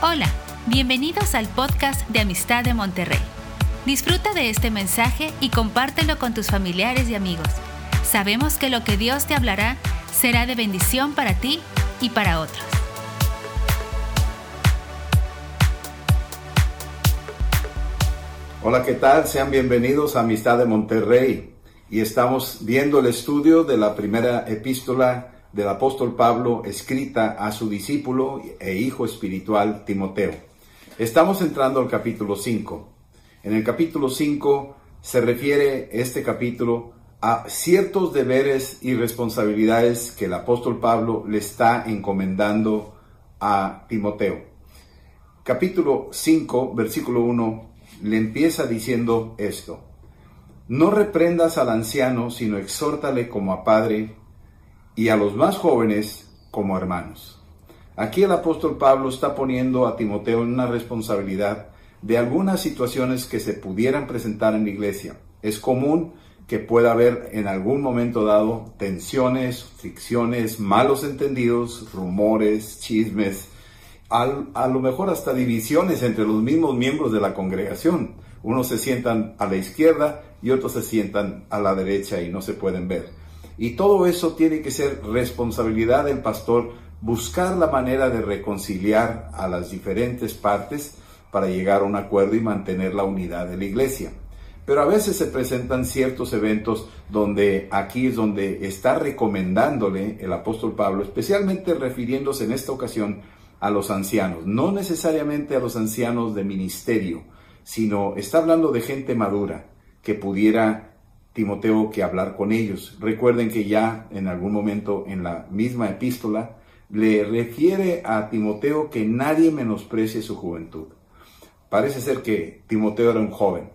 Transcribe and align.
Hola, 0.00 0.28
bienvenidos 0.68 1.34
al 1.34 1.48
podcast 1.48 2.08
de 2.08 2.20
Amistad 2.20 2.62
de 2.62 2.72
Monterrey. 2.72 3.18
Disfruta 3.84 4.32
de 4.32 4.48
este 4.48 4.70
mensaje 4.70 5.32
y 5.40 5.48
compártelo 5.48 6.20
con 6.20 6.34
tus 6.34 6.46
familiares 6.46 7.08
y 7.08 7.16
amigos. 7.16 7.48
Sabemos 8.04 8.58
que 8.58 8.70
lo 8.70 8.84
que 8.84 8.96
Dios 8.96 9.26
te 9.26 9.34
hablará 9.34 9.76
será 10.12 10.46
de 10.46 10.54
bendición 10.54 11.14
para 11.14 11.34
ti 11.34 11.58
y 12.00 12.10
para 12.10 12.38
otros. 12.38 12.64
Hola, 18.62 18.84
¿qué 18.84 18.94
tal? 18.94 19.26
Sean 19.26 19.50
bienvenidos 19.50 20.14
a 20.14 20.20
Amistad 20.20 20.58
de 20.58 20.66
Monterrey. 20.66 21.54
Y 21.90 22.02
estamos 22.02 22.58
viendo 22.60 23.00
el 23.00 23.06
estudio 23.06 23.64
de 23.64 23.76
la 23.76 23.96
primera 23.96 24.44
epístola 24.46 25.37
del 25.52 25.68
apóstol 25.68 26.14
Pablo 26.14 26.62
escrita 26.64 27.30
a 27.38 27.52
su 27.52 27.68
discípulo 27.68 28.42
e 28.60 28.74
hijo 28.74 29.04
espiritual 29.04 29.84
Timoteo. 29.84 30.32
Estamos 30.98 31.40
entrando 31.42 31.80
al 31.80 31.88
capítulo 31.88 32.36
5. 32.36 32.88
En 33.44 33.54
el 33.54 33.64
capítulo 33.64 34.10
5 34.10 34.76
se 35.00 35.20
refiere 35.20 35.88
este 35.92 36.22
capítulo 36.22 36.92
a 37.20 37.44
ciertos 37.48 38.12
deberes 38.12 38.78
y 38.82 38.94
responsabilidades 38.94 40.12
que 40.12 40.26
el 40.26 40.34
apóstol 40.34 40.78
Pablo 40.78 41.24
le 41.26 41.38
está 41.38 41.84
encomendando 41.86 42.94
a 43.40 43.86
Timoteo. 43.88 44.44
Capítulo 45.42 46.08
5, 46.12 46.74
versículo 46.74 47.22
1, 47.22 47.70
le 48.02 48.16
empieza 48.18 48.66
diciendo 48.66 49.34
esto. 49.38 49.80
No 50.68 50.90
reprendas 50.90 51.56
al 51.56 51.70
anciano, 51.70 52.30
sino 52.30 52.58
exhórtale 52.58 53.28
como 53.28 53.52
a 53.52 53.64
padre 53.64 54.14
y 54.98 55.10
a 55.10 55.16
los 55.16 55.36
más 55.36 55.56
jóvenes 55.56 56.28
como 56.50 56.76
hermanos. 56.76 57.40
Aquí 57.94 58.24
el 58.24 58.32
apóstol 58.32 58.78
Pablo 58.78 59.10
está 59.10 59.36
poniendo 59.36 59.86
a 59.86 59.94
Timoteo 59.94 60.42
en 60.42 60.52
una 60.54 60.66
responsabilidad 60.66 61.68
de 62.02 62.18
algunas 62.18 62.60
situaciones 62.60 63.24
que 63.24 63.38
se 63.38 63.54
pudieran 63.54 64.08
presentar 64.08 64.56
en 64.56 64.64
la 64.64 64.70
iglesia. 64.70 65.16
Es 65.40 65.60
común 65.60 66.14
que 66.48 66.58
pueda 66.58 66.90
haber 66.90 67.28
en 67.30 67.46
algún 67.46 67.80
momento 67.80 68.24
dado 68.24 68.74
tensiones, 68.76 69.62
fricciones, 69.62 70.58
malos 70.58 71.04
entendidos, 71.04 71.92
rumores, 71.92 72.80
chismes, 72.80 73.50
a 74.08 74.66
lo 74.66 74.80
mejor 74.80 75.10
hasta 75.10 75.32
divisiones 75.32 76.02
entre 76.02 76.24
los 76.24 76.42
mismos 76.42 76.74
miembros 76.74 77.12
de 77.12 77.20
la 77.20 77.34
congregación. 77.34 78.14
Unos 78.42 78.66
se 78.66 78.78
sientan 78.78 79.36
a 79.38 79.46
la 79.46 79.54
izquierda 79.54 80.24
y 80.42 80.50
otros 80.50 80.72
se 80.72 80.82
sientan 80.82 81.44
a 81.50 81.60
la 81.60 81.76
derecha 81.76 82.20
y 82.20 82.30
no 82.30 82.42
se 82.42 82.54
pueden 82.54 82.88
ver. 82.88 83.27
Y 83.58 83.70
todo 83.70 84.06
eso 84.06 84.34
tiene 84.34 84.62
que 84.62 84.70
ser 84.70 85.02
responsabilidad 85.04 86.04
del 86.04 86.20
pastor 86.20 86.70
buscar 87.00 87.56
la 87.56 87.68
manera 87.68 88.08
de 88.10 88.22
reconciliar 88.22 89.30
a 89.34 89.48
las 89.48 89.70
diferentes 89.70 90.34
partes 90.34 90.94
para 91.30 91.48
llegar 91.48 91.82
a 91.82 91.84
un 91.84 91.96
acuerdo 91.96 92.34
y 92.36 92.40
mantener 92.40 92.94
la 92.94 93.04
unidad 93.04 93.46
de 93.46 93.56
la 93.56 93.64
iglesia. 93.64 94.12
Pero 94.64 94.82
a 94.82 94.86
veces 94.86 95.16
se 95.16 95.26
presentan 95.26 95.84
ciertos 95.84 96.32
eventos 96.32 96.88
donde 97.08 97.68
aquí 97.70 98.08
es 98.08 98.16
donde 98.16 98.66
está 98.66 98.98
recomendándole 98.98 100.18
el 100.20 100.32
apóstol 100.32 100.74
Pablo, 100.74 101.02
especialmente 101.02 101.74
refiriéndose 101.74 102.44
en 102.44 102.52
esta 102.52 102.72
ocasión 102.72 103.22
a 103.60 103.70
los 103.70 103.90
ancianos, 103.90 104.46
no 104.46 104.70
necesariamente 104.70 105.56
a 105.56 105.60
los 105.60 105.74
ancianos 105.76 106.34
de 106.34 106.44
ministerio, 106.44 107.22
sino 107.64 108.14
está 108.16 108.38
hablando 108.38 108.70
de 108.70 108.82
gente 108.82 109.14
madura 109.14 109.70
que 110.02 110.14
pudiera 110.14 110.87
Timoteo 111.38 111.88
que 111.88 112.02
hablar 112.02 112.34
con 112.36 112.50
ellos. 112.50 112.98
Recuerden 112.98 113.48
que 113.48 113.64
ya 113.64 114.08
en 114.10 114.26
algún 114.26 114.52
momento 114.52 115.04
en 115.06 115.22
la 115.22 115.46
misma 115.52 115.88
epístola 115.88 116.56
le 116.90 117.22
refiere 117.22 118.02
a 118.04 118.28
Timoteo 118.28 118.90
que 118.90 119.04
nadie 119.04 119.52
menosprecie 119.52 120.20
su 120.20 120.34
juventud. 120.34 120.88
Parece 121.68 122.00
ser 122.00 122.22
que 122.22 122.62
Timoteo 122.66 123.12
era 123.12 123.20
un 123.20 123.30
joven 123.30 123.70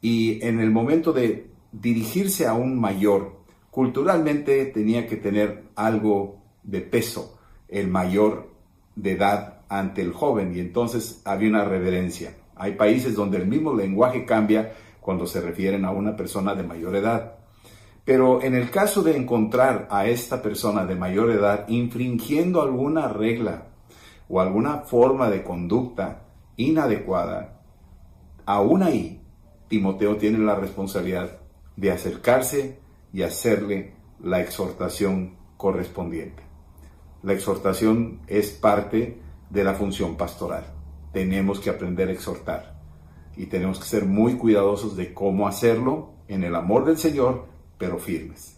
y 0.00 0.38
en 0.46 0.60
el 0.60 0.70
momento 0.70 1.12
de 1.12 1.50
dirigirse 1.72 2.46
a 2.46 2.54
un 2.54 2.78
mayor, 2.78 3.40
culturalmente 3.72 4.66
tenía 4.66 5.08
que 5.08 5.16
tener 5.16 5.64
algo 5.74 6.38
de 6.62 6.80
peso, 6.80 7.40
el 7.66 7.88
mayor 7.88 8.50
de 8.94 9.12
edad 9.12 9.62
ante 9.68 10.00
el 10.00 10.12
joven 10.12 10.54
y 10.54 10.60
entonces 10.60 11.22
había 11.24 11.48
una 11.48 11.64
reverencia. 11.64 12.36
Hay 12.54 12.76
países 12.76 13.16
donde 13.16 13.38
el 13.38 13.48
mismo 13.48 13.74
lenguaje 13.74 14.24
cambia 14.24 14.74
cuando 15.10 15.26
se 15.26 15.40
refieren 15.40 15.84
a 15.84 15.90
una 15.90 16.14
persona 16.14 16.54
de 16.54 16.62
mayor 16.62 16.94
edad. 16.94 17.34
Pero 18.04 18.40
en 18.42 18.54
el 18.54 18.70
caso 18.70 19.02
de 19.02 19.16
encontrar 19.16 19.88
a 19.90 20.06
esta 20.06 20.40
persona 20.40 20.86
de 20.86 20.94
mayor 20.94 21.32
edad 21.32 21.66
infringiendo 21.66 22.62
alguna 22.62 23.08
regla 23.08 23.64
o 24.28 24.40
alguna 24.40 24.82
forma 24.82 25.28
de 25.28 25.42
conducta 25.42 26.28
inadecuada, 26.56 27.60
aún 28.46 28.84
ahí 28.84 29.20
Timoteo 29.66 30.16
tiene 30.16 30.38
la 30.38 30.54
responsabilidad 30.54 31.40
de 31.74 31.90
acercarse 31.90 32.78
y 33.12 33.22
hacerle 33.22 33.94
la 34.22 34.40
exhortación 34.40 35.38
correspondiente. 35.56 36.44
La 37.24 37.32
exhortación 37.32 38.20
es 38.28 38.52
parte 38.52 39.20
de 39.50 39.64
la 39.64 39.74
función 39.74 40.16
pastoral. 40.16 40.66
Tenemos 41.12 41.58
que 41.58 41.70
aprender 41.70 42.10
a 42.10 42.12
exhortar 42.12 42.79
y 43.36 43.46
tenemos 43.46 43.78
que 43.78 43.86
ser 43.86 44.04
muy 44.04 44.34
cuidadosos 44.34 44.96
de 44.96 45.14
cómo 45.14 45.48
hacerlo 45.48 46.14
en 46.28 46.44
el 46.44 46.54
amor 46.54 46.84
del 46.84 46.98
Señor, 46.98 47.46
pero 47.78 47.98
firmes. 47.98 48.56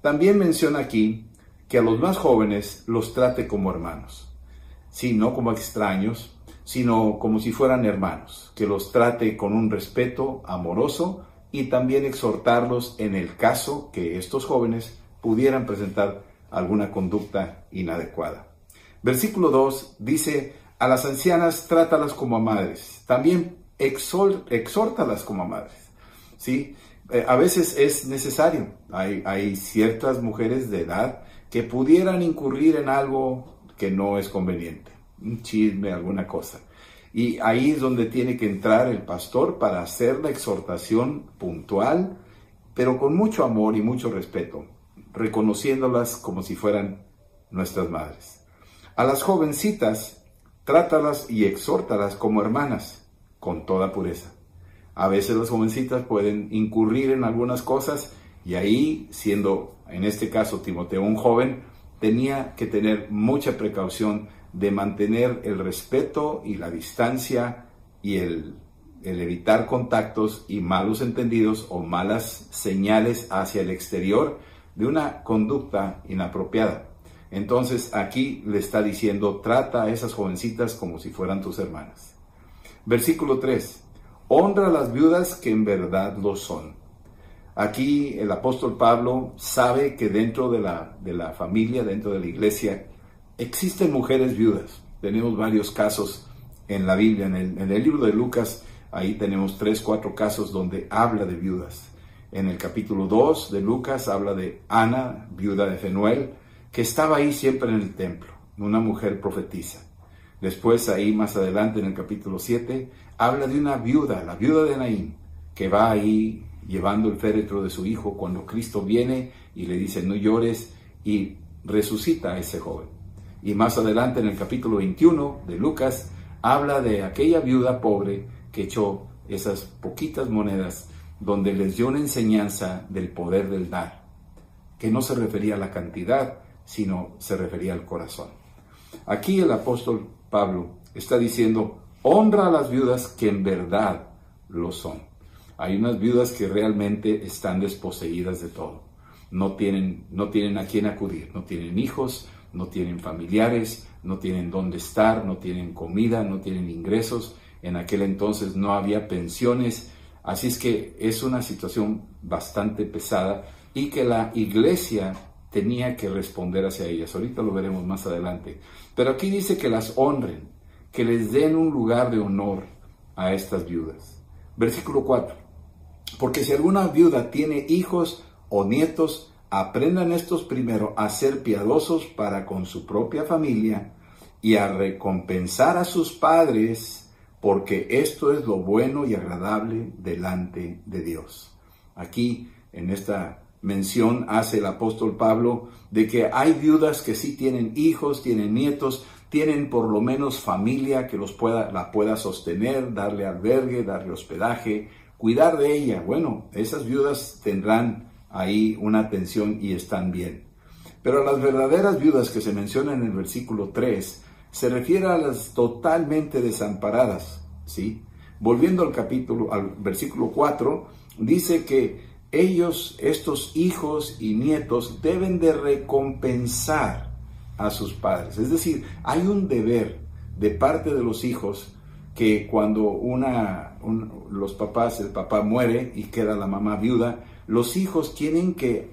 También 0.00 0.38
menciona 0.38 0.80
aquí 0.80 1.28
que 1.68 1.78
a 1.78 1.82
los 1.82 2.00
más 2.00 2.16
jóvenes 2.16 2.84
los 2.86 3.14
trate 3.14 3.46
como 3.46 3.70
hermanos, 3.70 4.32
sí, 4.90 5.12
no 5.12 5.34
como 5.34 5.52
extraños, 5.52 6.36
sino 6.64 7.18
como 7.18 7.38
si 7.38 7.52
fueran 7.52 7.84
hermanos, 7.84 8.52
que 8.54 8.66
los 8.66 8.92
trate 8.92 9.36
con 9.36 9.52
un 9.52 9.70
respeto 9.70 10.42
amoroso 10.44 11.26
y 11.52 11.64
también 11.64 12.04
exhortarlos 12.04 12.96
en 12.98 13.14
el 13.14 13.36
caso 13.36 13.90
que 13.92 14.18
estos 14.18 14.44
jóvenes 14.44 14.98
pudieran 15.20 15.66
presentar 15.66 16.22
alguna 16.50 16.90
conducta 16.90 17.64
inadecuada. 17.72 18.46
Versículo 19.02 19.50
2 19.50 19.96
dice, 19.98 20.54
a 20.78 20.88
las 20.88 21.04
ancianas 21.04 21.68
trátalas 21.68 22.14
como 22.14 22.36
a 22.36 22.40
madres. 22.40 23.02
También 23.06 23.56
exhórtalas 23.80 25.24
como 25.24 25.46
madres. 25.46 25.90
¿sí? 26.36 26.76
Eh, 27.10 27.24
a 27.26 27.36
veces 27.36 27.76
es 27.76 28.06
necesario. 28.06 28.68
Hay, 28.92 29.22
hay 29.24 29.56
ciertas 29.56 30.22
mujeres 30.22 30.70
de 30.70 30.82
edad 30.82 31.22
que 31.50 31.62
pudieran 31.62 32.22
incurrir 32.22 32.76
en 32.76 32.88
algo 32.88 33.56
que 33.76 33.90
no 33.90 34.18
es 34.18 34.28
conveniente, 34.28 34.92
un 35.20 35.42
chisme, 35.42 35.92
alguna 35.92 36.26
cosa. 36.26 36.60
Y 37.12 37.38
ahí 37.40 37.72
es 37.72 37.80
donde 37.80 38.06
tiene 38.06 38.36
que 38.36 38.46
entrar 38.46 38.86
el 38.86 39.02
pastor 39.02 39.58
para 39.58 39.82
hacer 39.82 40.20
la 40.20 40.30
exhortación 40.30 41.30
puntual, 41.38 42.18
pero 42.74 42.98
con 42.98 43.16
mucho 43.16 43.44
amor 43.44 43.76
y 43.76 43.82
mucho 43.82 44.12
respeto, 44.12 44.66
reconociéndolas 45.12 46.16
como 46.16 46.42
si 46.42 46.54
fueran 46.54 47.04
nuestras 47.50 47.90
madres. 47.90 48.44
A 48.94 49.02
las 49.02 49.22
jovencitas, 49.22 50.24
trátalas 50.64 51.28
y 51.28 51.46
exhórtalas 51.46 52.14
como 52.14 52.42
hermanas 52.42 52.99
con 53.40 53.66
toda 53.66 53.92
pureza. 53.92 54.32
A 54.94 55.08
veces 55.08 55.36
las 55.36 55.50
jovencitas 55.50 56.04
pueden 56.04 56.48
incurrir 56.52 57.10
en 57.10 57.24
algunas 57.24 57.62
cosas 57.62 58.14
y 58.44 58.54
ahí, 58.54 59.08
siendo 59.10 59.76
en 59.88 60.04
este 60.04 60.30
caso 60.30 60.60
Timoteo 60.60 61.02
un 61.02 61.16
joven, 61.16 61.62
tenía 62.00 62.54
que 62.54 62.66
tener 62.66 63.10
mucha 63.10 63.56
precaución 63.56 64.28
de 64.52 64.70
mantener 64.70 65.40
el 65.44 65.58
respeto 65.58 66.42
y 66.44 66.56
la 66.56 66.70
distancia 66.70 67.66
y 68.02 68.16
el, 68.16 68.54
el 69.02 69.20
evitar 69.20 69.66
contactos 69.66 70.44
y 70.48 70.60
malos 70.60 71.00
entendidos 71.00 71.66
o 71.70 71.80
malas 71.80 72.48
señales 72.50 73.28
hacia 73.30 73.62
el 73.62 73.70
exterior 73.70 74.38
de 74.74 74.86
una 74.86 75.22
conducta 75.22 76.02
inapropiada. 76.08 76.88
Entonces 77.30 77.94
aquí 77.94 78.42
le 78.46 78.58
está 78.58 78.82
diciendo, 78.82 79.40
trata 79.42 79.84
a 79.84 79.90
esas 79.90 80.14
jovencitas 80.14 80.74
como 80.74 80.98
si 80.98 81.10
fueran 81.10 81.42
tus 81.42 81.58
hermanas. 81.58 82.19
Versículo 82.86 83.38
3. 83.38 83.84
Honra 84.28 84.68
a 84.68 84.70
las 84.70 84.92
viudas 84.92 85.34
que 85.34 85.50
en 85.50 85.64
verdad 85.64 86.16
lo 86.16 86.36
son. 86.36 86.74
Aquí 87.54 88.16
el 88.18 88.30
apóstol 88.30 88.76
Pablo 88.76 89.34
sabe 89.36 89.96
que 89.96 90.08
dentro 90.08 90.50
de 90.50 90.60
la, 90.60 90.96
de 91.00 91.12
la 91.12 91.32
familia, 91.32 91.82
dentro 91.82 92.12
de 92.12 92.20
la 92.20 92.26
iglesia, 92.26 92.86
existen 93.36 93.92
mujeres 93.92 94.36
viudas. 94.36 94.82
Tenemos 95.00 95.36
varios 95.36 95.70
casos 95.70 96.26
en 96.68 96.86
la 96.86 96.94
Biblia, 96.94 97.26
en 97.26 97.36
el, 97.36 97.58
en 97.58 97.72
el 97.72 97.82
libro 97.82 98.06
de 98.06 98.12
Lucas, 98.12 98.64
ahí 98.92 99.14
tenemos 99.14 99.58
tres, 99.58 99.80
cuatro 99.80 100.14
casos 100.14 100.52
donde 100.52 100.86
habla 100.90 101.24
de 101.24 101.34
viudas. 101.34 101.88
En 102.32 102.46
el 102.46 102.58
capítulo 102.58 103.08
2 103.08 103.50
de 103.50 103.60
Lucas 103.60 104.06
habla 104.06 104.34
de 104.34 104.62
Ana, 104.68 105.28
viuda 105.32 105.66
de 105.66 105.76
Fenuel, 105.76 106.30
que 106.70 106.82
estaba 106.82 107.16
ahí 107.16 107.32
siempre 107.32 107.68
en 107.68 107.76
el 107.76 107.94
templo, 107.94 108.32
una 108.56 108.78
mujer 108.78 109.20
profetisa. 109.20 109.89
Después 110.40 110.88
ahí 110.88 111.12
más 111.12 111.36
adelante 111.36 111.80
en 111.80 111.86
el 111.86 111.94
capítulo 111.94 112.38
7 112.38 112.90
habla 113.18 113.46
de 113.46 113.58
una 113.58 113.76
viuda, 113.76 114.24
la 114.24 114.36
viuda 114.36 114.64
de 114.64 114.76
Naín, 114.76 115.14
que 115.54 115.68
va 115.68 115.90
ahí 115.90 116.46
llevando 116.66 117.08
el 117.08 117.16
féretro 117.16 117.62
de 117.62 117.70
su 117.70 117.84
hijo 117.84 118.16
cuando 118.16 118.46
Cristo 118.46 118.82
viene 118.82 119.32
y 119.54 119.66
le 119.66 119.76
dice 119.76 120.02
no 120.02 120.14
llores 120.14 120.72
y 121.04 121.36
resucita 121.64 122.32
a 122.32 122.38
ese 122.38 122.58
joven. 122.58 122.88
Y 123.42 123.54
más 123.54 123.76
adelante 123.76 124.20
en 124.20 124.28
el 124.28 124.36
capítulo 124.36 124.78
21 124.78 125.42
de 125.46 125.56
Lucas 125.56 126.10
habla 126.42 126.80
de 126.80 127.02
aquella 127.02 127.40
viuda 127.40 127.80
pobre 127.80 128.26
que 128.52 128.62
echó 128.62 129.06
esas 129.28 129.60
poquitas 129.60 130.28
monedas 130.28 130.88
donde 131.20 131.52
les 131.52 131.76
dio 131.76 131.88
una 131.88 131.98
enseñanza 131.98 132.86
del 132.88 133.10
poder 133.10 133.50
del 133.50 133.68
dar, 133.68 134.04
que 134.78 134.90
no 134.90 135.02
se 135.02 135.14
refería 135.14 135.54
a 135.54 135.58
la 135.58 135.70
cantidad, 135.70 136.38
sino 136.64 137.16
se 137.18 137.36
refería 137.36 137.74
al 137.74 137.84
corazón. 137.84 138.28
Aquí 139.06 139.40
el 139.40 139.50
apóstol 139.50 140.06
Pablo 140.30 140.78
está 140.94 141.18
diciendo, 141.18 141.78
honra 142.02 142.46
a 142.46 142.50
las 142.50 142.70
viudas 142.70 143.08
que 143.08 143.28
en 143.28 143.42
verdad 143.42 144.08
lo 144.48 144.72
son. 144.72 145.02
Hay 145.58 145.76
unas 145.76 145.98
viudas 145.98 146.32
que 146.32 146.48
realmente 146.48 147.24
están 147.24 147.60
desposeídas 147.60 148.40
de 148.40 148.48
todo. 148.48 148.82
No 149.30 149.52
tienen, 149.52 150.06
no 150.10 150.30
tienen 150.30 150.58
a 150.58 150.66
quién 150.66 150.86
acudir, 150.86 151.30
no 151.34 151.44
tienen 151.44 151.78
hijos, 151.78 152.26
no 152.52 152.66
tienen 152.66 152.98
familiares, 152.98 153.86
no 154.02 154.18
tienen 154.18 154.50
dónde 154.50 154.78
estar, 154.78 155.24
no 155.24 155.36
tienen 155.36 155.74
comida, 155.74 156.24
no 156.24 156.40
tienen 156.40 156.70
ingresos. 156.70 157.36
En 157.62 157.76
aquel 157.76 158.02
entonces 158.02 158.56
no 158.56 158.72
había 158.72 159.06
pensiones, 159.06 159.92
así 160.22 160.46
es 160.46 160.58
que 160.58 160.96
es 160.98 161.22
una 161.22 161.42
situación 161.42 162.02
bastante 162.22 162.84
pesada 162.86 163.44
y 163.74 163.90
que 163.90 164.04
la 164.04 164.32
iglesia 164.34 165.14
tenía 165.50 165.96
que 165.96 166.08
responder 166.08 166.64
hacia 166.64 166.86
ellas. 166.86 167.14
Ahorita 167.14 167.42
lo 167.42 167.52
veremos 167.52 167.84
más 167.84 168.06
adelante. 168.06 168.60
Pero 168.94 169.10
aquí 169.10 169.30
dice 169.30 169.58
que 169.58 169.68
las 169.68 169.94
honren, 169.96 170.48
que 170.92 171.04
les 171.04 171.32
den 171.32 171.56
un 171.56 171.70
lugar 171.70 172.10
de 172.10 172.18
honor 172.18 172.64
a 173.16 173.32
estas 173.32 173.66
viudas. 173.66 174.22
Versículo 174.56 175.04
4. 175.04 175.34
Porque 176.18 176.44
si 176.44 176.52
alguna 176.52 176.88
viuda 176.88 177.30
tiene 177.30 177.66
hijos 177.68 178.24
o 178.48 178.64
nietos, 178.64 179.32
aprendan 179.50 180.12
estos 180.12 180.42
primero 180.44 180.94
a 180.96 181.08
ser 181.08 181.42
piadosos 181.42 182.06
para 182.06 182.46
con 182.46 182.66
su 182.66 182.86
propia 182.86 183.24
familia 183.24 183.92
y 184.42 184.56
a 184.56 184.72
recompensar 184.72 185.76
a 185.76 185.84
sus 185.84 186.12
padres, 186.12 187.10
porque 187.40 187.88
esto 187.90 188.32
es 188.32 188.46
lo 188.46 188.56
bueno 188.56 189.06
y 189.06 189.14
agradable 189.14 189.92
delante 189.98 190.80
de 190.86 191.00
Dios. 191.00 191.52
Aquí, 191.94 192.50
en 192.72 192.90
esta 192.90 193.42
mención, 193.62 194.26
hace 194.28 194.58
el 194.58 194.66
apóstol 194.66 195.16
Pablo 195.16 195.68
de 195.90 196.06
que 196.06 196.30
hay 196.32 196.52
viudas 196.52 197.02
que 197.02 197.14
sí 197.14 197.36
tienen 197.36 197.72
hijos, 197.76 198.22
tienen 198.22 198.54
nietos, 198.54 199.04
tienen 199.28 199.70
por 199.70 199.88
lo 199.88 200.00
menos 200.00 200.40
familia 200.40 201.06
que 201.06 201.16
los 201.16 201.32
pueda, 201.32 201.70
la 201.70 201.90
pueda 201.90 202.16
sostener, 202.16 202.94
darle 202.94 203.26
albergue, 203.26 203.84
darle 203.84 204.12
hospedaje, 204.12 204.88
cuidar 205.16 205.58
de 205.58 205.76
ella. 205.76 206.02
Bueno, 206.04 206.46
esas 206.52 206.84
viudas 206.84 207.40
tendrán 207.42 208.10
ahí 208.30 208.76
una 208.80 209.00
atención 209.00 209.58
y 209.60 209.72
están 209.72 210.10
bien. 210.10 210.44
Pero 211.02 211.24
las 211.24 211.40
verdaderas 211.40 212.00
viudas 212.00 212.30
que 212.30 212.40
se 212.40 212.52
mencionan 212.52 213.00
en 213.00 213.06
el 213.06 213.16
versículo 213.16 213.70
3 213.70 214.24
se 214.50 214.68
refiere 214.68 215.06
a 215.06 215.18
las 215.18 215.54
totalmente 215.54 216.40
desamparadas, 216.42 217.40
¿sí? 217.64 218.02
Volviendo 218.40 218.82
al 218.82 218.92
capítulo, 218.92 219.52
al 219.52 219.74
versículo 219.78 220.30
4, 220.30 220.88
dice 221.18 221.64
que 221.64 222.09
ellos, 222.32 222.96
estos 223.00 223.52
hijos 223.54 224.16
y 224.20 224.34
nietos, 224.34 225.02
deben 225.02 225.40
de 225.40 225.52
recompensar 225.52 227.10
a 227.56 227.70
sus 227.70 227.92
padres. 227.92 228.38
Es 228.38 228.50
decir, 228.50 228.84
hay 229.02 229.20
un 229.20 229.48
deber 229.48 229.98
de 230.38 230.50
parte 230.50 230.94
de 230.94 231.02
los 231.02 231.24
hijos 231.24 231.72
que 232.14 232.46
cuando 232.46 232.84
una, 232.84 233.76
los 234.30 234.54
papás, 234.54 235.00
el 235.00 235.08
papá 235.08 235.42
muere 235.42 235.92
y 235.94 236.04
queda 236.04 236.36
la 236.36 236.46
mamá 236.46 236.76
viuda, 236.76 237.24
los 237.46 237.76
hijos 237.76 238.14
tienen 238.14 238.54
que 238.54 238.90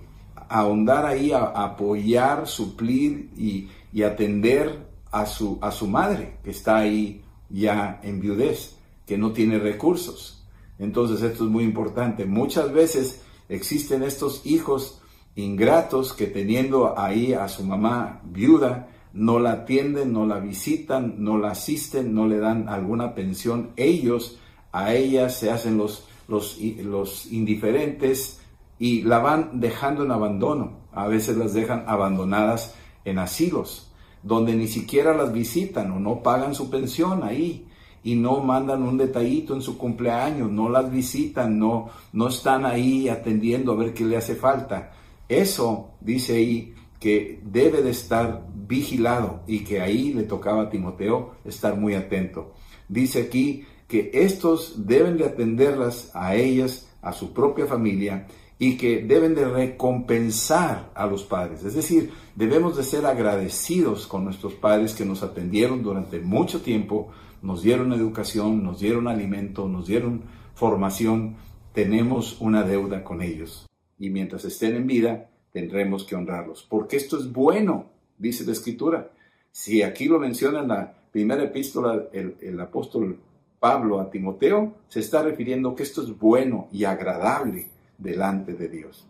ahondar 0.50 1.06
ahí, 1.06 1.32
a, 1.32 1.46
apoyar, 1.46 2.48
suplir 2.48 3.30
y, 3.38 3.70
y 3.94 4.04
atender 4.04 4.86
a 5.12 5.26
su, 5.26 5.58
a 5.62 5.72
su 5.72 5.88
madre, 5.88 6.38
que 6.44 6.52
está 6.52 6.78
ahí 6.78 7.22
ya 7.50 8.00
en 8.04 8.20
viudez, 8.20 8.78
que 9.06 9.18
no 9.18 9.32
tiene 9.32 9.60
recursos. 9.60 10.46
Entonces 10.80 11.22
esto 11.22 11.46
es 11.46 11.50
muy 11.50 11.64
importante. 11.64 12.26
Muchas 12.26 12.72
veces 12.72 13.22
existen 13.50 14.04
estos 14.04 14.46
hijos 14.46 15.02
ingratos 15.36 16.14
que 16.14 16.28
teniendo 16.28 16.98
ahí 16.98 17.34
a 17.34 17.48
su 17.48 17.64
mamá 17.64 18.22
viuda, 18.26 18.90
no 19.14 19.40
la 19.40 19.52
atienden, 19.52 20.14
no 20.14 20.26
la 20.26 20.40
visitan, 20.40 21.16
no 21.18 21.38
la 21.38 21.52
asisten, 21.52 22.14
no 22.14 22.28
le 22.28 22.40
dan 22.40 22.70
alguna 22.70 23.16
pensión. 23.16 23.72
Ellos 23.76 24.40
a 24.72 24.94
ella 24.94 25.30
se 25.30 25.52
hacen 25.52 25.78
los, 25.78 26.06
los, 26.28 26.58
los 26.60 27.32
indiferentes 27.32 28.42
y 28.80 29.04
la 29.04 29.20
van 29.20 29.60
dejando 29.60 30.04
en 30.04 30.12
abandono. 30.12 30.88
A 30.92 31.08
veces 31.08 31.38
las 31.38 31.54
dejan 31.54 31.84
abandonadas 31.88 32.76
en 33.06 33.20
asilos 33.20 33.88
donde 34.24 34.56
ni 34.56 34.68
siquiera 34.68 35.16
las 35.16 35.32
visitan 35.32 35.92
o 35.92 36.00
no 36.00 36.22
pagan 36.22 36.56
su 36.56 36.70
pensión 36.70 37.24
ahí 37.24 37.67
y 38.08 38.16
no 38.16 38.40
mandan 38.40 38.84
un 38.84 38.98
detallito 38.98 39.54
en 39.54 39.62
su 39.62 39.78
cumpleaños, 39.78 40.50
no 40.50 40.70
las 40.70 40.90
visitan, 40.90 41.60
no, 41.60 41.90
no 42.14 42.30
están 42.30 42.66
ahí 42.66 43.10
atendiendo 43.10 43.74
a 43.74 43.76
ver 43.76 43.94
qué 43.94 44.06
le 44.06 44.16
hace 44.16 44.34
falta. 44.34 44.94
Eso 45.28 45.90
dice 46.00 46.38
ahí 46.38 46.74
que 47.02 47.42
debe 47.44 47.82
de 47.82 47.90
estar 47.90 48.48
vigilado 48.56 49.42
y 49.46 49.60
que 49.66 49.82
ahí 49.82 50.14
le 50.14 50.24
tocaba 50.24 50.62
a 50.62 50.70
Timoteo 50.70 51.34
estar 51.44 51.76
muy 51.76 51.96
atento. 51.96 52.54
Dice 52.88 53.24
aquí 53.24 53.66
que 53.90 54.10
estos 54.14 54.88
deben 54.88 55.18
de 55.18 55.26
atenderlas 55.26 56.10
a 56.14 56.34
ellas, 56.34 56.88
a 57.02 57.12
su 57.12 57.34
propia 57.34 57.66
familia 57.66 58.26
y 58.58 58.78
que 58.78 59.02
deben 59.02 59.36
de 59.36 59.50
recompensar 59.50 60.92
a 60.96 61.06
los 61.08 61.24
padres. 61.24 61.66
Es 61.66 61.76
decir, 61.76 62.12
debemos 62.38 62.78
de 62.78 62.86
ser 62.86 63.06
agradecidos 63.06 64.08
con 64.08 64.24
nuestros 64.24 64.54
padres 64.54 64.94
que 64.96 65.04
nos 65.04 65.24
atendieron 65.24 65.84
durante 65.84 66.20
mucho 66.20 66.62
tiempo, 66.62 67.12
nos 67.42 67.62
dieron 67.62 67.94
educación, 67.94 68.64
nos 68.64 68.80
dieron 68.80 69.08
alimento, 69.08 69.68
nos 69.68 69.88
dieron 69.88 70.24
formación. 70.54 71.36
Tenemos 71.74 72.42
una 72.42 72.64
deuda 72.64 73.04
con 73.04 73.22
ellos. 73.22 73.68
Y 74.00 74.10
mientras 74.10 74.46
estén 74.46 74.76
en 74.76 74.88
vida, 74.88 75.30
tendremos 75.52 76.04
que 76.04 76.16
honrarlos. 76.16 76.66
Porque 76.70 76.98
esto 76.98 77.18
es 77.18 77.32
bueno, 77.32 77.86
dice 78.18 78.46
la 78.46 78.52
Escritura. 78.52 79.12
Si 79.52 79.82
aquí 79.82 80.06
lo 80.06 80.20
menciona 80.20 80.62
en 80.62 80.68
la 80.68 80.94
primera 81.12 81.44
epístola 81.44 82.04
el, 82.12 82.60
apóstol 82.60 83.20
Pablo 83.60 84.00
a 84.00 84.12
Timoteo, 84.12 84.76
se 84.88 85.00
está 85.00 85.24
refiriendo 85.24 85.74
que 85.74 85.84
esto 85.84 86.04
es 86.04 86.16
bueno 86.16 86.68
y 86.72 86.84
agradable 86.84 87.70
delante 87.98 88.54
de 88.54 88.70
Dios. 88.70 89.08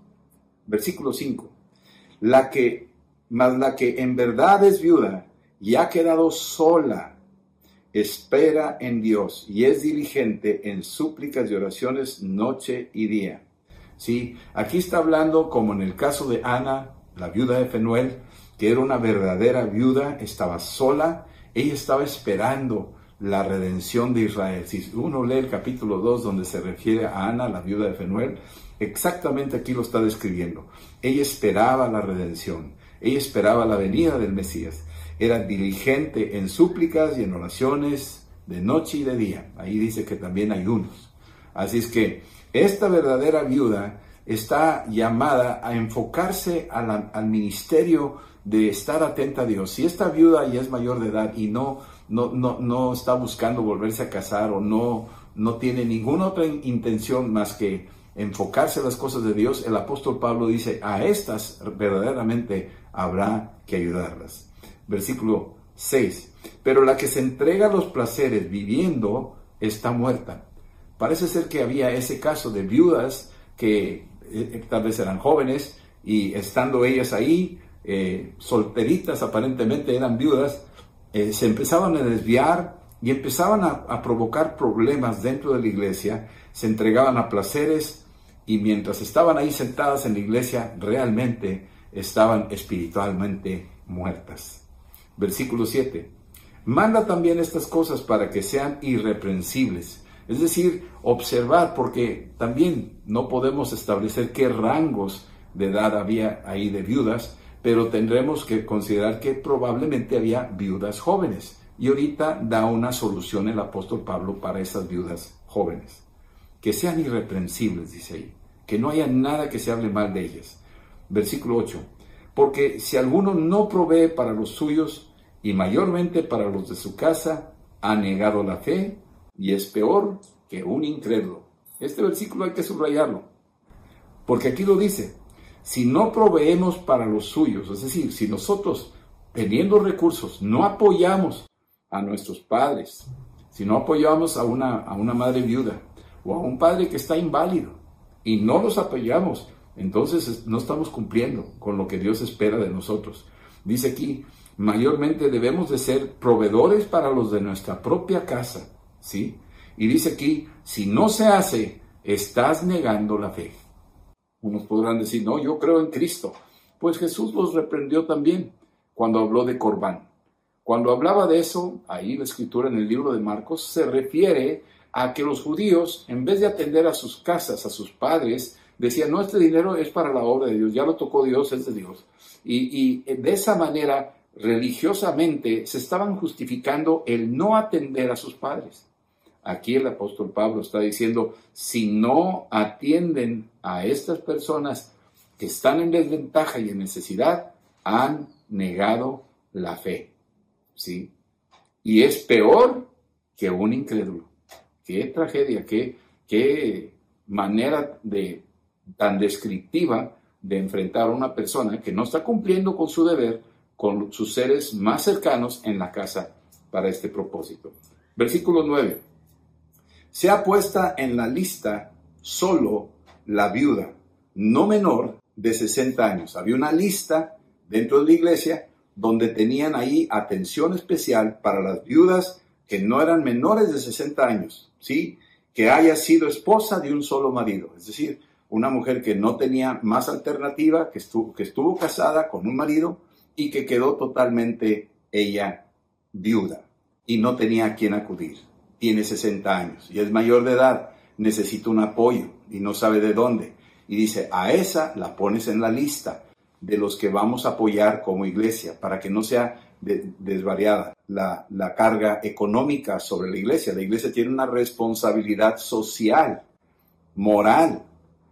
Versículo 0.65 1.11
5. 1.11 1.49
La 2.21 2.49
que, 2.49 2.87
más 3.29 3.57
la 3.57 3.75
que 3.75 4.01
en 4.01 4.15
verdad 4.15 4.63
es 4.63 4.81
viuda 4.81 5.25
y 5.59 5.75
ha 5.75 5.89
quedado 5.89 6.31
sola, 6.31 7.16
espera 8.01 8.77
en 8.79 9.01
Dios 9.01 9.45
y 9.49 9.65
es 9.65 9.81
diligente 9.81 10.69
en 10.69 10.83
súplicas 10.83 11.49
y 11.49 11.55
oraciones 11.55 12.21
noche 12.21 12.89
y 12.93 13.07
día. 13.07 13.43
Sí, 13.97 14.37
aquí 14.53 14.77
está 14.77 14.97
hablando 14.97 15.49
como 15.49 15.73
en 15.73 15.81
el 15.81 15.95
caso 15.95 16.27
de 16.27 16.41
Ana, 16.43 16.91
la 17.15 17.29
viuda 17.29 17.59
de 17.59 17.65
Fenuel, 17.65 18.17
que 18.57 18.71
era 18.71 18.79
una 18.79 18.97
verdadera 18.97 19.65
viuda, 19.65 20.17
estaba 20.21 20.59
sola, 20.59 21.25
ella 21.53 21.73
estaba 21.73 22.03
esperando 22.03 22.93
la 23.19 23.41
redención 23.43 24.13
de 24.13 24.21
Israel. 24.21 24.67
Si 24.67 24.91
uno 24.93 25.23
lee 25.23 25.37
el 25.37 25.49
capítulo 25.49 25.97
2 25.97 26.23
donde 26.23 26.45
se 26.45 26.61
refiere 26.61 27.05
a 27.05 27.27
Ana, 27.27 27.49
la 27.49 27.61
viuda 27.61 27.87
de 27.87 27.95
Fenuel, 27.95 28.37
exactamente 28.79 29.57
aquí 29.57 29.73
lo 29.73 29.81
está 29.81 29.99
describiendo. 30.01 30.67
Ella 31.01 31.23
esperaba 31.23 31.89
la 31.89 32.01
redención, 32.01 32.73
ella 33.01 33.17
esperaba 33.17 33.65
la 33.65 33.77
venida 33.77 34.19
del 34.19 34.33
Mesías. 34.33 34.83
Era 35.19 35.39
diligente 35.39 36.37
en 36.37 36.49
súplicas 36.49 37.17
y 37.17 37.23
en 37.23 37.33
oraciones 37.33 38.27
de 38.45 38.61
noche 38.61 38.99
y 38.99 39.03
de 39.03 39.17
día. 39.17 39.51
Ahí 39.57 39.77
dice 39.77 40.05
que 40.05 40.15
también 40.15 40.51
hay 40.51 40.65
unos. 40.65 41.09
Así 41.53 41.79
es 41.79 41.87
que 41.87 42.23
esta 42.53 42.87
verdadera 42.87 43.43
viuda 43.43 44.01
está 44.25 44.85
llamada 44.87 45.61
a 45.63 45.75
enfocarse 45.75 46.67
al 46.71 47.25
ministerio 47.25 48.17
de 48.43 48.69
estar 48.69 49.03
atenta 49.03 49.41
a 49.41 49.45
Dios. 49.45 49.71
Si 49.71 49.85
esta 49.85 50.09
viuda 50.09 50.47
ya 50.47 50.61
es 50.61 50.69
mayor 50.69 50.99
de 50.99 51.09
edad 51.09 51.33
y 51.35 51.47
no, 51.47 51.79
no, 52.09 52.31
no, 52.31 52.59
no 52.59 52.93
está 52.93 53.13
buscando 53.13 53.61
volverse 53.61 54.03
a 54.03 54.09
casar 54.09 54.51
o 54.51 54.61
no, 54.61 55.07
no 55.35 55.55
tiene 55.55 55.83
ninguna 55.83 56.27
otra 56.27 56.45
intención 56.45 57.31
más 57.31 57.53
que 57.53 57.89
enfocarse 58.17 58.79
a 58.79 58.83
las 58.83 58.95
cosas 58.95 59.23
de 59.23 59.33
Dios, 59.33 59.65
el 59.65 59.75
apóstol 59.75 60.17
Pablo 60.19 60.47
dice, 60.47 60.79
a 60.81 61.03
estas 61.05 61.61
verdaderamente 61.77 62.71
habrá 62.91 63.59
que 63.65 63.75
ayudarlas. 63.75 64.46
Versículo 64.87 65.55
6. 65.75 66.33
Pero 66.63 66.83
la 66.83 66.97
que 66.97 67.07
se 67.07 67.19
entrega 67.19 67.67
a 67.67 67.71
los 67.71 67.85
placeres 67.85 68.49
viviendo 68.49 69.35
está 69.59 69.91
muerta. 69.91 70.45
Parece 70.97 71.27
ser 71.27 71.47
que 71.47 71.61
había 71.61 71.91
ese 71.91 72.19
caso 72.19 72.49
de 72.49 72.63
viudas 72.63 73.31
que 73.55 74.07
eh, 74.31 74.65
tal 74.69 74.83
vez 74.83 74.99
eran 74.99 75.19
jóvenes 75.19 75.77
y 76.03 76.33
estando 76.33 76.85
ellas 76.85 77.13
ahí, 77.13 77.59
eh, 77.83 78.33
solteritas 78.37 79.21
aparentemente 79.23 79.95
eran 79.95 80.17
viudas, 80.17 80.63
eh, 81.13 81.31
se 81.33 81.45
empezaban 81.45 81.95
a 81.97 82.01
desviar 82.01 82.77
y 83.01 83.11
empezaban 83.11 83.61
a, 83.63 84.01
provocar 84.01 84.57
problemas 84.57 85.21
dentro 85.21 85.53
de 85.53 85.61
la 85.61 85.67
iglesia, 85.67 86.27
se 86.51 86.67
entregaban 86.67 87.17
a 87.17 87.29
placeres 87.29 88.05
y 88.45 88.57
mientras 88.57 89.01
estaban 89.01 89.37
ahí 89.37 89.51
sentadas 89.51 90.05
en 90.05 90.13
la 90.13 90.19
iglesia, 90.19 90.75
realmente 90.79 91.67
estaban 91.91 92.47
espiritualmente 92.49 93.69
muertas. 93.85 94.66
Versículo 95.17 95.65
7. 95.65 96.11
Manda 96.65 97.07
también 97.07 97.39
estas 97.39 97.65
cosas 97.65 98.01
para 98.01 98.29
que 98.29 98.43
sean 98.43 98.77
irreprensibles. 98.81 100.03
Es 100.27 100.41
decir, 100.41 100.89
observar, 101.01 101.73
porque 101.73 102.31
también 102.37 102.99
no 103.05 103.27
podemos 103.27 103.73
establecer 103.73 104.31
qué 104.31 104.49
rangos 104.49 105.25
de 105.53 105.67
edad 105.67 105.97
había 105.97 106.43
ahí 106.45 106.69
de 106.69 106.81
viudas, 106.81 107.37
pero 107.61 107.87
tendremos 107.87 108.45
que 108.45 108.65
considerar 108.65 109.19
que 109.19 109.33
probablemente 109.33 110.17
había 110.17 110.43
viudas 110.43 110.99
jóvenes. 110.99 111.57
Y 111.79 111.87
ahorita 111.87 112.39
da 112.43 112.65
una 112.65 112.91
solución 112.91 113.47
el 113.47 113.59
apóstol 113.59 114.01
Pablo 114.01 114.41
para 114.41 114.59
esas 114.59 114.87
viudas 114.87 115.39
jóvenes. 115.45 116.03
Que 116.59 116.73
sean 116.73 116.99
irreprensibles, 116.99 117.91
dice 117.91 118.13
ahí. 118.15 118.33
Que 118.65 118.77
no 118.77 118.89
haya 118.89 119.07
nada 119.07 119.49
que 119.49 119.59
se 119.59 119.71
hable 119.71 119.89
mal 119.89 120.13
de 120.13 120.25
ellas. 120.25 120.59
Versículo 121.07 121.57
8. 121.57 121.79
Porque 122.33 122.79
si 122.79 122.97
alguno 122.97 123.33
no 123.33 123.69
provee 123.69 124.09
para 124.09 124.33
los 124.33 124.49
suyos 124.49 125.06
y 125.41 125.53
mayormente 125.53 126.23
para 126.23 126.49
los 126.49 126.69
de 126.69 126.75
su 126.75 126.95
casa, 126.95 127.53
ha 127.81 127.95
negado 127.95 128.43
la 128.43 128.57
fe 128.57 128.97
y 129.37 129.53
es 129.53 129.67
peor 129.67 130.19
que 130.49 130.63
un 130.63 130.83
incrédulo. 130.83 131.43
Este 131.79 132.01
versículo 132.01 132.45
hay 132.45 132.51
que 132.51 132.63
subrayarlo. 132.63 133.23
Porque 134.25 134.49
aquí 134.49 134.63
lo 134.63 134.75
dice, 134.75 135.15
si 135.61 135.85
no 135.85 136.11
proveemos 136.11 136.77
para 136.77 137.05
los 137.05 137.25
suyos, 137.25 137.69
es 137.69 137.81
decir, 137.81 138.11
si 138.11 138.27
nosotros, 138.27 138.93
teniendo 139.33 139.79
recursos, 139.79 140.41
no 140.41 140.65
apoyamos 140.65 141.45
a 141.89 142.01
nuestros 142.01 142.39
padres, 142.39 143.05
si 143.49 143.65
no 143.65 143.77
apoyamos 143.77 144.37
a 144.37 144.43
una, 144.43 144.79
a 144.79 144.93
una 144.93 145.13
madre 145.13 145.41
viuda 145.41 145.81
o 146.23 146.33
a 146.33 146.39
un 146.39 146.57
padre 146.57 146.89
que 146.89 146.97
está 146.97 147.17
inválido 147.17 147.71
y 148.23 148.37
no 148.37 148.61
los 148.61 148.77
apoyamos, 148.77 149.47
entonces 149.75 150.45
no 150.47 150.57
estamos 150.57 150.89
cumpliendo 150.89 151.53
con 151.59 151.77
lo 151.77 151.87
que 151.87 151.99
Dios 151.99 152.21
espera 152.21 152.57
de 152.57 152.69
nosotros. 152.69 153.25
Dice 153.63 153.91
aquí, 153.91 154.25
mayormente 154.57 155.29
debemos 155.29 155.69
de 155.69 155.77
ser 155.77 156.13
proveedores 156.13 156.85
para 156.85 157.11
los 157.11 157.31
de 157.31 157.41
nuestra 157.41 157.81
propia 157.81 158.25
casa, 158.25 158.69
¿sí? 158.99 159.37
Y 159.77 159.87
dice 159.87 160.13
aquí, 160.13 160.47
si 160.63 160.87
no 160.87 161.07
se 161.09 161.27
hace, 161.27 161.81
estás 162.03 162.63
negando 162.63 163.17
la 163.17 163.29
fe. 163.29 163.51
Unos 164.41 164.63
podrán 164.63 164.99
decir, 164.99 165.23
no, 165.23 165.41
yo 165.41 165.59
creo 165.59 165.79
en 165.79 165.91
Cristo. 165.91 166.33
Pues 166.79 166.97
Jesús 166.97 167.33
los 167.33 167.53
reprendió 167.53 168.05
también 168.05 168.53
cuando 168.93 169.19
habló 169.19 169.45
de 169.45 169.57
Corbán. 169.57 170.09
Cuando 170.63 170.91
hablaba 170.91 171.27
de 171.27 171.39
eso, 171.39 171.81
ahí 171.87 172.17
la 172.17 172.23
escritura 172.23 172.67
en 172.69 172.77
el 172.77 172.87
libro 172.87 173.13
de 173.13 173.19
Marcos 173.19 173.63
se 173.63 173.85
refiere 173.85 174.63
a 174.91 175.13
que 175.13 175.23
los 175.23 175.41
judíos, 175.41 176.05
en 176.07 176.25
vez 176.25 176.39
de 176.39 176.47
atender 176.47 176.87
a 176.87 176.93
sus 176.93 177.17
casas, 177.17 177.65
a 177.65 177.69
sus 177.69 177.91
padres, 177.91 178.59
decían, 178.77 179.11
no, 179.11 179.21
este 179.21 179.37
dinero 179.37 179.75
es 179.75 179.89
para 179.89 180.13
la 180.13 180.23
obra 180.23 180.47
de 180.47 180.57
Dios, 180.57 180.73
ya 180.73 180.83
lo 180.83 180.95
tocó 180.95 181.23
Dios, 181.23 181.51
es 181.53 181.65
de 181.67 181.73
Dios. 181.73 182.05
Y, 182.43 183.03
y 183.07 183.15
de 183.15 183.31
esa 183.31 183.55
manera, 183.55 184.16
religiosamente, 184.39 185.65
se 185.65 185.77
estaban 185.77 186.15
justificando 186.15 187.03
el 187.05 187.35
no 187.35 187.55
atender 187.55 188.11
a 188.11 188.15
sus 188.15 188.33
padres. 188.33 188.85
Aquí 189.43 189.75
el 189.75 189.87
apóstol 189.87 190.31
Pablo 190.31 190.61
está 190.61 190.79
diciendo, 190.79 191.35
si 191.53 191.87
no 191.87 192.47
atienden 192.51 193.49
a 193.61 193.85
estas 193.85 194.19
personas 194.19 194.93
que 195.37 195.45
están 195.45 195.79
en 195.79 195.91
desventaja 195.91 196.59
y 196.59 196.69
en 196.69 196.79
necesidad, 196.79 197.53
han 197.83 198.27
negado 198.49 199.23
la 199.53 199.75
fe. 199.77 200.11
¿Sí? 200.75 201.11
Y 201.83 202.03
es 202.03 202.17
peor 202.19 202.87
que 203.35 203.49
un 203.49 203.71
incrédulo. 203.73 204.25
Qué 204.83 205.05
tragedia, 205.05 205.65
qué, 205.65 205.97
qué 206.27 206.93
manera 207.27 207.99
de, 208.03 208.43
tan 208.95 209.17
descriptiva 209.17 210.15
de 210.41 210.57
enfrentar 210.57 211.03
a 211.03 211.11
una 211.11 211.33
persona 211.33 211.81
que 211.81 211.91
no 211.91 212.03
está 212.03 212.23
cumpliendo 212.23 212.75
con 212.75 212.87
su 212.89 213.05
deber 213.05 213.41
con 213.77 214.11
sus 214.11 214.33
seres 214.33 214.73
más 214.73 215.03
cercanos 215.03 215.61
en 215.63 215.79
la 215.79 215.91
casa 215.91 216.35
para 216.69 216.89
este 216.89 217.07
propósito. 217.07 217.71
Versículo 218.15 218.63
9 218.63 219.07
ha 220.27 220.43
puesta 220.43 220.95
en 220.97 221.15
la 221.15 221.27
lista 221.27 221.91
solo 222.21 222.89
la 223.27 223.49
viuda, 223.49 223.93
no 224.33 224.65
menor 224.65 225.19
de 225.35 225.53
60 225.53 226.03
años. 226.03 226.35
Había 226.35 226.55
una 226.55 226.71
lista 226.71 227.37
dentro 227.69 227.99
de 227.99 228.05
la 228.05 228.11
iglesia 228.13 228.67
donde 228.95 229.27
tenían 229.27 229.75
ahí 229.75 230.07
atención 230.09 230.73
especial 230.73 231.39
para 231.39 231.61
las 231.61 231.83
viudas 231.83 232.41
que 232.67 232.79
no 232.79 232.99
eran 232.99 233.23
menores 233.23 233.71
de 233.71 233.79
60 233.79 234.25
años, 234.25 234.71
¿sí? 234.79 235.19
Que 235.53 235.69
haya 235.69 235.95
sido 235.95 236.27
esposa 236.27 236.79
de 236.79 236.91
un 236.91 237.03
solo 237.03 237.31
marido, 237.31 237.69
es 237.77 237.85
decir, 237.85 238.19
una 238.49 238.69
mujer 238.69 239.03
que 239.03 239.13
no 239.13 239.35
tenía 239.35 239.79
más 239.83 240.09
alternativa, 240.09 240.89
que 240.89 240.97
estuvo 240.97 241.77
casada 241.77 242.27
con 242.27 242.47
un 242.47 242.55
marido 242.55 242.97
y 243.37 243.51
que 243.51 243.65
quedó 243.65 243.95
totalmente 243.95 244.89
ella 245.11 245.67
viuda 246.11 246.65
y 247.05 247.19
no 247.19 247.37
tenía 247.37 247.67
a 247.67 247.75
quien 247.75 247.93
acudir 247.93 248.39
tiene 248.79 249.03
60 249.03 249.57
años 249.57 249.89
y 249.91 249.99
es 249.99 250.11
mayor 250.11 250.43
de 250.43 250.53
edad, 250.53 250.89
necesita 251.17 251.69
un 251.69 251.79
apoyo 251.79 252.25
y 252.49 252.59
no 252.59 252.73
sabe 252.73 252.99
de 252.99 253.13
dónde. 253.13 253.53
Y 253.87 253.95
dice, 253.95 254.27
a 254.31 254.51
esa 254.51 254.93
la 254.95 255.15
pones 255.15 255.47
en 255.47 255.61
la 255.61 255.71
lista 255.71 256.23
de 256.59 256.77
los 256.77 256.97
que 256.97 257.09
vamos 257.09 257.45
a 257.45 257.49
apoyar 257.49 258.01
como 258.01 258.25
iglesia 258.25 258.79
para 258.79 258.99
que 258.99 259.09
no 259.09 259.23
sea 259.23 259.61
desvariada 259.79 260.93
la, 261.07 261.45
la 261.51 261.73
carga 261.75 262.19
económica 262.23 262.99
sobre 262.99 263.29
la 263.29 263.37
iglesia. 263.37 263.73
La 263.73 263.83
iglesia 263.83 264.11
tiene 264.11 264.31
una 264.31 264.45
responsabilidad 264.45 265.57
social, 265.57 266.41
moral, 267.15 267.83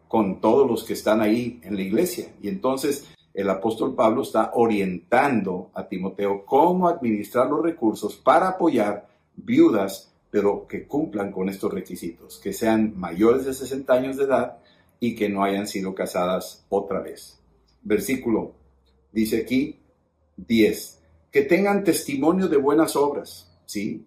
con 0.07 0.41
todos 0.41 0.69
los 0.69 0.83
que 0.83 0.93
están 0.93 1.21
ahí 1.21 1.59
en 1.63 1.75
la 1.75 1.81
iglesia. 1.81 2.27
Y 2.41 2.49
entonces 2.49 3.07
el 3.35 3.49
apóstol 3.49 3.93
Pablo 3.93 4.21
está 4.21 4.51
orientando 4.55 5.69
a 5.73 5.87
Timoteo 5.87 6.45
cómo 6.45 6.87
administrar 6.87 7.49
los 7.49 7.61
recursos 7.61 8.15
para 8.15 8.49
apoyar 8.49 9.07
viudas 9.35 10.15
pero 10.35 10.67
que 10.67 10.85
cumplan 10.85 11.31
con 11.31 11.47
estos 11.47 11.73
requisitos, 11.73 12.41
que 12.43 12.51
sean 12.51 12.91
mayores 12.97 13.45
de 13.45 13.53
60 13.53 13.93
años 13.93 14.17
de 14.17 14.25
edad 14.25 14.57
y 14.99 15.15
que 15.15 15.29
no 15.29 15.45
hayan 15.45 15.65
sido 15.65 15.95
casadas 15.95 16.65
otra 16.67 16.99
vez. 16.99 17.39
Versículo, 17.83 18.51
dice 19.13 19.43
aquí 19.43 19.79
10, 20.35 21.01
que 21.31 21.43
tengan 21.43 21.85
testimonio 21.85 22.49
de 22.49 22.57
buenas 22.57 22.97
obras, 22.97 23.49
¿sí? 23.65 24.05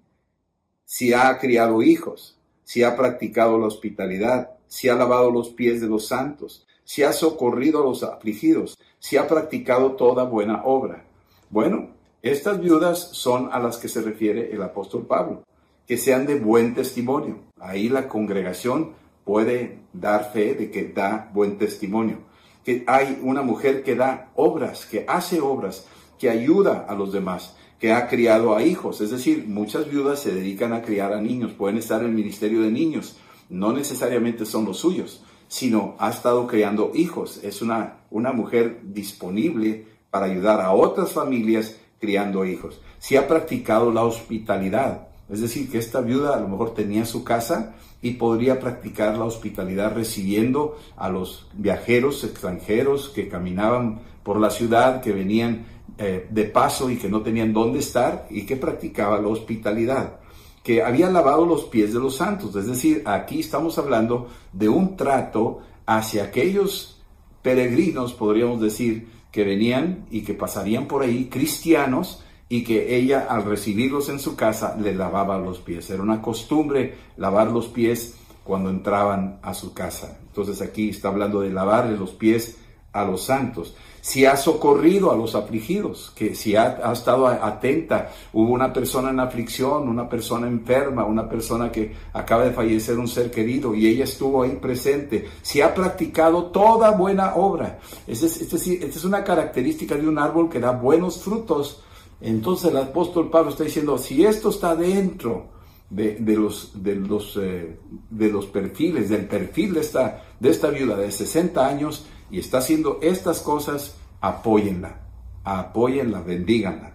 Si 0.85 1.15
ha 1.15 1.39
criado 1.39 1.81
hijos, 1.81 2.39
si 2.63 2.83
ha 2.83 2.95
practicado 2.95 3.59
la 3.59 3.69
hospitalidad, 3.69 4.51
si 4.67 4.91
ha 4.91 4.95
lavado 4.97 5.31
los 5.31 5.49
pies 5.49 5.81
de 5.81 5.87
los 5.87 6.09
santos, 6.09 6.67
si 6.85 7.05
ha 7.05 7.15
socorrido 7.15 7.81
a 7.81 7.85
los 7.85 8.03
afligidos, 8.03 8.79
si 8.99 9.17
ha 9.17 9.27
practicado 9.27 9.93
toda 9.93 10.25
buena 10.25 10.63
obra. 10.65 11.05
Bueno, 11.51 11.91
estas 12.23 12.61
viudas 12.61 12.99
son 13.13 13.51
a 13.53 13.59
las 13.59 13.79
que 13.79 13.89
se 13.89 14.03
refiere 14.03 14.53
el 14.53 14.63
apóstol 14.63 15.07
Pablo 15.07 15.43
que 15.89 15.97
sean 15.97 16.27
de 16.27 16.39
buen 16.39 16.75
testimonio. 16.75 17.39
Ahí 17.59 17.89
la 17.89 18.09
congregación 18.09 18.93
puede 19.25 19.79
dar 19.95 20.33
fe 20.33 20.55
de 20.55 20.71
que 20.71 20.85
da 20.85 21.31
buen 21.33 21.57
testimonio. 21.57 22.19
Que 22.63 22.85
hay 22.87 23.19
una 23.23 23.41
mujer 23.41 23.83
que 23.83 23.97
da 23.97 24.31
obras, 24.37 24.85
que 24.85 25.07
hace 25.09 25.41
obras, 25.41 25.87
que 26.19 26.29
ayuda 26.29 26.85
a 26.87 26.95
los 26.95 27.11
demás, 27.11 27.57
que 27.81 27.93
ha 27.93 28.07
criado 28.07 28.55
a 28.55 28.63
hijos. 28.63 29.01
Es 29.01 29.11
decir, 29.11 29.47
muchas 29.49 29.91
viudas 29.91 30.21
se 30.21 30.35
dedican 30.35 30.75
a 30.75 30.83
criar 30.83 31.15
a 31.15 31.23
niños, 31.23 31.55
pueden 31.55 31.79
estar 31.79 32.03
en 32.03 32.09
el 32.09 32.15
ministerio 32.15 32.61
de 32.61 32.71
niños. 32.71 33.17
No 33.49 33.73
necesariamente 33.73 34.45
son 34.45 34.67
los 34.67 34.77
suyos, 34.77 35.25
sino 35.49 35.97
ha 35.99 36.11
estado 36.11 36.47
criando 36.47 36.93
hijos. 36.95 37.41
Es 37.43 37.63
una, 37.63 38.01
una 38.11 38.33
mujer 38.33 38.81
disponible 38.85 39.87
para 40.11 40.27
ayudar 40.27 40.61
a 40.61 40.73
otras 40.73 41.13
familias 41.13 41.77
criando 41.99 42.45
hijos. 42.45 42.81
Si 42.99 43.17
ha 43.17 43.27
practicado 43.27 43.93
la 43.93 44.05
hospitalidad, 44.05 45.09
es 45.29 45.41
decir, 45.41 45.71
que 45.71 45.79
esta 45.79 46.01
viuda 46.01 46.37
a 46.37 46.41
lo 46.41 46.49
mejor 46.49 46.75
tenía 46.75 47.05
su 47.05 47.25
casa 47.25 47.75
y 48.01 48.13
podría 48.13 48.61
practicar 48.61 49.19
la 49.19 49.25
hospitalidad 49.25 49.95
recibiendo 49.95 50.79
a 50.97 51.09
los 51.09 51.49
viajeros 51.55 52.23
extranjeros 52.25 53.09
que 53.09 53.29
caminaban 53.29 54.01
por 54.23 54.39
la 54.39 54.51
ciudad, 54.51 55.01
que 55.01 55.13
venían 55.13 55.67
eh, 55.99 56.27
de 56.31 56.45
paso 56.45 56.91
y 56.91 56.97
que 56.97 57.09
no 57.09 57.23
tenían 57.23 57.53
dónde 57.53 57.81
estar 57.81 58.27
y 58.31 58.47
que 58.47 58.57
practicaba 58.57 59.21
la 59.21 59.29
hospitalidad 59.29 60.21
que 60.69 60.83
había 60.83 61.09
lavado 61.09 61.47
los 61.47 61.65
pies 61.65 61.95
de 61.95 61.99
los 61.99 62.17
santos. 62.17 62.55
Es 62.55 62.67
decir, 62.67 63.03
aquí 63.07 63.41
estamos 63.41 63.79
hablando 63.79 64.29
de 64.53 64.69
un 64.69 64.99
trato 64.99 65.61
hacia 65.87 66.25
aquellos 66.25 67.01
peregrinos, 67.41 68.13
podríamos 68.13 68.61
decir, 68.61 69.09
que 69.33 69.45
venían 69.45 70.05
y 70.11 70.21
que 70.25 70.35
pasarían 70.35 70.87
por 70.87 71.03
ahí, 71.03 71.31
cristianos, 71.31 72.23
y 72.51 72.65
que 72.65 72.97
ella 72.97 73.29
al 73.31 73.47
recibirlos 73.47 74.11
en 74.11 74.19
su 74.19 74.37
casa 74.37 74.77
le 74.79 74.95
lavaba 74.95 75.39
los 75.39 75.59
pies. 75.59 75.89
Era 75.89 76.03
una 76.03 76.21
costumbre 76.21 76.97
lavar 77.17 77.51
los 77.51 77.69
pies 77.69 78.17
cuando 78.45 78.69
entraban 78.69 79.39
a 79.41 79.55
su 79.55 79.73
casa. 79.73 80.19
Entonces 80.21 80.61
aquí 80.61 80.91
está 80.91 81.09
hablando 81.09 81.41
de 81.41 81.49
lavarle 81.49 81.97
los 81.97 82.11
pies 82.11 82.59
a 82.93 83.07
los 83.07 83.25
santos. 83.25 83.75
Si 84.01 84.25
ha 84.25 84.37
socorrido 84.37 85.13
a 85.13 85.17
los 85.17 85.35
afligidos, 85.35 86.13
que 86.15 86.35
si 86.35 86.57
ha, 86.57 86.79
ha, 86.83 86.93
estado 86.93 87.27
atenta, 87.27 88.11
hubo 88.33 88.53
una 88.53 88.73
persona 88.73 89.11
en 89.11 89.21
aflicción, 89.21 89.89
una 89.89 90.09
persona 90.09 90.47
enferma, 90.47 91.05
una 91.05 91.29
persona 91.29 91.71
que 91.71 91.95
acaba 92.13 92.45
de 92.45 92.53
fallecer 92.53 92.99
un 92.99 93.09
ser 93.09 93.31
querido 93.31 93.75
y 93.75 93.87
ella 93.87 94.05
estuvo 94.05 94.43
ahí 94.43 94.59
presente, 94.61 95.27
si 95.43 95.61
ha 95.61 95.75
practicado 95.75 96.47
toda 96.47 96.91
buena 96.93 97.35
obra. 97.35 97.79
Esta 98.07 98.27
es, 98.27 98.41
es, 98.41 98.67
es 98.67 99.05
una 99.05 99.25
característica 99.25 99.95
de 99.95 100.09
un 100.09 100.19
árbol 100.19 100.49
que 100.49 100.61
da 100.61 100.73
buenos 100.73 101.23
frutos. 101.23 101.83
Entonces 102.21 102.71
el 102.71 102.77
apóstol 102.77 103.31
Pablo 103.31 103.51
está 103.51 103.65
diciendo, 103.65 103.99
si 103.99 104.25
esto 104.25 104.51
está 104.51 104.75
dentro 104.75 105.59
de, 105.91 106.19
los, 106.37 106.73
de, 106.75 106.95
los, 106.97 107.39
eh, 107.41 107.79
de 108.11 108.29
los 108.29 108.47
perfiles, 108.47 109.09
del 109.09 109.27
perfil 109.27 109.75
de 109.75 109.81
esta, 109.81 110.23
de 110.39 110.51
esta 110.51 110.71
viuda 110.71 110.97
de 110.97 111.11
60 111.11 111.67
años 111.67 112.07
y 112.31 112.39
está 112.39 112.59
haciendo 112.59 112.99
estas 113.03 113.41
cosas, 113.41 113.97
apóyenla, 114.21 115.01
apóyenla, 115.45 116.21
bendíganla. 116.21 116.93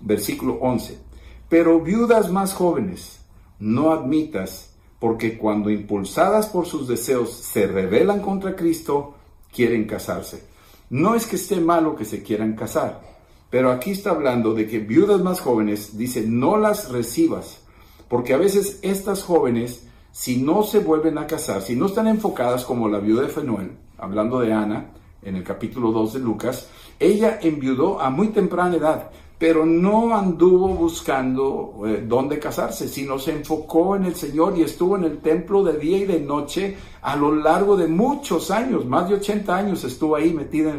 Versículo 0.00 0.54
11. 0.60 0.98
Pero 1.48 1.80
viudas 1.80 2.30
más 2.30 2.52
jóvenes, 2.52 3.20
no 3.58 3.92
admitas, 3.92 4.74
porque 4.98 5.38
cuando 5.38 5.70
impulsadas 5.70 6.46
por 6.46 6.66
sus 6.66 6.88
deseos 6.88 7.30
se 7.32 7.66
rebelan 7.66 8.20
contra 8.20 8.56
Cristo, 8.56 9.14
quieren 9.52 9.86
casarse. 9.86 10.44
No 10.90 11.14
es 11.14 11.26
que 11.26 11.36
esté 11.36 11.60
malo 11.60 11.96
que 11.96 12.04
se 12.04 12.22
quieran 12.22 12.54
casar, 12.54 13.00
pero 13.50 13.70
aquí 13.70 13.90
está 13.90 14.10
hablando 14.10 14.54
de 14.54 14.66
que 14.66 14.78
viudas 14.78 15.20
más 15.20 15.40
jóvenes, 15.40 15.96
dice, 15.96 16.22
no 16.26 16.56
las 16.56 16.90
recibas, 16.90 17.60
porque 18.08 18.34
a 18.34 18.38
veces 18.38 18.78
estas 18.82 19.22
jóvenes, 19.22 19.86
si 20.12 20.36
no 20.36 20.62
se 20.62 20.78
vuelven 20.78 21.18
a 21.18 21.26
casar, 21.26 21.62
si 21.62 21.74
no 21.74 21.86
están 21.86 22.06
enfocadas 22.06 22.64
como 22.64 22.88
la 22.88 22.98
viuda 22.98 23.22
de 23.22 23.28
Fenuel, 23.28 23.72
hablando 23.98 24.40
de 24.40 24.52
Ana, 24.52 24.92
en 25.22 25.36
el 25.36 25.42
capítulo 25.42 25.92
2 25.92 26.14
de 26.14 26.18
Lucas, 26.20 26.68
ella 26.98 27.38
enviudó 27.42 28.00
a 28.00 28.10
muy 28.10 28.28
temprana 28.28 28.76
edad, 28.76 29.10
pero 29.38 29.66
no 29.66 30.16
anduvo 30.16 30.68
buscando 30.68 31.82
eh, 31.86 32.04
dónde 32.06 32.38
casarse, 32.38 32.88
sino 32.88 33.18
se 33.18 33.32
enfocó 33.32 33.96
en 33.96 34.04
el 34.04 34.14
Señor 34.14 34.56
y 34.56 34.62
estuvo 34.62 34.96
en 34.96 35.04
el 35.04 35.18
templo 35.18 35.62
de 35.62 35.78
día 35.78 35.98
y 35.98 36.04
de 36.04 36.20
noche 36.20 36.76
a 37.02 37.16
lo 37.16 37.34
largo 37.34 37.76
de 37.76 37.86
muchos 37.86 38.50
años, 38.50 38.86
más 38.86 39.08
de 39.08 39.16
80 39.16 39.56
años 39.56 39.84
estuvo 39.84 40.16
ahí 40.16 40.32
metida 40.32 40.74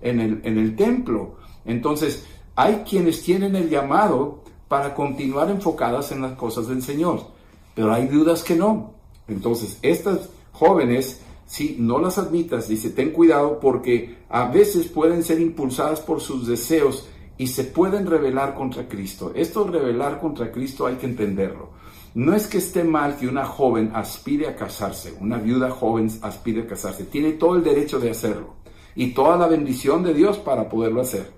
en, 0.00 0.20
el, 0.20 0.40
en 0.42 0.58
el 0.58 0.74
templo. 0.74 1.36
Entonces, 1.64 2.26
hay 2.56 2.82
quienes 2.88 3.22
tienen 3.22 3.54
el 3.54 3.68
llamado 3.68 4.42
para 4.66 4.94
continuar 4.94 5.50
enfocadas 5.50 6.12
en 6.12 6.22
las 6.22 6.32
cosas 6.32 6.68
del 6.68 6.82
Señor. 6.82 7.20
Pero 7.74 7.92
hay 7.92 8.06
viudas 8.06 8.42
que 8.42 8.56
no. 8.56 8.92
Entonces, 9.28 9.78
estas 9.82 10.30
jóvenes, 10.52 11.22
si 11.50 11.76
no 11.80 11.98
las 11.98 12.18
admitas, 12.18 12.68
dice, 12.68 12.90
ten 12.90 13.10
cuidado 13.10 13.58
porque 13.58 14.18
a 14.28 14.46
veces 14.46 14.86
pueden 14.86 15.24
ser 15.24 15.40
impulsadas 15.40 16.00
por 16.00 16.20
sus 16.20 16.46
deseos 16.46 17.08
y 17.38 17.48
se 17.48 17.64
pueden 17.64 18.06
rebelar 18.06 18.54
contra 18.54 18.88
Cristo. 18.88 19.32
Esto 19.34 19.64
rebelar 19.64 20.20
contra 20.20 20.52
Cristo 20.52 20.86
hay 20.86 20.94
que 20.94 21.06
entenderlo. 21.06 21.70
No 22.14 22.34
es 22.34 22.46
que 22.46 22.58
esté 22.58 22.84
mal 22.84 23.16
que 23.16 23.26
una 23.26 23.46
joven 23.46 23.90
aspire 23.94 24.46
a 24.46 24.54
casarse, 24.54 25.14
una 25.20 25.38
viuda 25.38 25.70
joven 25.70 26.10
aspire 26.22 26.62
a 26.62 26.66
casarse. 26.66 27.04
Tiene 27.04 27.32
todo 27.32 27.56
el 27.56 27.64
derecho 27.64 27.98
de 27.98 28.10
hacerlo 28.10 28.54
y 28.94 29.12
toda 29.12 29.36
la 29.36 29.48
bendición 29.48 30.02
de 30.02 30.14
Dios 30.14 30.38
para 30.38 30.68
poderlo 30.68 31.00
hacer. 31.00 31.32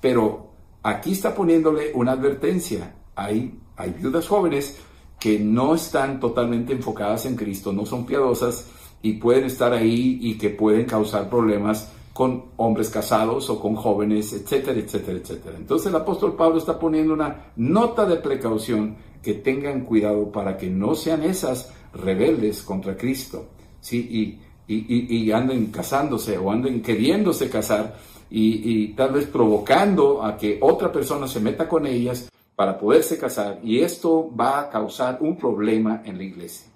Pero 0.00 0.46
Aquí 0.86 1.10
está 1.10 1.34
poniéndole 1.34 1.90
una 1.94 2.12
advertencia. 2.12 2.94
Hay, 3.16 3.58
hay 3.76 3.90
viudas 3.90 4.28
jóvenes 4.28 4.78
que 5.18 5.36
no 5.40 5.74
están 5.74 6.20
totalmente 6.20 6.74
enfocadas 6.74 7.26
en 7.26 7.34
Cristo, 7.34 7.72
no 7.72 7.84
son 7.84 8.06
piadosas 8.06 8.68
y 9.06 9.12
pueden 9.12 9.44
estar 9.44 9.72
ahí 9.72 10.18
y 10.20 10.36
que 10.36 10.50
pueden 10.50 10.84
causar 10.84 11.30
problemas 11.30 11.92
con 12.12 12.46
hombres 12.56 12.90
casados 12.90 13.48
o 13.50 13.60
con 13.60 13.76
jóvenes, 13.76 14.32
etcétera, 14.32 14.80
etcétera, 14.80 15.18
etcétera. 15.18 15.56
Entonces 15.56 15.86
el 15.86 15.94
apóstol 15.94 16.34
Pablo 16.34 16.58
está 16.58 16.76
poniendo 16.76 17.14
una 17.14 17.52
nota 17.54 18.04
de 18.04 18.16
precaución 18.16 18.96
que 19.22 19.34
tengan 19.34 19.84
cuidado 19.84 20.32
para 20.32 20.56
que 20.56 20.68
no 20.68 20.96
sean 20.96 21.22
esas 21.22 21.72
rebeldes 21.92 22.62
contra 22.62 22.96
Cristo, 22.96 23.46
¿sí? 23.80 24.40
Y, 24.66 24.74
y, 24.74 25.16
y 25.16 25.30
anden 25.30 25.66
casándose 25.66 26.36
o 26.36 26.50
anden 26.50 26.82
queriéndose 26.82 27.48
casar 27.48 27.94
y, 28.28 28.88
tal 28.94 29.12
vez 29.12 29.26
provocando 29.26 30.24
a 30.24 30.36
que 30.36 30.58
otra 30.60 30.90
persona 30.90 31.28
se 31.28 31.38
meta 31.38 31.68
con 31.68 31.86
ellas 31.86 32.28
para 32.56 32.76
poderse 32.76 33.18
casar 33.18 33.60
y 33.62 33.78
esto 33.78 34.34
va 34.34 34.62
a 34.62 34.68
causar 34.68 35.18
un 35.20 35.36
problema 35.36 36.02
en 36.04 36.18
la 36.18 36.24
iglesia. 36.24 36.66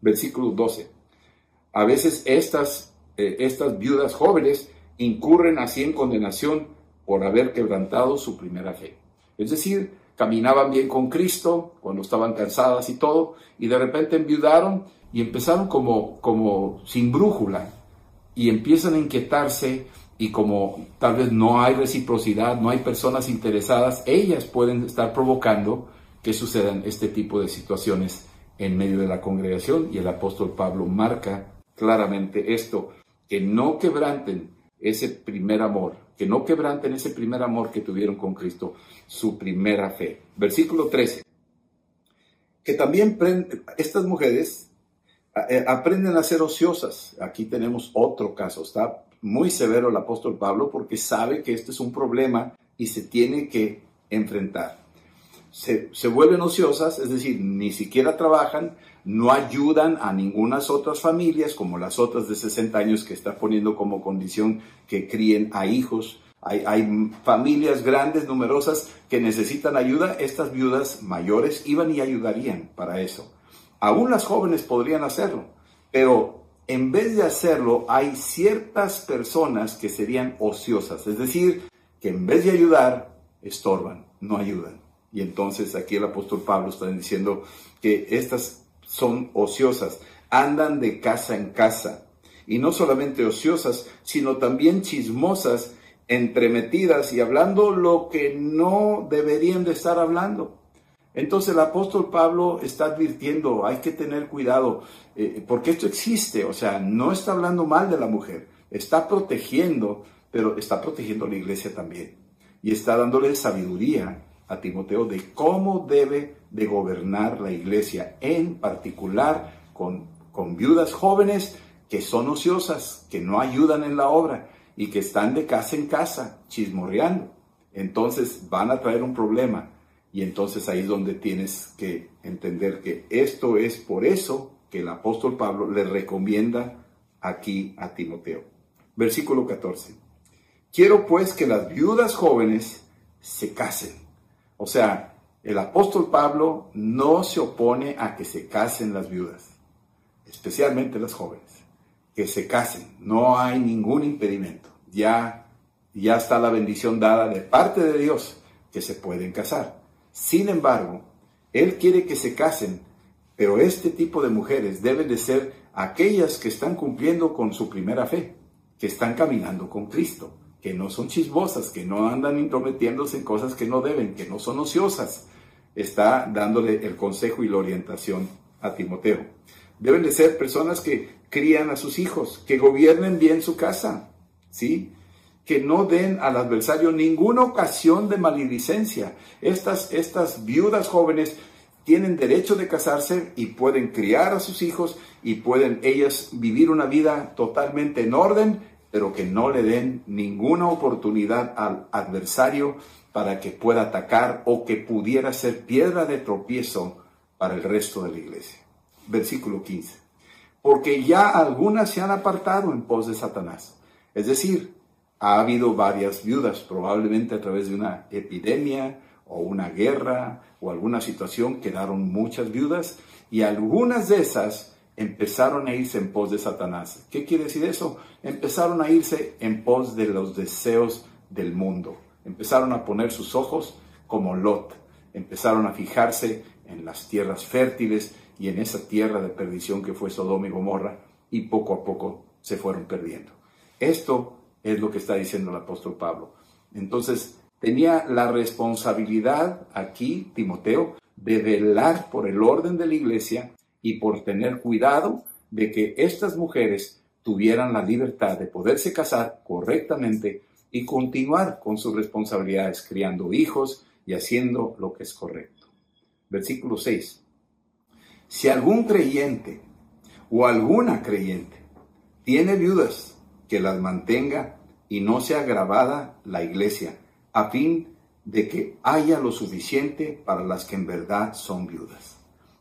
Versículo 0.00 0.52
12. 0.52 0.95
A 1.76 1.84
veces 1.84 2.22
estas, 2.24 2.94
eh, 3.18 3.36
estas 3.40 3.78
viudas 3.78 4.14
jóvenes 4.14 4.70
incurren 4.96 5.58
así 5.58 5.84
en 5.84 5.92
condenación 5.92 6.68
por 7.04 7.22
haber 7.22 7.52
quebrantado 7.52 8.16
su 8.16 8.38
primera 8.38 8.72
fe. 8.72 8.96
Es 9.36 9.50
decir, 9.50 9.92
caminaban 10.16 10.70
bien 10.70 10.88
con 10.88 11.10
Cristo 11.10 11.74
cuando 11.82 12.00
estaban 12.00 12.32
cansadas 12.32 12.88
y 12.88 12.94
todo, 12.94 13.34
y 13.58 13.66
de 13.66 13.76
repente 13.76 14.16
enviudaron 14.16 14.84
y 15.12 15.20
empezaron 15.20 15.68
como, 15.68 16.18
como 16.22 16.80
sin 16.86 17.12
brújula 17.12 17.68
y 18.34 18.48
empiezan 18.48 18.94
a 18.94 18.98
inquietarse 18.98 19.86
y 20.16 20.32
como 20.32 20.86
tal 20.98 21.16
vez 21.16 21.30
no 21.30 21.60
hay 21.60 21.74
reciprocidad, 21.74 22.58
no 22.58 22.70
hay 22.70 22.78
personas 22.78 23.28
interesadas, 23.28 24.02
ellas 24.06 24.46
pueden 24.46 24.82
estar 24.84 25.12
provocando 25.12 25.88
que 26.22 26.32
sucedan 26.32 26.84
este 26.86 27.08
tipo 27.08 27.38
de 27.38 27.48
situaciones 27.48 28.24
en 28.56 28.78
medio 28.78 28.98
de 28.98 29.08
la 29.08 29.20
congregación 29.20 29.90
y 29.92 29.98
el 29.98 30.08
apóstol 30.08 30.54
Pablo 30.56 30.86
marca 30.86 31.52
claramente 31.76 32.54
esto, 32.54 32.92
que 33.28 33.40
no 33.40 33.78
quebranten 33.78 34.50
ese 34.80 35.08
primer 35.08 35.62
amor, 35.62 35.94
que 36.18 36.26
no 36.26 36.44
quebranten 36.44 36.94
ese 36.94 37.10
primer 37.10 37.42
amor 37.42 37.70
que 37.70 37.82
tuvieron 37.82 38.16
con 38.16 38.34
Cristo, 38.34 38.74
su 39.06 39.38
primera 39.38 39.90
fe. 39.90 40.22
Versículo 40.36 40.88
13. 40.88 41.22
Que 42.64 42.74
también 42.74 43.16
estas 43.76 44.04
mujeres 44.04 44.70
eh, 45.48 45.64
aprenden 45.68 46.16
a 46.16 46.22
ser 46.22 46.42
ociosas. 46.42 47.16
Aquí 47.20 47.44
tenemos 47.44 47.90
otro 47.94 48.34
caso, 48.34 48.62
está 48.62 49.04
muy 49.20 49.50
severo 49.50 49.90
el 49.90 49.96
apóstol 49.96 50.38
Pablo 50.38 50.70
porque 50.70 50.96
sabe 50.96 51.42
que 51.42 51.52
este 51.52 51.72
es 51.72 51.80
un 51.80 51.92
problema 51.92 52.54
y 52.78 52.86
se 52.86 53.02
tiene 53.02 53.48
que 53.48 53.82
enfrentar. 54.10 54.84
Se, 55.50 55.90
vuelven 56.08 56.42
ociosas, 56.42 56.98
es 56.98 57.08
decir, 57.08 57.40
ni 57.40 57.72
siquiera 57.72 58.16
trabajan, 58.16 58.76
no 59.06 59.30
ayudan 59.30 59.98
a 60.02 60.12
ninguna 60.12 60.58
otras 60.68 61.00
familias, 61.00 61.54
como 61.54 61.78
las 61.78 62.00
otras 62.00 62.28
de 62.28 62.34
60 62.34 62.76
años 62.76 63.04
que 63.04 63.14
está 63.14 63.38
poniendo 63.38 63.76
como 63.76 64.02
condición 64.02 64.60
que 64.88 65.08
críen 65.08 65.50
a 65.52 65.64
hijos. 65.64 66.20
Hay, 66.42 66.64
hay, 66.66 67.12
familias 67.24 67.84
grandes, 67.84 68.26
numerosas, 68.26 68.90
que 69.08 69.20
necesitan 69.20 69.76
ayuda. 69.76 70.16
Estas 70.18 70.52
viudas 70.52 71.04
mayores 71.04 71.62
iban 71.66 71.94
y 71.94 72.00
ayudarían 72.00 72.70
para 72.74 73.00
eso. 73.00 73.32
Aún 73.78 74.10
las 74.10 74.24
jóvenes 74.24 74.62
podrían 74.62 75.04
hacerlo, 75.04 75.44
pero 75.92 76.42
en 76.66 76.90
vez 76.90 77.14
de 77.14 77.22
hacerlo, 77.22 77.86
hay 77.88 78.16
ciertas 78.16 79.00
personas 79.00 79.76
que 79.76 79.88
serían 79.88 80.34
ociosas, 80.40 81.06
es 81.06 81.16
decir, 81.16 81.68
que 82.00 82.08
en 82.08 82.26
vez 82.26 82.44
de 82.44 82.50
ayudar, 82.50 83.16
estorban, 83.40 84.06
no 84.20 84.36
ayudan. 84.36 84.80
Y 85.12 85.20
entonces 85.20 85.76
aquí 85.76 85.94
el 85.94 86.04
apóstol 86.04 86.42
Pablo 86.42 86.70
está 86.70 86.88
diciendo 86.88 87.44
que 87.80 88.08
estas 88.10 88.65
son 88.86 89.30
ociosas, 89.34 90.00
andan 90.30 90.80
de 90.80 91.00
casa 91.00 91.36
en 91.36 91.50
casa. 91.50 92.06
Y 92.46 92.58
no 92.58 92.72
solamente 92.72 93.26
ociosas, 93.26 93.88
sino 94.02 94.36
también 94.36 94.82
chismosas, 94.82 95.74
entremetidas 96.08 97.12
y 97.12 97.20
hablando 97.20 97.72
lo 97.72 98.08
que 98.08 98.34
no 98.34 99.08
deberían 99.10 99.64
de 99.64 99.72
estar 99.72 99.98
hablando. 99.98 100.58
Entonces 101.14 101.54
el 101.54 101.60
apóstol 101.60 102.10
Pablo 102.10 102.60
está 102.62 102.86
advirtiendo, 102.86 103.66
hay 103.66 103.78
que 103.78 103.90
tener 103.90 104.28
cuidado, 104.28 104.82
eh, 105.16 105.42
porque 105.46 105.70
esto 105.70 105.86
existe, 105.86 106.44
o 106.44 106.52
sea, 106.52 106.78
no 106.78 107.10
está 107.10 107.32
hablando 107.32 107.64
mal 107.64 107.90
de 107.90 107.98
la 107.98 108.06
mujer, 108.06 108.48
está 108.70 109.08
protegiendo, 109.08 110.04
pero 110.30 110.58
está 110.58 110.80
protegiendo 110.80 111.24
a 111.24 111.28
la 111.28 111.36
iglesia 111.36 111.74
también. 111.74 112.16
Y 112.62 112.72
está 112.72 112.96
dándole 112.96 113.34
sabiduría 113.34 114.22
a 114.46 114.60
Timoteo 114.60 115.06
de 115.06 115.32
cómo 115.32 115.86
debe 115.88 116.35
de 116.50 116.66
gobernar 116.66 117.40
la 117.40 117.50
iglesia, 117.50 118.16
en 118.20 118.56
particular 118.56 119.68
con, 119.72 120.06
con 120.32 120.56
viudas 120.56 120.92
jóvenes 120.92 121.58
que 121.88 122.00
son 122.00 122.28
ociosas, 122.28 123.06
que 123.10 123.20
no 123.20 123.40
ayudan 123.40 123.84
en 123.84 123.96
la 123.96 124.08
obra 124.08 124.50
y 124.76 124.88
que 124.88 124.98
están 124.98 125.34
de 125.34 125.46
casa 125.46 125.76
en 125.76 125.86
casa 125.86 126.40
chismorreando. 126.48 127.32
Entonces 127.72 128.48
van 128.48 128.70
a 128.70 128.80
traer 128.80 129.02
un 129.02 129.14
problema 129.14 129.70
y 130.12 130.22
entonces 130.22 130.68
ahí 130.68 130.80
es 130.80 130.88
donde 130.88 131.14
tienes 131.14 131.74
que 131.76 132.10
entender 132.22 132.80
que 132.80 133.06
esto 133.10 133.56
es 133.56 133.76
por 133.76 134.04
eso 134.04 134.52
que 134.70 134.80
el 134.80 134.88
apóstol 134.88 135.36
Pablo 135.36 135.70
le 135.70 135.84
recomienda 135.84 136.86
aquí 137.20 137.74
a 137.76 137.94
Timoteo. 137.94 138.44
Versículo 138.96 139.46
14. 139.46 139.94
Quiero 140.72 141.06
pues 141.06 141.32
que 141.32 141.46
las 141.46 141.68
viudas 141.68 142.14
jóvenes 142.14 142.84
se 143.20 143.52
casen. 143.52 143.94
O 144.56 144.66
sea, 144.66 145.15
el 145.46 145.58
apóstol 145.58 146.10
Pablo 146.10 146.70
no 146.74 147.22
se 147.22 147.38
opone 147.38 147.94
a 148.00 148.16
que 148.16 148.24
se 148.24 148.48
casen 148.48 148.92
las 148.92 149.08
viudas, 149.08 149.50
especialmente 150.26 150.98
las 150.98 151.14
jóvenes, 151.14 151.62
que 152.16 152.26
se 152.26 152.48
casen. 152.48 152.96
No 152.98 153.38
hay 153.38 153.60
ningún 153.60 154.02
impedimento. 154.02 154.68
Ya, 154.90 155.46
ya 155.94 156.16
está 156.16 156.40
la 156.40 156.50
bendición 156.50 156.98
dada 156.98 157.28
de 157.28 157.42
parte 157.42 157.80
de 157.80 157.96
Dios 157.96 158.38
que 158.72 158.82
se 158.82 158.94
pueden 158.94 159.30
casar. 159.30 159.80
Sin 160.10 160.48
embargo, 160.48 161.02
Él 161.52 161.76
quiere 161.76 162.06
que 162.06 162.16
se 162.16 162.34
casen, 162.34 162.80
pero 163.36 163.58
este 163.58 163.90
tipo 163.90 164.20
de 164.22 164.30
mujeres 164.30 164.82
deben 164.82 165.06
de 165.06 165.16
ser 165.16 165.54
aquellas 165.74 166.38
que 166.38 166.48
están 166.48 166.74
cumpliendo 166.74 167.34
con 167.34 167.54
su 167.54 167.68
primera 167.68 168.04
fe, 168.06 168.34
que 168.80 168.88
están 168.88 169.14
caminando 169.14 169.70
con 169.70 169.86
Cristo, 169.86 170.32
que 170.60 170.74
no 170.74 170.90
son 170.90 171.06
chismosas, 171.06 171.70
que 171.70 171.84
no 171.84 172.08
andan 172.08 172.36
intrometiéndose 172.36 173.18
en 173.18 173.22
cosas 173.22 173.54
que 173.54 173.66
no 173.66 173.80
deben, 173.80 174.16
que 174.16 174.26
no 174.28 174.40
son 174.40 174.58
ociosas. 174.58 175.28
Está 175.76 176.28
dándole 176.32 176.84
el 176.86 176.96
consejo 176.96 177.44
y 177.44 177.48
la 177.48 177.58
orientación 177.58 178.28
a 178.60 178.74
Timoteo. 178.74 179.18
Deben 179.78 180.02
de 180.02 180.10
ser 180.10 180.38
personas 180.38 180.80
que 180.80 181.16
crían 181.28 181.70
a 181.70 181.76
sus 181.76 181.98
hijos, 181.98 182.42
que 182.46 182.56
gobiernen 182.56 183.18
bien 183.18 183.42
su 183.42 183.56
casa, 183.56 184.10
¿sí? 184.50 184.92
Que 185.44 185.60
no 185.60 185.84
den 185.84 186.18
al 186.20 186.36
adversario 186.36 186.92
ninguna 186.92 187.42
ocasión 187.42 188.08
de 188.08 188.16
maledicencia. 188.16 189.12
Estas, 189.42 189.92
estas 189.92 190.46
viudas 190.46 190.88
jóvenes 190.88 191.36
tienen 191.84 192.16
derecho 192.16 192.56
de 192.56 192.66
casarse 192.68 193.32
y 193.36 193.46
pueden 193.46 193.88
criar 193.88 194.32
a 194.32 194.40
sus 194.40 194.62
hijos 194.62 194.98
y 195.22 195.34
pueden 195.36 195.80
ellas 195.82 196.30
vivir 196.32 196.70
una 196.70 196.86
vida 196.86 197.34
totalmente 197.36 198.00
en 198.00 198.14
orden, 198.14 198.60
pero 198.90 199.12
que 199.12 199.24
no 199.24 199.50
le 199.50 199.62
den 199.62 200.02
ninguna 200.06 200.68
oportunidad 200.68 201.54
al 201.56 201.86
adversario 201.92 202.76
para 203.16 203.40
que 203.40 203.50
pueda 203.50 203.80
atacar 203.80 204.42
o 204.44 204.66
que 204.66 204.76
pudiera 204.76 205.32
ser 205.32 205.64
piedra 205.64 206.04
de 206.04 206.18
tropiezo 206.18 206.98
para 207.38 207.54
el 207.54 207.62
resto 207.62 208.02
de 208.02 208.10
la 208.10 208.18
iglesia. 208.18 208.58
Versículo 209.06 209.62
15. 209.62 209.96
Porque 210.60 211.02
ya 211.02 211.30
algunas 211.30 211.88
se 211.88 212.02
han 212.02 212.10
apartado 212.10 212.74
en 212.74 212.82
pos 212.82 213.06
de 213.06 213.14
Satanás. 213.14 213.78
Es 214.14 214.26
decir, 214.26 214.74
ha 215.18 215.40
habido 215.40 215.74
varias 215.74 216.26
viudas, 216.26 216.58
probablemente 216.58 217.34
a 217.34 217.40
través 217.40 217.70
de 217.70 217.76
una 217.76 218.06
epidemia, 218.10 219.00
o 219.24 219.38
una 219.38 219.70
guerra 219.70 220.42
o 220.60 220.70
alguna 220.70 221.00
situación, 221.00 221.62
quedaron 221.62 222.12
muchas 222.12 222.52
viudas 222.52 222.98
y 223.30 223.40
algunas 223.40 224.10
de 224.10 224.20
esas 224.20 224.76
empezaron 224.94 225.68
a 225.68 225.74
irse 225.74 225.96
en 225.96 226.12
pos 226.12 226.32
de 226.32 226.38
Satanás. 226.38 227.06
¿Qué 227.10 227.24
quiere 227.24 227.44
decir 227.44 227.64
eso? 227.64 227.96
Empezaron 228.22 228.82
a 228.82 228.90
irse 228.90 229.36
en 229.40 229.64
pos 229.64 229.96
de 229.96 230.04
los 230.04 230.36
deseos 230.36 231.06
del 231.30 231.54
mundo. 231.54 231.96
Empezaron 232.26 232.72
a 232.72 232.84
poner 232.84 233.12
sus 233.12 233.34
ojos 233.36 233.78
como 234.06 234.34
Lot. 234.34 234.74
Empezaron 235.14 235.66
a 235.66 235.72
fijarse 235.72 236.44
en 236.66 236.84
las 236.84 237.08
tierras 237.08 237.46
fértiles 237.46 238.14
y 238.38 238.48
en 238.48 238.58
esa 238.58 238.88
tierra 238.88 239.22
de 239.22 239.28
perdición 239.28 239.82
que 239.82 239.94
fue 239.94 240.10
Sodoma 240.10 240.48
y 240.48 240.50
Gomorra 240.50 240.98
y 241.30 241.42
poco 241.42 241.72
a 241.72 241.84
poco 241.84 242.24
se 242.40 242.56
fueron 242.56 242.84
perdiendo. 242.84 243.32
Esto 243.78 244.36
es 244.62 244.80
lo 244.80 244.90
que 244.90 244.98
está 244.98 245.14
diciendo 245.14 245.50
el 245.50 245.58
apóstol 245.58 245.94
Pablo. 245.94 246.34
Entonces, 246.74 247.38
tenía 247.60 248.04
la 248.08 248.30
responsabilidad 248.32 249.68
aquí, 249.72 250.32
Timoteo, 250.34 250.96
de 251.14 251.38
velar 251.38 252.10
por 252.10 252.28
el 252.28 252.42
orden 252.42 252.76
de 252.76 252.86
la 252.86 252.94
iglesia 252.94 253.52
y 253.82 254.00
por 254.00 254.24
tener 254.24 254.60
cuidado 254.60 255.22
de 255.52 255.70
que 255.70 255.94
estas 255.96 256.36
mujeres 256.36 257.02
tuvieran 257.22 257.72
la 257.72 257.82
libertad 257.82 258.38
de 258.38 258.46
poderse 258.46 258.92
casar 258.92 259.42
correctamente 259.46 260.42
y 260.70 260.84
continuar 260.84 261.60
con 261.60 261.78
sus 261.78 261.94
responsabilidades, 261.94 262.82
criando 262.82 263.32
hijos 263.32 263.86
y 264.04 264.14
haciendo 264.14 264.76
lo 264.78 264.92
que 264.92 265.04
es 265.04 265.14
correcto. 265.14 265.66
Versículo 266.28 266.76
6. 266.76 267.22
Si 268.28 268.48
algún 268.48 268.84
creyente 268.84 269.60
o 270.30 270.46
alguna 270.46 271.02
creyente 271.02 271.56
tiene 272.24 272.56
viudas, 272.56 273.16
que 273.48 273.60
las 273.60 273.80
mantenga 273.80 274.56
y 274.88 275.00
no 275.00 275.20
sea 275.20 275.42
grabada 275.44 276.18
la 276.24 276.42
iglesia 276.42 276.98
a 277.32 277.50
fin 277.50 277.96
de 278.24 278.48
que 278.48 278.78
haya 278.82 279.20
lo 279.20 279.30
suficiente 279.30 280.20
para 280.24 280.42
las 280.42 280.64
que 280.64 280.74
en 280.74 280.86
verdad 280.86 281.34
son 281.34 281.66
viudas. 281.66 282.16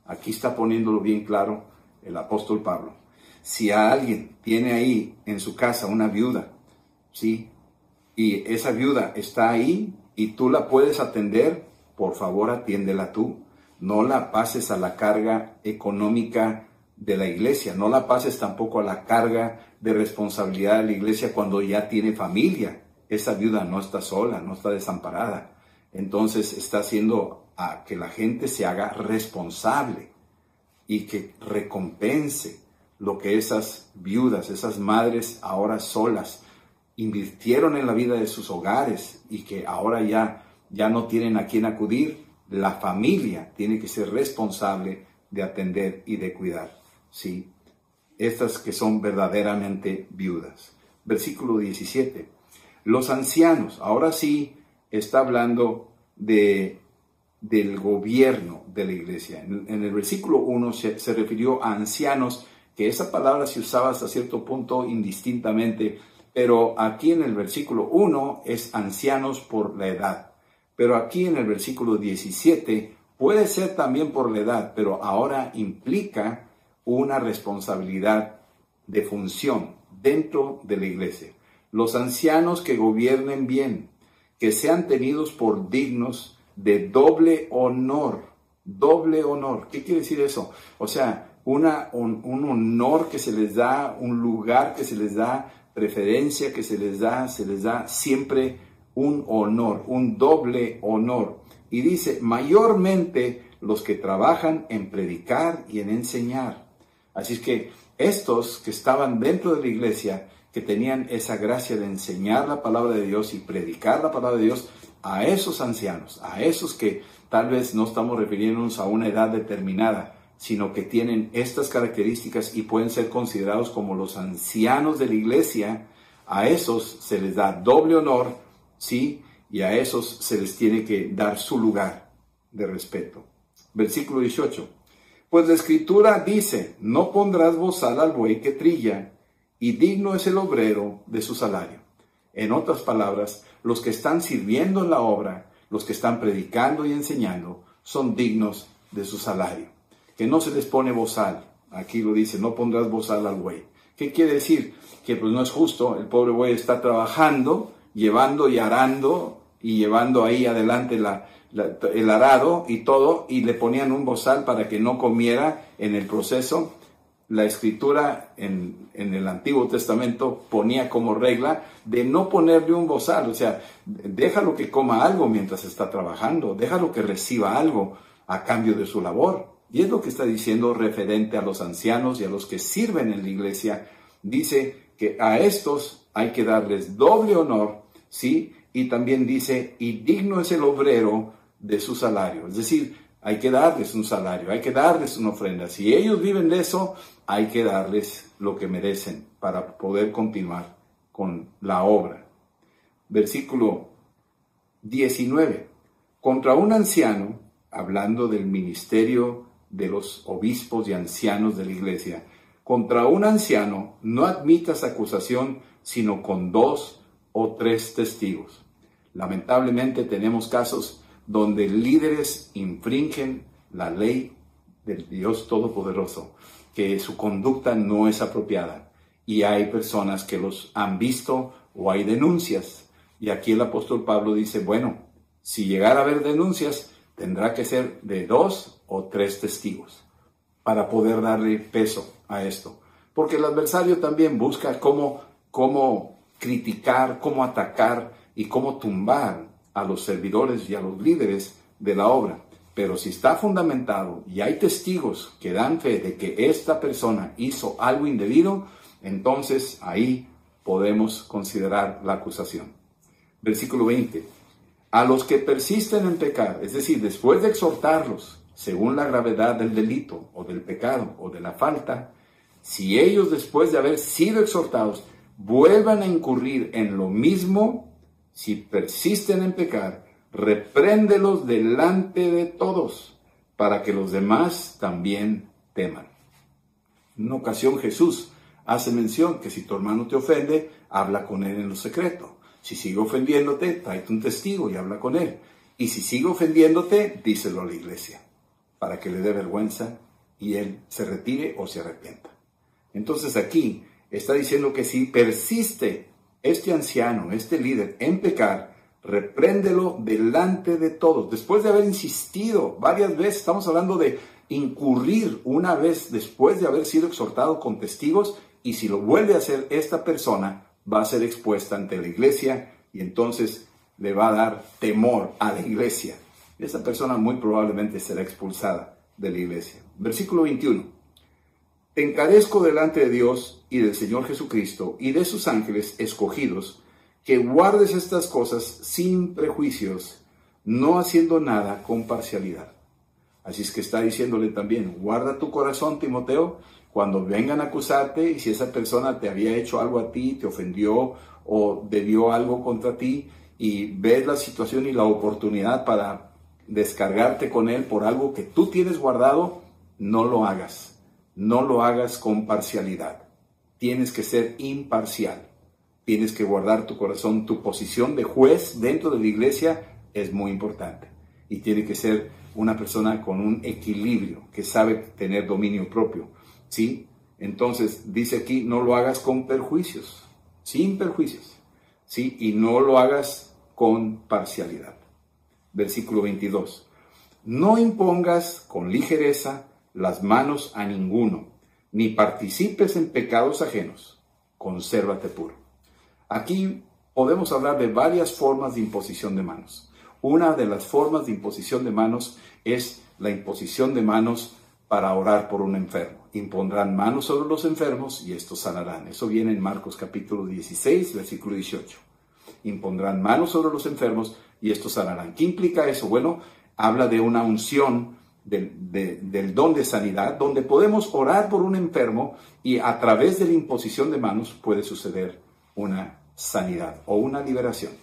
Aquí 0.05 0.29
está 0.29 0.55
poniéndolo 0.55 0.99
bien 0.99 1.25
claro 1.25 1.63
el 2.03 2.15
apóstol 2.17 2.61
Pablo. 2.61 2.93
Si 3.41 3.71
alguien 3.71 4.37
tiene 4.43 4.73
ahí 4.73 5.15
en 5.25 5.39
su 5.39 5.55
casa 5.55 5.87
una 5.87 6.07
viuda, 6.07 6.51
¿sí? 7.11 7.49
Y 8.15 8.51
esa 8.51 8.71
viuda 8.71 9.13
está 9.15 9.49
ahí 9.49 9.93
y 10.15 10.33
tú 10.33 10.49
la 10.49 10.67
puedes 10.67 10.99
atender, 10.99 11.65
por 11.95 12.15
favor 12.15 12.49
atiéndela 12.49 13.11
tú. 13.11 13.39
No 13.79 14.03
la 14.03 14.31
pases 14.31 14.71
a 14.71 14.77
la 14.77 14.95
carga 14.95 15.57
económica 15.63 16.67
de 16.95 17.17
la 17.17 17.27
iglesia, 17.27 17.75
no 17.75 17.89
la 17.89 18.07
pases 18.07 18.39
tampoco 18.39 18.79
a 18.79 18.83
la 18.83 19.03
carga 19.03 19.59
de 19.81 19.93
responsabilidad 19.93 20.77
de 20.77 20.85
la 20.85 20.91
iglesia 20.93 21.33
cuando 21.33 21.61
ya 21.61 21.89
tiene 21.89 22.13
familia 22.13 22.81
esa 23.09 23.33
viuda 23.33 23.63
no 23.63 23.79
está 23.79 24.01
sola, 24.01 24.39
no 24.39 24.53
está 24.53 24.69
desamparada. 24.69 25.51
Entonces 25.91 26.53
está 26.53 26.79
haciendo 26.79 27.47
que 27.85 27.95
la 27.95 28.09
gente 28.09 28.47
se 28.47 28.65
haga 28.65 28.89
responsable 28.89 30.09
y 30.87 31.01
que 31.01 31.35
recompense 31.39 32.59
lo 32.99 33.17
que 33.17 33.37
esas 33.37 33.91
viudas, 33.93 34.49
esas 34.49 34.79
madres 34.79 35.39
ahora 35.41 35.79
solas, 35.79 36.43
invirtieron 36.97 37.77
en 37.77 37.87
la 37.87 37.93
vida 37.93 38.15
de 38.15 38.27
sus 38.27 38.49
hogares 38.49 39.23
y 39.29 39.43
que 39.43 39.65
ahora 39.65 40.01
ya, 40.01 40.43
ya 40.69 40.89
no 40.89 41.05
tienen 41.05 41.37
a 41.37 41.45
quién 41.45 41.65
acudir. 41.65 42.25
La 42.49 42.71
familia 42.71 43.51
tiene 43.55 43.79
que 43.79 43.87
ser 43.87 44.11
responsable 44.11 45.05
de 45.31 45.43
atender 45.43 46.03
y 46.05 46.17
de 46.17 46.33
cuidar. 46.33 46.79
¿sí? 47.09 47.49
Estas 48.17 48.59
que 48.59 48.71
son 48.71 49.01
verdaderamente 49.01 50.07
viudas. 50.11 50.75
Versículo 51.03 51.57
17. 51.57 52.29
Los 52.85 53.09
ancianos, 53.09 53.79
ahora 53.81 54.11
sí 54.11 54.55
está 54.91 55.19
hablando 55.19 55.91
de, 56.15 56.79
del 57.41 57.79
gobierno 57.79 58.63
de 58.73 58.85
la 58.85 58.91
iglesia. 58.91 59.43
En, 59.43 59.83
el 59.83 59.91
versículo 59.91 60.39
1 60.39 60.73
se, 60.73 60.99
se 60.99 61.13
refirió 61.13 61.63
a 61.63 61.73
ancianos, 61.73 62.45
que 62.75 62.87
esa 62.87 63.11
palabra 63.11 63.47
se 63.47 63.59
usaba 63.59 63.89
hasta 63.89 64.07
cierto 64.07 64.43
punto 64.43 64.85
indistintamente, 64.85 65.99
pero 66.35 66.79
aquí 66.79 67.11
en 67.11 67.23
el 67.23 67.33
versículo 67.33 67.87
1 67.89 68.43
es 68.45 68.75
ancianos 68.75 69.39
por 69.39 69.75
la 69.75 69.87
edad. 69.87 70.31
Pero 70.75 70.95
aquí 70.95 71.25
en 71.25 71.37
el 71.37 71.47
versículo 71.47 71.97
17 71.97 72.93
puede 73.17 73.47
ser 73.47 73.75
también 73.75 74.11
por 74.11 74.29
la 74.29 74.41
edad, 74.41 74.73
pero 74.75 75.03
ahora 75.03 75.51
implica 75.55 76.49
una 76.83 77.17
responsabilidad 77.17 78.41
de 78.85 79.01
función 79.01 79.77
dentro 79.89 80.59
de 80.63 80.77
la 80.77 80.85
iglesia 80.85 81.35
los 81.75 81.93
ancianos 81.93 82.61
que 82.61 82.77
gobiernen 82.77 83.47
bien, 83.47 83.89
que 84.39 84.53
sean 84.53 84.87
tenidos 84.87 85.33
por 85.33 85.69
dignos 85.69 86.39
de 86.55 86.87
doble 86.87 87.49
honor. 87.51 88.21
Doble 88.63 89.25
honor. 89.25 89.67
¿Qué 89.69 89.83
quiere 89.83 89.99
decir 89.99 90.21
eso? 90.21 90.51
O 90.77 90.87
sea, 90.87 91.41
un, 91.43 91.65
honor 92.23 93.09
que 93.09 93.19
se 93.19 93.33
les 93.33 93.55
da, 93.55 93.97
un 93.99 94.21
lugar 94.21 94.73
que 94.73 94.85
se 94.85 94.95
les 94.95 95.15
da, 95.15 95.64
preferencia 95.75 96.53
que 96.53 96.63
se 96.63 96.79
les 96.79 97.01
da, 97.01 97.27
se 97.27 97.45
les 97.45 97.63
da 97.63 97.87
siempre 97.87 98.57
un 98.95 99.25
honor, 99.27 99.83
un 99.87 100.17
doble 100.17 100.79
honor. 100.81 101.41
Y 101.69 101.81
dice, 101.81 102.19
mayormente 102.21 103.43
los 103.59 103.83
que 103.83 103.95
trabajan 103.95 104.65
en 104.69 104.89
predicar 104.89 105.65
y 105.69 105.81
en 105.81 105.89
enseñar. 105.89 106.65
Así 107.13 107.33
es 107.33 107.39
que 107.39 107.71
estos 107.97 108.59
que 108.59 108.71
estaban 108.71 109.19
dentro 109.19 109.55
de 109.55 109.61
la 109.61 109.67
iglesia 109.67 110.29
que 110.53 110.61
tenían 110.61 111.07
esa 111.09 111.35
gracia 111.35 111.75
de 111.75 111.85
enseñar 111.85 112.47
la 112.47 112.63
palabra 112.63 112.95
de 112.95 113.05
Dios 113.05 113.33
y 113.33 113.39
predicar 113.39 114.01
la 114.01 114.11
palabra 114.11 114.37
de 114.37 114.45
Dios 114.45 114.69
a 115.03 115.25
esos 115.25 115.59
ancianos, 115.59 116.21
a 116.23 116.41
esos 116.41 116.73
que 116.73 117.03
tal 117.29 117.49
vez 117.49 117.75
no 117.75 117.83
estamos 117.83 118.17
refiriéndonos 118.17 118.79
a 118.79 118.85
una 118.85 119.09
edad 119.09 119.29
determinada, 119.29 120.14
sino 120.37 120.73
que 120.73 120.83
tienen 120.83 121.29
estas 121.33 121.69
características 121.69 122.55
y 122.55 122.63
pueden 122.63 122.89
ser 122.89 123.09
considerados 123.09 123.69
como 123.69 123.95
los 123.95 124.17
ancianos 124.17 124.99
de 124.99 125.07
la 125.07 125.13
iglesia, 125.13 125.87
a 126.27 126.47
esos 126.47 126.97
se 127.01 127.21
les 127.21 127.35
da 127.35 127.53
doble 127.53 127.95
honor, 127.95 128.37
¿sí? 128.77 129.21
Y 129.49 129.61
a 129.61 129.75
esos 129.77 130.17
se 130.21 130.39
les 130.39 130.55
tiene 130.55 130.83
que 130.83 131.09
dar 131.13 131.37
su 131.37 131.59
lugar 131.59 132.11
de 132.51 132.67
respeto. 132.67 133.23
Versículo 133.73 134.21
18. 134.21 134.67
Pues 135.29 135.47
la 135.47 135.53
escritura 135.53 136.19
dice, 136.19 136.75
no 136.79 137.11
pondrás 137.11 137.55
bozal 137.55 137.99
al 137.99 138.11
buey 138.11 138.41
que 138.41 138.51
trilla, 138.51 139.11
y 139.59 139.73
digno 139.73 140.15
es 140.15 140.27
el 140.27 140.37
obrero 140.37 141.01
de 141.07 141.21
su 141.21 141.35
salario. 141.35 141.79
En 142.33 142.51
otras 142.51 142.81
palabras, 142.81 143.43
los 143.63 143.81
que 143.81 143.89
están 143.89 144.21
sirviendo 144.21 144.83
en 144.83 144.89
la 144.89 145.01
obra, 145.01 145.51
los 145.69 145.85
que 145.85 145.93
están 145.93 146.19
predicando 146.19 146.85
y 146.85 146.91
enseñando, 146.91 147.63
son 147.83 148.15
dignos 148.15 148.67
de 148.91 149.05
su 149.05 149.17
salario. 149.17 149.74
Que 150.17 150.27
no 150.27 150.41
se 150.41 150.51
les 150.51 150.65
pone 150.65 150.91
bozal. 150.91 151.45
Aquí 151.71 152.01
lo 152.01 152.13
dice, 152.13 152.39
no 152.39 152.55
pondrás 152.55 152.89
bozal 152.89 153.25
al 153.27 153.35
buey. 153.35 153.63
¿Qué 153.95 154.11
quiere 154.11 154.33
decir? 154.35 154.75
Que 155.05 155.15
pues 155.15 155.31
no 155.31 155.41
es 155.41 155.51
justo, 155.51 155.97
el 155.97 156.05
pobre 156.05 156.31
buey 156.31 156.53
está 156.53 156.81
trabajando, 156.81 157.71
llevando 157.93 158.49
y 158.49 158.59
arando 158.59 159.39
y 159.61 159.77
llevando 159.77 160.23
ahí 160.23 160.45
adelante 160.45 160.95
el 160.95 162.09
arado 162.09 162.65
y 162.67 162.79
todo, 162.79 163.25
y 163.29 163.41
le 163.41 163.53
ponían 163.53 163.91
un 163.91 164.05
bozal 164.05 164.43
para 164.43 164.67
que 164.67 164.79
no 164.79 164.97
comiera 164.97 165.65
en 165.77 165.95
el 165.95 166.05
proceso 166.05 166.73
la 167.29 167.43
escritura 167.43 168.33
en, 168.37 168.89
el 168.93 169.27
Antiguo 169.27 169.67
Testamento 169.67 170.43
ponía 170.49 170.89
como 170.89 171.15
regla 171.15 171.63
de 171.83 172.03
no 172.03 172.29
ponerle 172.29 172.73
un 172.73 172.87
bozal, 172.87 173.29
o 173.29 173.33
sea, 173.33 173.61
déjalo 173.85 174.55
que 174.55 174.69
coma 174.69 175.03
algo 175.03 175.27
mientras 175.27 175.65
está 175.65 175.89
trabajando, 175.89 176.53
déjalo 176.53 176.91
que 176.91 177.01
reciba 177.01 177.57
algo 177.57 177.97
a 178.27 178.43
cambio 178.43 178.73
de 178.73 178.85
su 178.85 179.01
labor. 179.01 179.54
Y 179.71 179.81
es 179.81 179.89
lo 179.89 180.01
que 180.01 180.09
está 180.09 180.25
diciendo 180.25 180.73
referente 180.73 181.37
a 181.37 181.41
los 181.41 181.61
ancianos 181.61 182.21
y 182.21 182.25
a 182.25 182.29
los 182.29 182.45
que 182.45 182.59
sirven 182.59 183.11
en 183.11 183.23
la 183.23 183.29
iglesia. 183.29 183.89
Dice 184.23 184.91
que 184.97 185.17
a 185.19 185.39
estos 185.39 186.07
hay 186.13 186.31
que 186.31 186.43
darles 186.43 186.95
doble 186.97 187.35
honor 187.35 187.85
¿sí? 188.15 188.55
Y 188.71 188.87
también 188.87 189.27
dice, 189.27 189.75
y 189.77 189.99
digno 189.99 190.39
es 190.39 190.51
el 190.53 190.63
obrero 190.63 191.33
de 191.59 191.79
su 191.79 191.95
salario. 191.95 192.47
Es 192.47 192.55
decir, 192.55 192.97
hay 193.21 193.39
que 193.39 193.51
darles 193.51 193.93
un 193.93 194.05
salario, 194.05 194.51
hay 194.51 194.61
que 194.61 194.71
darles 194.71 195.17
una 195.17 195.29
ofrenda. 195.29 195.67
Si 195.67 195.93
ellos 195.93 196.21
viven 196.21 196.47
de 196.47 196.59
eso, 196.59 196.95
hay 197.25 197.47
que 197.47 197.63
darles 197.63 198.31
lo 198.39 198.55
que 198.55 198.67
merecen 198.67 199.25
para 199.39 199.77
poder 199.77 200.11
continuar 200.11 200.77
con 201.11 201.49
la 201.61 201.83
obra. 201.83 202.25
Versículo 203.09 203.89
19. 204.81 205.67
Contra 206.21 206.55
un 206.55 206.71
anciano, 206.71 207.39
hablando 207.71 208.27
del 208.27 208.45
ministerio 208.45 209.44
de 209.75 209.87
los 209.87 210.23
obispos 210.25 210.87
y 210.87 210.93
ancianos 210.93 211.57
de 211.57 211.65
la 211.65 211.71
iglesia, 211.71 212.23
contra 212.63 213.05
un 213.07 213.23
anciano 213.25 213.95
no 214.01 214.25
admitas 214.25 214.83
acusación 214.83 215.59
sino 215.83 216.23
con 216.23 216.51
dos 216.51 217.01
o 217.31 217.55
tres 217.59 217.93
testigos. 217.93 218.63
Lamentablemente 219.13 220.03
tenemos 220.03 220.47
casos 220.47 221.01
donde 221.27 221.67
líderes 221.67 222.51
infringen 222.53 223.43
la 223.71 223.89
ley 223.89 224.33
del 224.85 225.07
Dios 225.09 225.47
Todopoderoso, 225.47 226.35
que 226.73 226.99
su 226.99 227.17
conducta 227.17 227.75
no 227.75 228.07
es 228.07 228.21
apropiada. 228.21 228.91
Y 229.25 229.43
hay 229.43 229.65
personas 229.67 230.23
que 230.23 230.37
los 230.37 230.71
han 230.73 230.99
visto 230.99 231.53
o 231.73 231.91
hay 231.91 232.03
denuncias. 232.03 232.89
Y 233.19 233.29
aquí 233.29 233.53
el 233.53 233.61
apóstol 233.61 234.03
Pablo 234.05 234.33
dice, 234.33 234.59
bueno, 234.59 234.97
si 235.41 235.65
llegara 235.65 236.01
a 236.01 236.03
haber 236.03 236.23
denuncias, 236.23 236.91
tendrá 237.15 237.53
que 237.53 237.65
ser 237.65 237.99
de 238.01 238.27
dos 238.27 238.74
o 238.87 239.05
tres 239.05 239.39
testigos 239.39 240.03
para 240.63 240.89
poder 240.89 241.21
darle 241.21 241.59
peso 241.59 242.13
a 242.27 242.43
esto. 242.43 242.79
Porque 243.13 243.37
el 243.37 243.45
adversario 243.45 243.97
también 243.97 244.37
busca 244.37 244.79
cómo, 244.79 245.21
cómo 245.51 246.19
criticar, 246.39 247.19
cómo 247.19 247.43
atacar 247.43 248.13
y 248.35 248.45
cómo 248.45 248.77
tumbar 248.77 249.47
a 249.73 249.83
los 249.83 250.03
servidores 250.03 250.69
y 250.69 250.75
a 250.75 250.81
los 250.81 250.99
líderes 250.99 251.55
de 251.79 251.95
la 251.95 252.07
obra. 252.07 252.39
Pero 252.73 252.97
si 252.97 253.09
está 253.09 253.35
fundamentado 253.35 254.23
y 254.27 254.41
hay 254.41 254.59
testigos 254.59 255.33
que 255.39 255.53
dan 255.53 255.79
fe 255.79 255.99
de 255.99 256.15
que 256.15 256.49
esta 256.49 256.79
persona 256.79 257.33
hizo 257.37 257.77
algo 257.79 258.05
indebido, 258.05 258.67
entonces 259.01 259.77
ahí 259.81 260.27
podemos 260.63 261.23
considerar 261.23 262.01
la 262.03 262.13
acusación. 262.13 262.73
Versículo 263.41 263.85
20. 263.85 264.27
A 264.91 265.05
los 265.05 265.23
que 265.23 265.37
persisten 265.37 266.05
en 266.05 266.17
pecar, 266.17 266.59
es 266.63 266.73
decir, 266.73 267.01
después 267.01 267.41
de 267.41 267.49
exhortarlos, 267.49 268.39
según 268.55 268.95
la 268.95 269.05
gravedad 269.05 269.55
del 269.55 269.75
delito 269.75 270.31
o 270.33 270.43
del 270.43 270.61
pecado 270.61 271.15
o 271.19 271.29
de 271.29 271.41
la 271.41 271.51
falta, 271.51 272.11
si 272.61 272.99
ellos 272.99 273.29
después 273.29 273.71
de 273.71 273.77
haber 273.77 273.99
sido 273.99 274.41
exhortados 274.41 275.03
vuelvan 275.37 276.01
a 276.01 276.07
incurrir 276.07 276.71
en 276.73 276.97
lo 276.97 277.09
mismo, 277.09 277.93
si 278.33 278.55
persisten 278.55 279.43
en 279.43 279.53
pecar, 279.53 280.05
repréndelos 280.31 281.45
delante 281.45 282.31
de 282.31 282.45
todos, 282.45 283.17
para 283.55 283.83
que 283.83 283.93
los 283.93 284.11
demás 284.11 284.77
también 284.79 285.49
teman. 285.73 286.07
En 287.17 287.27
una 287.27 287.35
ocasión 287.35 287.77
Jesús 287.77 288.29
hace 288.65 288.91
mención 288.91 289.39
que 289.39 289.49
si 289.49 289.61
tu 289.61 289.75
hermano 289.75 290.07
te 290.07 290.15
ofende, 290.15 290.71
habla 290.89 291.25
con 291.25 291.43
él 291.43 291.57
en 291.57 291.69
lo 291.69 291.75
secreto. 291.75 292.37
Si 292.61 292.75
sigue 292.75 292.97
ofendiéndote, 292.97 293.73
tráete 293.73 294.11
un 294.11 294.21
testigo 294.21 294.69
y 294.69 294.75
habla 294.75 294.99
con 294.99 295.15
él. 295.15 295.37
Y 295.77 295.89
si 295.89 296.01
sigue 296.01 296.25
ofendiéndote, 296.25 297.21
díselo 297.23 297.61
a 297.61 297.65
la 297.65 297.73
iglesia, 297.73 298.21
para 298.79 298.99
que 298.99 299.09
le 299.09 299.21
dé 299.21 299.33
vergüenza 299.33 299.99
y 300.39 300.55
él 300.55 300.79
se 300.87 301.05
retire 301.05 301.55
o 301.57 301.67
se 301.67 301.79
arrepienta. 301.79 302.29
Entonces 302.93 303.35
aquí 303.35 303.83
está 304.11 304.33
diciendo 304.33 304.73
que 304.73 304.83
si 304.83 305.05
persiste 305.05 306.09
este 306.43 306.73
anciano, 306.73 307.31
este 307.31 307.59
líder, 307.59 307.95
en 307.99 308.21
pecar, 308.21 308.75
repréndelo 309.03 309.97
delante 309.99 310.77
de 310.77 310.89
todos. 310.89 311.29
Después 311.29 311.63
de 311.63 311.69
haber 311.69 311.85
insistido 311.85 312.77
varias 312.79 313.17
veces, 313.17 313.37
estamos 313.37 313.67
hablando 313.67 313.97
de 313.97 314.19
incurrir 314.49 315.41
una 315.43 315.75
vez 315.75 316.11
después 316.11 316.61
de 316.61 316.67
haber 316.67 316.85
sido 316.85 317.07
exhortado 317.07 317.59
con 317.59 317.79
testigos, 317.79 318.37
y 318.61 318.73
si 318.73 318.87
lo 318.87 318.99
vuelve 318.99 319.35
a 319.35 319.37
hacer 319.37 319.67
esta 319.69 320.03
persona, 320.03 320.67
va 320.91 321.01
a 321.01 321.05
ser 321.05 321.23
expuesta 321.23 321.75
ante 321.75 321.97
la 321.97 322.07
iglesia 322.07 322.73
y 322.93 323.01
entonces 323.01 323.67
le 323.97 324.13
va 324.13 324.29
a 324.29 324.33
dar 324.33 324.63
temor 324.79 325.33
a 325.39 325.51
la 325.51 325.61
iglesia. 325.61 326.15
Esa 326.57 326.83
persona 326.83 327.17
muy 327.17 327.35
probablemente 327.35 327.99
será 327.99 328.21
expulsada 328.21 328.97
de 329.17 329.29
la 329.29 329.37
iglesia. 329.37 329.81
Versículo 329.97 330.43
21. 330.43 330.85
Te 331.93 332.03
encarezco 332.03 332.63
delante 332.63 333.01
de 333.01 333.09
Dios 333.09 333.65
y 333.69 333.79
del 333.79 333.95
Señor 333.95 334.25
Jesucristo 334.25 334.97
y 334.99 335.11
de 335.11 335.25
sus 335.25 335.47
ángeles 335.47 335.95
escogidos, 335.97 336.81
que 337.23 337.37
guardes 337.37 337.93
estas 337.93 338.27
cosas 338.27 338.63
sin 338.63 339.33
prejuicios, 339.33 340.21
no 340.63 340.99
haciendo 340.99 341.39
nada 341.39 341.83
con 341.83 342.05
parcialidad. 342.05 342.71
Así 343.43 343.61
es 343.61 343.71
que 343.71 343.81
está 343.81 344.01
diciéndole 344.01 344.49
también, 344.49 344.97
guarda 344.99 345.39
tu 345.39 345.51
corazón, 345.51 345.99
Timoteo, 345.99 346.59
cuando 346.91 347.25
vengan 347.25 347.61
a 347.61 347.65
acusarte 347.65 348.31
y 348.31 348.39
si 348.39 348.51
esa 348.51 348.71
persona 348.71 349.19
te 349.19 349.29
había 349.29 349.55
hecho 349.55 349.79
algo 349.79 349.99
a 349.99 350.11
ti, 350.11 350.37
te 350.39 350.47
ofendió 350.47 351.13
o 351.45 351.85
debió 351.89 352.31
algo 352.31 352.63
contra 352.63 352.97
ti 352.97 353.29
y 353.57 353.91
ves 353.91 354.25
la 354.25 354.35
situación 354.35 354.85
y 354.87 354.93
la 354.93 355.03
oportunidad 355.03 355.85
para 355.85 356.34
descargarte 356.67 357.49
con 357.49 357.69
él 357.69 357.83
por 357.83 358.03
algo 358.03 358.33
que 358.33 358.43
tú 358.43 358.67
tienes 358.67 358.97
guardado, 358.97 359.61
no 359.97 360.25
lo 360.25 360.45
hagas 360.45 360.95
no 361.35 361.61
lo 361.61 361.83
hagas 361.83 362.17
con 362.17 362.45
parcialidad. 362.47 363.23
Tienes 363.77 364.11
que 364.11 364.23
ser 364.23 364.55
imparcial. 364.57 365.49
Tienes 366.05 366.31
que 366.31 366.43
guardar 366.43 366.87
tu 366.87 366.97
corazón. 366.97 367.45
Tu 367.45 367.61
posición 367.61 368.15
de 368.15 368.23
juez 368.23 368.79
dentro 368.79 369.09
de 369.09 369.19
la 369.19 369.27
iglesia 369.27 369.99
es 370.13 370.31
muy 370.31 370.51
importante. 370.51 371.07
Y 371.49 371.59
tiene 371.59 371.83
que 371.83 371.95
ser 371.95 372.31
una 372.55 372.77
persona 372.77 373.21
con 373.21 373.41
un 373.41 373.59
equilibrio, 373.63 374.43
que 374.53 374.63
sabe 374.63 374.95
tener 375.17 375.45
dominio 375.45 375.89
propio. 375.89 376.29
¿Sí? 376.69 377.07
Entonces, 377.37 378.13
dice 378.13 378.37
aquí, 378.37 378.63
no 378.63 378.81
lo 378.81 378.95
hagas 378.95 379.19
con 379.19 379.45
perjuicios, 379.45 380.23
sin 380.63 380.97
perjuicios. 380.97 381.57
¿Sí? 382.05 382.37
Y 382.39 382.53
no 382.53 382.79
lo 382.79 382.97
hagas 382.97 383.53
con 383.75 384.21
parcialidad. 384.27 384.94
Versículo 385.75 386.23
22. 386.23 386.87
No 387.43 387.77
impongas 387.77 388.65
con 388.67 388.91
ligereza 388.91 389.67
las 389.93 390.23
manos 390.23 390.71
a 390.73 390.85
ninguno, 390.85 391.49
ni 391.91 392.09
participes 392.09 392.95
en 392.95 393.09
pecados 393.09 393.61
ajenos. 393.61 394.19
Consérvate 394.57 395.27
puro. 395.27 395.53
Aquí 396.27 396.83
podemos 397.13 397.51
hablar 397.51 397.77
de 397.77 397.87
varias 397.87 398.33
formas 398.33 398.75
de 398.75 398.81
imposición 398.81 399.35
de 399.35 399.43
manos. 399.43 399.91
Una 400.21 400.53
de 400.53 400.65
las 400.65 400.85
formas 400.85 401.25
de 401.25 401.33
imposición 401.33 401.83
de 401.83 401.91
manos 401.91 402.37
es 402.63 403.01
la 403.19 403.29
imposición 403.29 403.93
de 403.93 404.01
manos 404.01 404.55
para 404.87 405.13
orar 405.13 405.49
por 405.49 405.61
un 405.61 405.75
enfermo. 405.75 406.25
Impondrán 406.33 406.95
manos 406.95 407.25
sobre 407.25 407.47
los 407.47 407.65
enfermos 407.65 408.25
y 408.25 408.33
estos 408.33 408.59
sanarán. 408.59 409.07
Eso 409.07 409.27
viene 409.27 409.51
en 409.51 409.61
Marcos 409.61 409.97
capítulo 409.97 410.45
16, 410.45 411.15
versículo 411.15 411.55
18. 411.55 411.97
Impondrán 412.63 413.21
manos 413.21 413.51
sobre 413.51 413.71
los 413.71 413.85
enfermos 413.85 414.35
y 414.61 414.71
estos 414.71 414.93
sanarán. 414.93 415.33
¿Qué 415.33 415.43
implica 415.43 415.87
eso? 415.87 416.07
Bueno, 416.07 416.39
habla 416.77 417.07
de 417.07 417.19
una 417.19 417.43
unción 417.43 418.17
del, 418.43 419.53
don 419.55 419.73
de 419.73 419.85
sanidad, 419.85 420.37
donde 420.37 420.61
podemos 420.61 421.13
orar 421.13 421.49
por 421.49 421.61
un 421.61 421.75
enfermo 421.75 422.35
y 422.63 422.79
a 422.79 422.99
través 422.99 423.39
de 423.39 423.45
la 423.45 423.53
imposición 423.53 424.11
de 424.11 424.17
manos 424.17 424.55
puede 424.61 424.83
suceder 424.83 425.41
una 425.75 426.19
sanidad 426.35 427.01
o 427.05 427.15
una 427.17 427.41
liberación. 427.41 427.93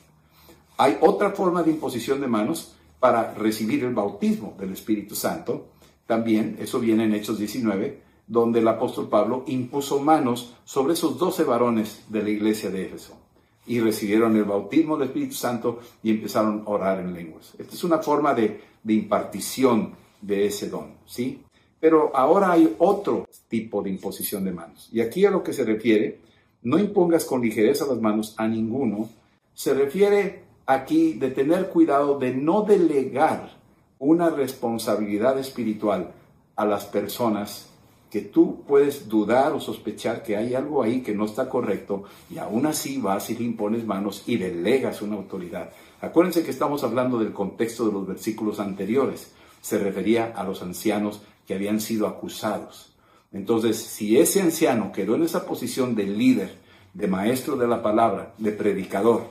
Hay 0.78 0.98
otra 1.00 1.30
forma 1.30 1.62
de 1.62 1.70
imposición 1.70 2.20
de 2.20 2.26
manos 2.26 2.74
para 2.98 3.34
recibir 3.34 3.84
el 3.84 3.94
bautismo 3.94 4.54
del 4.58 4.72
Espíritu 4.72 5.14
Santo. 5.14 5.66
También, 6.06 6.56
eso 6.60 6.80
viene 6.80 7.04
en 7.04 7.14
Hechos 7.14 7.38
19, 7.38 8.00
donde 8.26 8.60
el 8.60 8.68
apóstol 8.68 9.08
Pablo 9.08 9.44
impuso 9.46 10.00
manos 10.00 10.54
sobre 10.64 10.94
esos 10.94 11.18
doce 11.18 11.44
varones 11.44 12.04
de 12.08 12.22
la 12.22 12.30
iglesia 12.30 12.70
de 12.70 12.86
Éfeso 12.86 13.21
y 13.66 13.80
recibieron 13.80 14.36
el 14.36 14.44
bautismo 14.44 14.96
del 14.96 15.08
Espíritu 15.08 15.34
Santo 15.34 15.80
y 16.02 16.10
empezaron 16.10 16.64
a 16.66 16.70
orar 16.70 17.00
en 17.00 17.14
lenguas. 17.14 17.54
Esta 17.58 17.74
es 17.74 17.84
una 17.84 17.98
forma 17.98 18.34
de, 18.34 18.60
de 18.82 18.92
impartición 18.92 19.94
de 20.20 20.46
ese 20.46 20.68
don, 20.68 20.94
¿sí? 21.06 21.42
Pero 21.78 22.14
ahora 22.14 22.52
hay 22.52 22.74
otro 22.78 23.26
tipo 23.48 23.82
de 23.82 23.90
imposición 23.90 24.44
de 24.44 24.52
manos. 24.52 24.88
Y 24.92 25.00
aquí 25.00 25.24
a 25.24 25.30
lo 25.30 25.42
que 25.42 25.52
se 25.52 25.64
refiere, 25.64 26.20
no 26.62 26.78
impongas 26.78 27.24
con 27.24 27.42
ligereza 27.42 27.86
las 27.86 28.00
manos 28.00 28.34
a 28.36 28.46
ninguno, 28.46 29.08
se 29.54 29.74
refiere 29.74 30.42
aquí 30.66 31.14
de 31.14 31.30
tener 31.30 31.68
cuidado 31.68 32.18
de 32.18 32.34
no 32.34 32.62
delegar 32.62 33.50
una 33.98 34.30
responsabilidad 34.30 35.38
espiritual 35.38 36.12
a 36.56 36.64
las 36.64 36.84
personas 36.84 37.71
que 38.12 38.20
tú 38.20 38.62
puedes 38.68 39.08
dudar 39.08 39.54
o 39.54 39.58
sospechar 39.58 40.22
que 40.22 40.36
hay 40.36 40.54
algo 40.54 40.82
ahí 40.82 41.00
que 41.00 41.14
no 41.14 41.24
está 41.24 41.48
correcto 41.48 42.04
y 42.28 42.36
aún 42.36 42.66
así 42.66 42.98
vas 42.98 43.30
y 43.30 43.34
le 43.36 43.44
impones 43.44 43.86
manos 43.86 44.24
y 44.26 44.36
delegas 44.36 45.00
una 45.00 45.16
autoridad. 45.16 45.70
Acuérdense 46.02 46.44
que 46.44 46.50
estamos 46.50 46.84
hablando 46.84 47.18
del 47.18 47.32
contexto 47.32 47.86
de 47.86 47.92
los 47.92 48.06
versículos 48.06 48.60
anteriores 48.60 49.32
se 49.62 49.78
refería 49.78 50.34
a 50.36 50.44
los 50.44 50.60
ancianos 50.60 51.22
que 51.46 51.54
habían 51.54 51.80
sido 51.80 52.06
acusados. 52.06 52.92
Entonces, 53.32 53.78
si 53.78 54.18
ese 54.18 54.42
anciano 54.42 54.92
quedó 54.92 55.14
en 55.14 55.22
esa 55.22 55.46
posición 55.46 55.94
de 55.94 56.04
líder, 56.04 56.54
de 56.92 57.08
maestro 57.08 57.56
de 57.56 57.66
la 57.66 57.82
palabra, 57.82 58.34
de 58.36 58.52
predicador, 58.52 59.22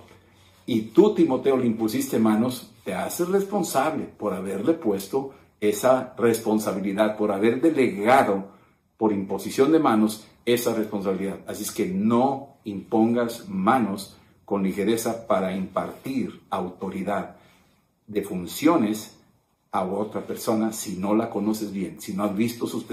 y 0.66 0.82
tú, 0.94 1.14
Timoteo, 1.14 1.56
le 1.56 1.68
impusiste 1.68 2.18
manos, 2.18 2.72
te 2.84 2.96
haces 2.96 3.30
responsable 3.30 4.06
por 4.06 4.34
haberle 4.34 4.74
puesto 4.74 5.36
esa 5.60 6.16
responsabilidad, 6.18 7.16
por 7.16 7.32
haber 7.32 7.62
delegado 7.62 8.60
por 9.02 9.14
imposición 9.14 9.72
de 9.72 9.80
manos 9.80 10.26
esa 10.46 10.76
responsabilidad. 10.76 11.40
Así 11.48 11.64
es 11.64 11.72
que 11.72 11.88
no 11.88 12.58
impongas 12.66 13.50
manos 13.50 14.16
con 14.46 14.62
ligereza 14.62 15.26
para 15.26 15.56
impartir 15.56 16.42
autoridad 16.52 17.38
de 18.06 18.22
funciones 18.22 19.18
a 19.72 19.86
otra 19.86 20.28
persona 20.28 20.72
si 20.72 20.98
no 20.98 21.16
la 21.16 21.32
conoces 21.32 21.72
bien, 21.72 22.00
si 22.00 22.14
no 22.14 22.26
has 22.26 22.36
visto 22.36 22.68
su, 22.68 22.84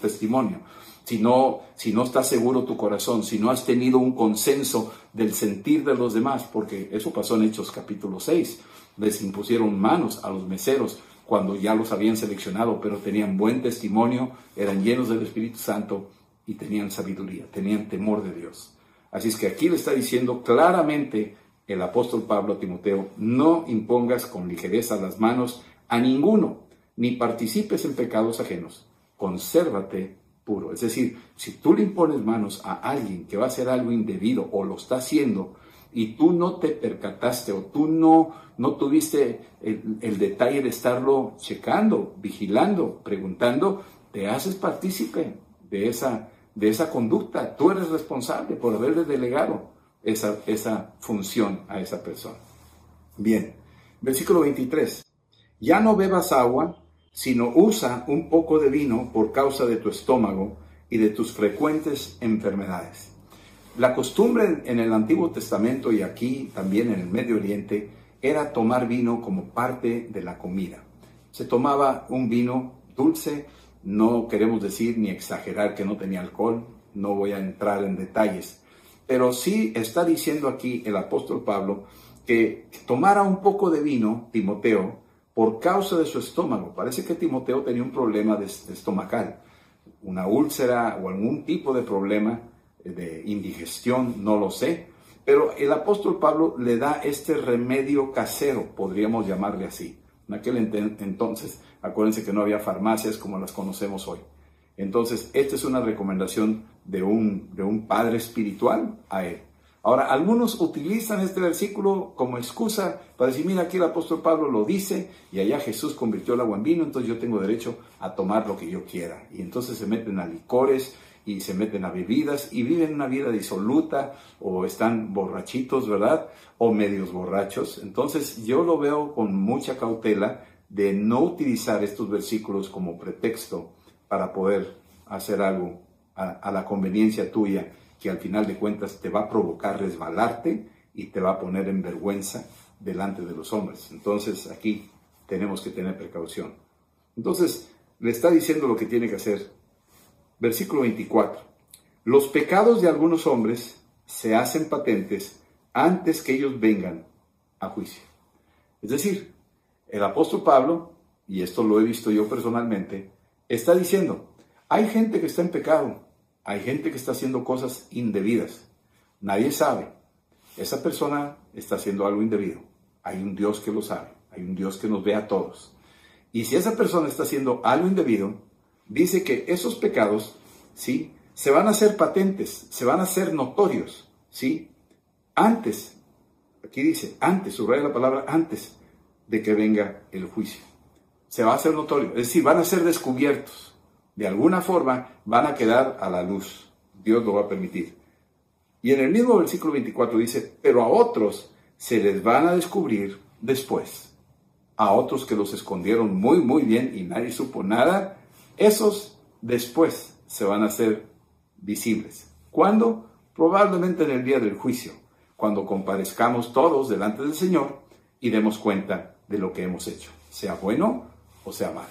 testimonio, 0.00 0.60
si 1.02 1.18
no, 1.18 1.62
si 1.74 1.92
no 1.92 2.04
estás 2.04 2.28
seguro 2.28 2.62
tu 2.62 2.76
corazón, 2.76 3.24
si 3.24 3.40
no 3.40 3.50
has 3.50 3.66
tenido 3.66 3.98
un 3.98 4.12
consenso 4.12 4.94
del 5.12 5.34
sentir 5.34 5.82
de 5.84 5.96
los 5.96 6.14
demás, 6.14 6.44
porque 6.44 6.88
eso 6.92 7.12
pasó 7.12 7.34
en 7.34 7.42
Hechos 7.42 7.72
capítulo 7.72 8.20
6. 8.20 8.60
Les 8.98 9.20
impusieron 9.22 9.76
manos 9.76 10.22
a 10.22 10.30
los 10.30 10.46
meseros 10.46 11.00
cuando 11.26 11.56
ya 11.56 11.74
los 11.74 11.92
habían 11.92 12.16
seleccionado, 12.16 12.80
pero 12.80 12.98
tenían 12.98 13.36
buen 13.36 13.62
testimonio, 13.62 14.30
eran 14.54 14.84
llenos 14.84 15.08
del 15.08 15.22
Espíritu 15.22 15.58
Santo 15.58 16.10
y 16.46 16.54
tenían 16.54 16.90
sabiduría, 16.90 17.46
tenían 17.50 17.88
temor 17.88 18.22
de 18.22 18.32
Dios. 18.32 18.72
Así 19.10 19.28
es 19.28 19.36
que 19.36 19.48
aquí 19.48 19.68
le 19.68 19.76
está 19.76 19.92
diciendo 19.92 20.42
claramente 20.42 21.36
el 21.66 21.82
apóstol 21.82 22.22
Pablo 22.22 22.54
a 22.54 22.60
Timoteo, 22.60 23.08
no 23.16 23.64
impongas 23.66 24.26
con 24.26 24.48
ligereza 24.48 25.00
las 25.00 25.18
manos 25.18 25.62
a 25.88 25.98
ninguno, 25.98 26.60
ni 26.96 27.12
participes 27.12 27.84
en 27.84 27.94
pecados 27.94 28.40
ajenos, 28.40 28.86
consérvate 29.16 30.16
puro. 30.44 30.72
Es 30.72 30.80
decir, 30.80 31.18
si 31.34 31.52
tú 31.52 31.74
le 31.74 31.82
impones 31.82 32.24
manos 32.24 32.62
a 32.64 32.74
alguien 32.74 33.26
que 33.26 33.36
va 33.36 33.44
a 33.44 33.48
hacer 33.48 33.68
algo 33.68 33.90
indebido 33.90 34.48
o 34.52 34.64
lo 34.64 34.76
está 34.76 34.96
haciendo, 34.96 35.56
y 35.96 36.08
tú 36.08 36.30
no 36.30 36.56
te 36.56 36.68
percataste 36.68 37.52
o 37.52 37.62
tú 37.72 37.86
no, 37.86 38.34
no 38.58 38.76
tuviste 38.76 39.40
el, 39.62 39.96
el, 40.02 40.18
detalle 40.18 40.60
de 40.60 40.68
estarlo 40.68 41.36
checando, 41.38 42.14
vigilando, 42.18 43.00
preguntando, 43.02 43.82
te 44.12 44.28
haces 44.28 44.56
partícipe 44.56 45.38
de 45.70 45.88
esa, 45.88 46.28
de 46.54 46.68
esa 46.68 46.90
conducta. 46.90 47.56
Tú 47.56 47.70
eres 47.70 47.88
responsable 47.88 48.56
por 48.56 48.74
haberle 48.74 49.04
delegado 49.04 49.70
esa, 50.02 50.40
esa 50.46 50.92
función 51.00 51.62
a 51.66 51.80
esa 51.80 52.04
persona. 52.04 52.36
Bien, 53.16 53.54
versículo 54.02 54.40
23. 54.40 55.02
Ya 55.60 55.80
no 55.80 55.96
bebas 55.96 56.30
agua, 56.30 56.76
sino 57.10 57.50
usa 57.54 58.04
un 58.06 58.28
poco 58.28 58.58
de 58.58 58.68
vino 58.68 59.10
por 59.14 59.32
causa 59.32 59.64
de 59.64 59.76
tu 59.76 59.88
estómago 59.88 60.58
y 60.90 60.98
de 60.98 61.08
tus 61.08 61.32
frecuentes 61.32 62.18
enfermedades. 62.20 63.15
La 63.78 63.94
costumbre 63.94 64.62
en 64.64 64.78
el 64.78 64.90
Antiguo 64.90 65.30
Testamento 65.30 65.92
y 65.92 66.00
aquí 66.00 66.50
también 66.54 66.94
en 66.94 67.00
el 67.00 67.10
Medio 67.10 67.36
Oriente 67.36 67.90
era 68.22 68.50
tomar 68.50 68.88
vino 68.88 69.20
como 69.20 69.50
parte 69.50 70.08
de 70.10 70.22
la 70.22 70.38
comida. 70.38 70.82
Se 71.30 71.44
tomaba 71.44 72.06
un 72.08 72.30
vino 72.30 72.72
dulce, 72.96 73.44
no 73.84 74.28
queremos 74.28 74.62
decir 74.62 74.96
ni 74.96 75.10
exagerar 75.10 75.74
que 75.74 75.84
no 75.84 75.98
tenía 75.98 76.22
alcohol, 76.22 76.64
no 76.94 77.14
voy 77.14 77.32
a 77.32 77.38
entrar 77.38 77.84
en 77.84 77.96
detalles, 77.96 78.62
pero 79.06 79.34
sí 79.34 79.74
está 79.76 80.06
diciendo 80.06 80.48
aquí 80.48 80.82
el 80.86 80.96
apóstol 80.96 81.44
Pablo 81.44 81.84
que 82.24 82.68
tomara 82.86 83.22
un 83.22 83.42
poco 83.42 83.68
de 83.68 83.82
vino, 83.82 84.30
Timoteo, 84.32 85.00
por 85.34 85.60
causa 85.60 85.98
de 85.98 86.06
su 86.06 86.18
estómago. 86.18 86.74
Parece 86.74 87.04
que 87.04 87.14
Timoteo 87.14 87.60
tenía 87.60 87.82
un 87.82 87.92
problema 87.92 88.36
de, 88.36 88.46
estomacal, 88.46 89.40
una 90.02 90.26
úlcera 90.26 90.98
o 91.02 91.10
algún 91.10 91.44
tipo 91.44 91.74
de 91.74 91.82
problema 91.82 92.40
de 92.94 93.22
indigestión, 93.26 94.24
no 94.24 94.38
lo 94.38 94.50
sé. 94.50 94.86
Pero 95.24 95.52
el 95.56 95.72
apóstol 95.72 96.18
Pablo 96.18 96.54
le 96.58 96.76
da 96.76 97.00
este 97.02 97.34
remedio 97.34 98.12
casero, 98.12 98.68
podríamos 98.76 99.26
llamarle 99.26 99.66
así. 99.66 99.98
En 100.28 100.34
aquel 100.34 100.56
entonces, 100.56 101.60
acuérdense 101.82 102.24
que 102.24 102.32
no 102.32 102.42
había 102.42 102.58
farmacias 102.58 103.16
como 103.16 103.38
las 103.38 103.52
conocemos 103.52 104.06
hoy. 104.06 104.18
Entonces, 104.76 105.30
esta 105.32 105.54
es 105.54 105.64
una 105.64 105.80
recomendación 105.80 106.64
de 106.84 107.02
un, 107.02 107.54
de 107.54 107.62
un 107.62 107.86
padre 107.86 108.18
espiritual 108.18 108.98
a 109.08 109.24
él. 109.24 109.40
Ahora, 109.82 110.06
algunos 110.06 110.60
utilizan 110.60 111.20
este 111.20 111.40
versículo 111.40 112.12
como 112.16 112.38
excusa 112.38 113.00
para 113.16 113.30
decir, 113.30 113.46
mira, 113.46 113.62
aquí 113.62 113.76
el 113.76 113.84
apóstol 113.84 114.20
Pablo 114.20 114.50
lo 114.50 114.64
dice 114.64 115.10
y 115.30 115.38
allá 115.38 115.60
Jesús 115.60 115.94
convirtió 115.94 116.34
el 116.34 116.40
agua 116.40 116.56
en 116.56 116.64
vino, 116.64 116.82
entonces 116.82 117.08
yo 117.08 117.18
tengo 117.18 117.38
derecho 117.38 117.78
a 118.00 118.12
tomar 118.12 118.48
lo 118.48 118.56
que 118.56 118.68
yo 118.68 118.84
quiera. 118.84 119.28
Y 119.32 119.42
entonces 119.42 119.78
se 119.78 119.86
meten 119.86 120.18
a 120.18 120.26
licores 120.26 120.96
y 121.26 121.40
se 121.40 121.52
meten 121.54 121.84
a 121.84 121.90
bebidas 121.90 122.52
y 122.52 122.62
viven 122.62 122.94
una 122.94 123.08
vida 123.08 123.30
disoluta 123.30 124.14
o 124.40 124.64
están 124.64 125.12
borrachitos, 125.12 125.88
¿verdad? 125.88 126.28
O 126.56 126.72
medios 126.72 127.12
borrachos. 127.12 127.80
Entonces 127.82 128.46
yo 128.46 128.62
lo 128.62 128.78
veo 128.78 129.12
con 129.12 129.34
mucha 129.34 129.76
cautela 129.76 130.44
de 130.68 130.92
no 130.92 131.20
utilizar 131.20 131.82
estos 131.82 132.08
versículos 132.08 132.70
como 132.70 132.96
pretexto 132.96 133.72
para 134.08 134.32
poder 134.32 134.76
hacer 135.06 135.42
algo 135.42 135.82
a, 136.14 136.50
la 136.50 136.64
conveniencia 136.64 137.30
tuya 137.30 137.72
que 138.00 138.08
al 138.08 138.18
final 138.18 138.46
de 138.46 138.56
cuentas 138.56 139.00
te 139.00 139.08
va 139.08 139.22
a 139.22 139.28
provocar 139.28 139.80
resbalarte 139.80 140.68
y 140.94 141.06
te 141.06 141.20
va 141.20 141.32
a 141.32 141.40
poner 141.40 141.68
en 141.68 141.82
vergüenza 141.82 142.48
delante 142.78 143.22
de 143.22 143.34
los 143.34 143.52
hombres. 143.52 143.90
Entonces 143.90 144.50
aquí 144.50 144.90
tenemos 145.26 145.60
que 145.60 145.70
tener 145.70 145.96
precaución. 145.98 146.54
Entonces 147.16 147.68
le 147.98 148.10
está 148.12 148.30
diciendo 148.30 148.68
lo 148.68 148.76
que 148.76 148.86
tiene 148.86 149.08
que 149.08 149.16
hacer. 149.16 149.50
Versículo 150.38 150.82
24. 150.82 151.40
Los 152.04 152.28
pecados 152.28 152.82
de 152.82 152.88
algunos 152.88 153.26
hombres 153.26 153.80
se 154.04 154.34
hacen 154.34 154.68
patentes 154.68 155.40
antes 155.72 156.22
que 156.22 156.34
ellos 156.34 156.58
vengan 156.60 157.04
a 157.58 157.68
juicio. 157.68 158.02
Es 158.82 158.90
decir, 158.90 159.34
el 159.88 160.02
apóstol 160.02 160.42
Pablo, 160.42 160.92
y 161.26 161.42
esto 161.42 161.62
lo 161.62 161.80
he 161.80 161.84
visto 161.84 162.10
yo 162.10 162.28
personalmente, 162.28 163.10
está 163.48 163.74
diciendo, 163.74 164.28
hay 164.68 164.88
gente 164.88 165.20
que 165.20 165.26
está 165.26 165.42
en 165.42 165.50
pecado, 165.50 166.06
hay 166.44 166.60
gente 166.60 166.90
que 166.90 166.96
está 166.96 167.12
haciendo 167.12 167.44
cosas 167.44 167.88
indebidas. 167.90 168.64
Nadie 169.20 169.50
sabe. 169.50 169.88
Esa 170.56 170.82
persona 170.82 171.36
está 171.54 171.74
haciendo 171.74 172.06
algo 172.06 172.22
indebido. 172.22 172.60
Hay 173.02 173.22
un 173.22 173.34
Dios 173.34 173.60
que 173.60 173.72
lo 173.72 173.82
sabe. 173.82 174.10
Hay 174.30 174.42
un 174.42 174.54
Dios 174.54 174.76
que 174.76 174.88
nos 174.88 175.02
ve 175.02 175.14
a 175.14 175.26
todos. 175.26 175.72
Y 176.32 176.44
si 176.44 176.56
esa 176.56 176.76
persona 176.76 177.08
está 177.08 177.24
haciendo 177.24 177.60
algo 177.64 177.88
indebido, 177.88 178.34
dice 178.88 179.24
que 179.24 179.44
esos 179.48 179.74
pecados, 179.76 180.36
¿sí? 180.74 181.12
Se 181.34 181.50
van 181.50 181.66
a 181.66 181.70
hacer 181.70 181.96
patentes, 181.96 182.66
se 182.70 182.84
van 182.84 183.00
a 183.00 183.04
hacer 183.04 183.34
notorios, 183.34 184.08
¿sí? 184.30 184.70
Antes, 185.34 185.96
aquí 186.64 186.82
dice, 186.82 187.16
antes, 187.20 187.54
subraya 187.54 187.82
la 187.82 187.92
palabra 187.92 188.24
antes 188.26 188.76
de 189.26 189.42
que 189.42 189.54
venga 189.54 190.02
el 190.12 190.26
juicio. 190.26 190.60
Se 191.28 191.44
va 191.44 191.52
a 191.52 191.56
hacer 191.56 191.74
notorio, 191.74 192.10
es 192.10 192.28
decir, 192.28 192.42
van 192.42 192.58
a 192.58 192.64
ser 192.64 192.84
descubiertos 192.84 193.76
de 194.16 194.26
alguna 194.26 194.62
forma 194.62 195.10
van 195.26 195.46
a 195.46 195.54
quedar 195.54 195.98
a 196.00 196.10
la 196.10 196.22
luz. 196.22 196.66
Dios 197.04 197.24
lo 197.24 197.34
va 197.34 197.42
a 197.42 197.48
permitir. 197.48 197.94
Y 198.82 198.92
en 198.92 199.00
el 199.00 199.10
mismo 199.10 199.36
versículo 199.36 199.74
24 199.74 200.18
dice, 200.18 200.54
pero 200.62 200.82
a 200.82 200.88
otros 200.88 201.50
se 201.76 202.02
les 202.02 202.22
van 202.22 202.48
a 202.48 202.56
descubrir 202.56 203.20
después. 203.40 204.14
A 204.76 204.92
otros 204.92 205.24
que 205.26 205.36
los 205.36 205.52
escondieron 205.52 206.14
muy, 206.14 206.38
muy 206.38 206.62
bien 206.62 206.94
y 206.96 207.02
nadie 207.02 207.30
supo 207.30 207.62
nada, 207.62 208.18
esos 208.56 209.18
después 209.42 210.18
se 210.26 210.44
van 210.44 210.62
a 210.62 210.66
hacer 210.66 211.06
visibles. 211.56 212.30
¿Cuándo? 212.50 213.06
Probablemente 213.34 214.04
en 214.04 214.10
el 214.12 214.24
día 214.24 214.40
del 214.40 214.54
juicio, 214.56 214.92
cuando 215.36 215.66
comparezcamos 215.66 216.52
todos 216.52 216.88
delante 216.88 217.22
del 217.22 217.34
Señor 217.34 217.80
y 218.20 218.30
demos 218.30 218.58
cuenta 218.58 219.16
de 219.28 219.38
lo 219.38 219.52
que 219.52 219.64
hemos 219.64 219.86
hecho, 219.88 220.10
sea 220.30 220.54
bueno 220.54 221.04
o 221.44 221.52
sea 221.52 221.70
malo. 221.70 221.88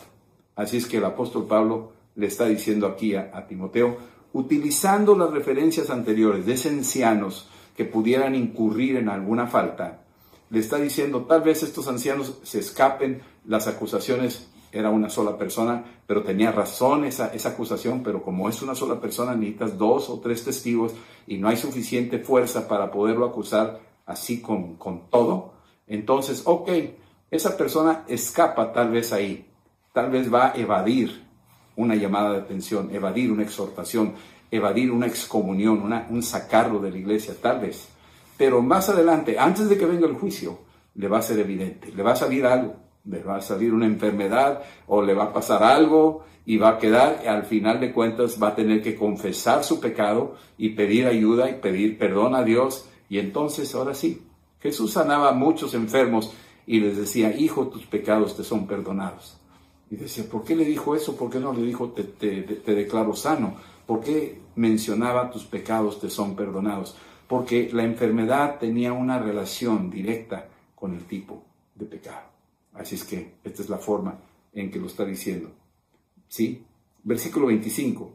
Así 0.55 0.77
es 0.77 0.87
que 0.87 0.97
el 0.97 1.05
apóstol 1.05 1.45
Pablo 1.45 1.91
le 2.15 2.27
está 2.27 2.45
diciendo 2.45 2.87
aquí 2.87 3.15
a, 3.15 3.45
Timoteo, 3.47 3.97
utilizando 4.33 5.17
las 5.17 5.31
referencias 5.31 5.89
anteriores 5.89 6.45
de 6.45 6.53
ese 6.53 6.69
ancianos 6.69 7.47
que 7.75 7.85
pudieran 7.85 8.35
incurrir 8.35 8.95
en 8.95 9.09
alguna 9.09 9.47
falta, 9.47 10.01
le 10.49 10.59
está 10.59 10.77
diciendo, 10.77 11.25
tal 11.25 11.41
vez 11.41 11.63
estos 11.63 11.87
ancianos 11.87 12.39
se 12.43 12.59
escapen, 12.59 13.21
las 13.45 13.67
acusaciones 13.67 14.47
era 14.77 14.89
una 14.89 15.09
sola 15.09 15.37
persona, 15.37 15.83
pero 16.05 16.23
tenía 16.23 16.51
razón 16.51 17.05
esa, 17.05 17.33
esa 17.33 17.49
acusación, 17.49 18.03
pero 18.03 18.21
como 18.21 18.49
es 18.49 18.61
una 18.61 18.75
sola 18.75 18.99
persona, 18.99 19.33
necesitas 19.33 19.77
dos 19.77 20.09
o 20.09 20.19
tres 20.19 20.43
testigos 20.43 20.93
y 21.25 21.37
no 21.37 21.47
hay 21.47 21.57
suficiente 21.57 22.19
fuerza 22.19 22.67
para 22.67 22.91
poderlo 22.91 23.25
acusar 23.25 23.79
así 24.05 24.41
con, 24.41 24.75
con 24.75 25.09
todo. 25.09 25.53
Entonces, 25.87 26.41
ok, 26.45 26.69
esa 27.31 27.55
persona 27.57 28.03
escapa 28.07 28.73
tal 28.73 28.91
vez 28.91 29.13
ahí, 29.13 29.47
tal 29.93 30.11
vez 30.11 30.33
va 30.33 30.47
a 30.47 30.55
evadir 30.55 31.25
una 31.75 31.95
llamada 31.95 32.33
de 32.33 32.39
atención, 32.39 32.89
evadir 32.93 33.31
una 33.31 33.43
exhortación, 33.43 34.13
evadir 34.51 34.91
una 34.91 35.07
excomunión, 35.07 35.91
un 36.09 36.23
sacarlo 36.23 36.79
de 36.79 36.91
la 36.91 36.97
iglesia, 36.97 37.33
tal 37.41 37.61
vez. 37.61 37.87
Pero 38.37 38.61
más 38.61 38.89
adelante, 38.89 39.39
antes 39.39 39.69
de 39.69 39.77
que 39.77 39.85
venga 39.85 40.07
el 40.07 40.15
juicio, 40.15 40.59
le 40.95 41.07
va 41.07 41.19
a 41.19 41.21
ser 41.21 41.39
evidente, 41.39 41.91
le 41.91 42.03
va 42.03 42.11
a 42.11 42.15
salir 42.15 42.45
algo, 42.45 42.75
le 43.05 43.23
va 43.23 43.37
a 43.37 43.41
salir 43.41 43.73
una 43.73 43.85
enfermedad 43.85 44.63
o 44.87 45.01
le 45.01 45.13
va 45.13 45.25
a 45.25 45.33
pasar 45.33 45.63
algo 45.63 46.25
y 46.45 46.57
va 46.57 46.69
a 46.69 46.77
quedar, 46.77 47.27
al 47.27 47.43
final 47.43 47.79
de 47.79 47.91
cuentas, 47.91 48.41
va 48.41 48.49
a 48.49 48.55
tener 48.55 48.81
que 48.81 48.95
confesar 48.95 49.63
su 49.63 49.79
pecado 49.79 50.35
y 50.57 50.69
pedir 50.69 51.07
ayuda 51.07 51.49
y 51.49 51.55
pedir 51.55 51.97
perdón 51.97 52.35
a 52.35 52.43
Dios. 52.43 52.87
Y 53.09 53.17
entonces, 53.17 53.73
ahora 53.73 53.95
sí, 53.95 54.23
Jesús 54.59 54.93
sanaba 54.93 55.29
a 55.29 55.33
muchos 55.33 55.73
enfermos 55.73 56.33
y 56.67 56.79
les 56.79 56.97
decía, 56.97 57.35
hijo, 57.35 57.67
tus 57.67 57.85
pecados 57.85 58.37
te 58.37 58.43
son 58.43 58.67
perdonados. 58.67 59.37
Y 59.89 59.95
decía, 59.95 60.23
¿por 60.29 60.43
qué 60.43 60.55
le 60.55 60.65
dijo 60.65 60.95
eso? 60.95 61.15
¿Por 61.15 61.29
qué 61.29 61.39
no 61.39 61.53
le 61.53 61.61
dijo, 61.61 61.89
te, 61.89 62.03
te 62.03 62.75
declaro 62.75 63.15
sano? 63.15 63.55
¿Por 63.85 64.01
qué 64.01 64.41
mencionaba 64.55 65.29
tus 65.29 65.45
pecados 65.45 65.99
te 65.99 66.09
son 66.09 66.35
perdonados? 66.35 66.95
Porque 67.27 67.69
la 67.71 67.83
enfermedad 67.83 68.57
tenía 68.59 68.93
una 68.93 69.19
relación 69.19 69.89
directa 69.89 70.47
con 70.75 70.93
el 70.93 71.05
tipo 71.05 71.43
de 71.75 71.85
pecado. 71.85 72.34
Así 72.75 72.95
es 72.95 73.03
que 73.03 73.35
esta 73.43 73.61
es 73.61 73.69
la 73.69 73.77
forma 73.77 74.19
en 74.53 74.71
que 74.71 74.79
lo 74.79 74.87
está 74.87 75.05
diciendo. 75.05 75.51
¿Sí? 76.27 76.63
Versículo 77.03 77.47
25. 77.47 78.13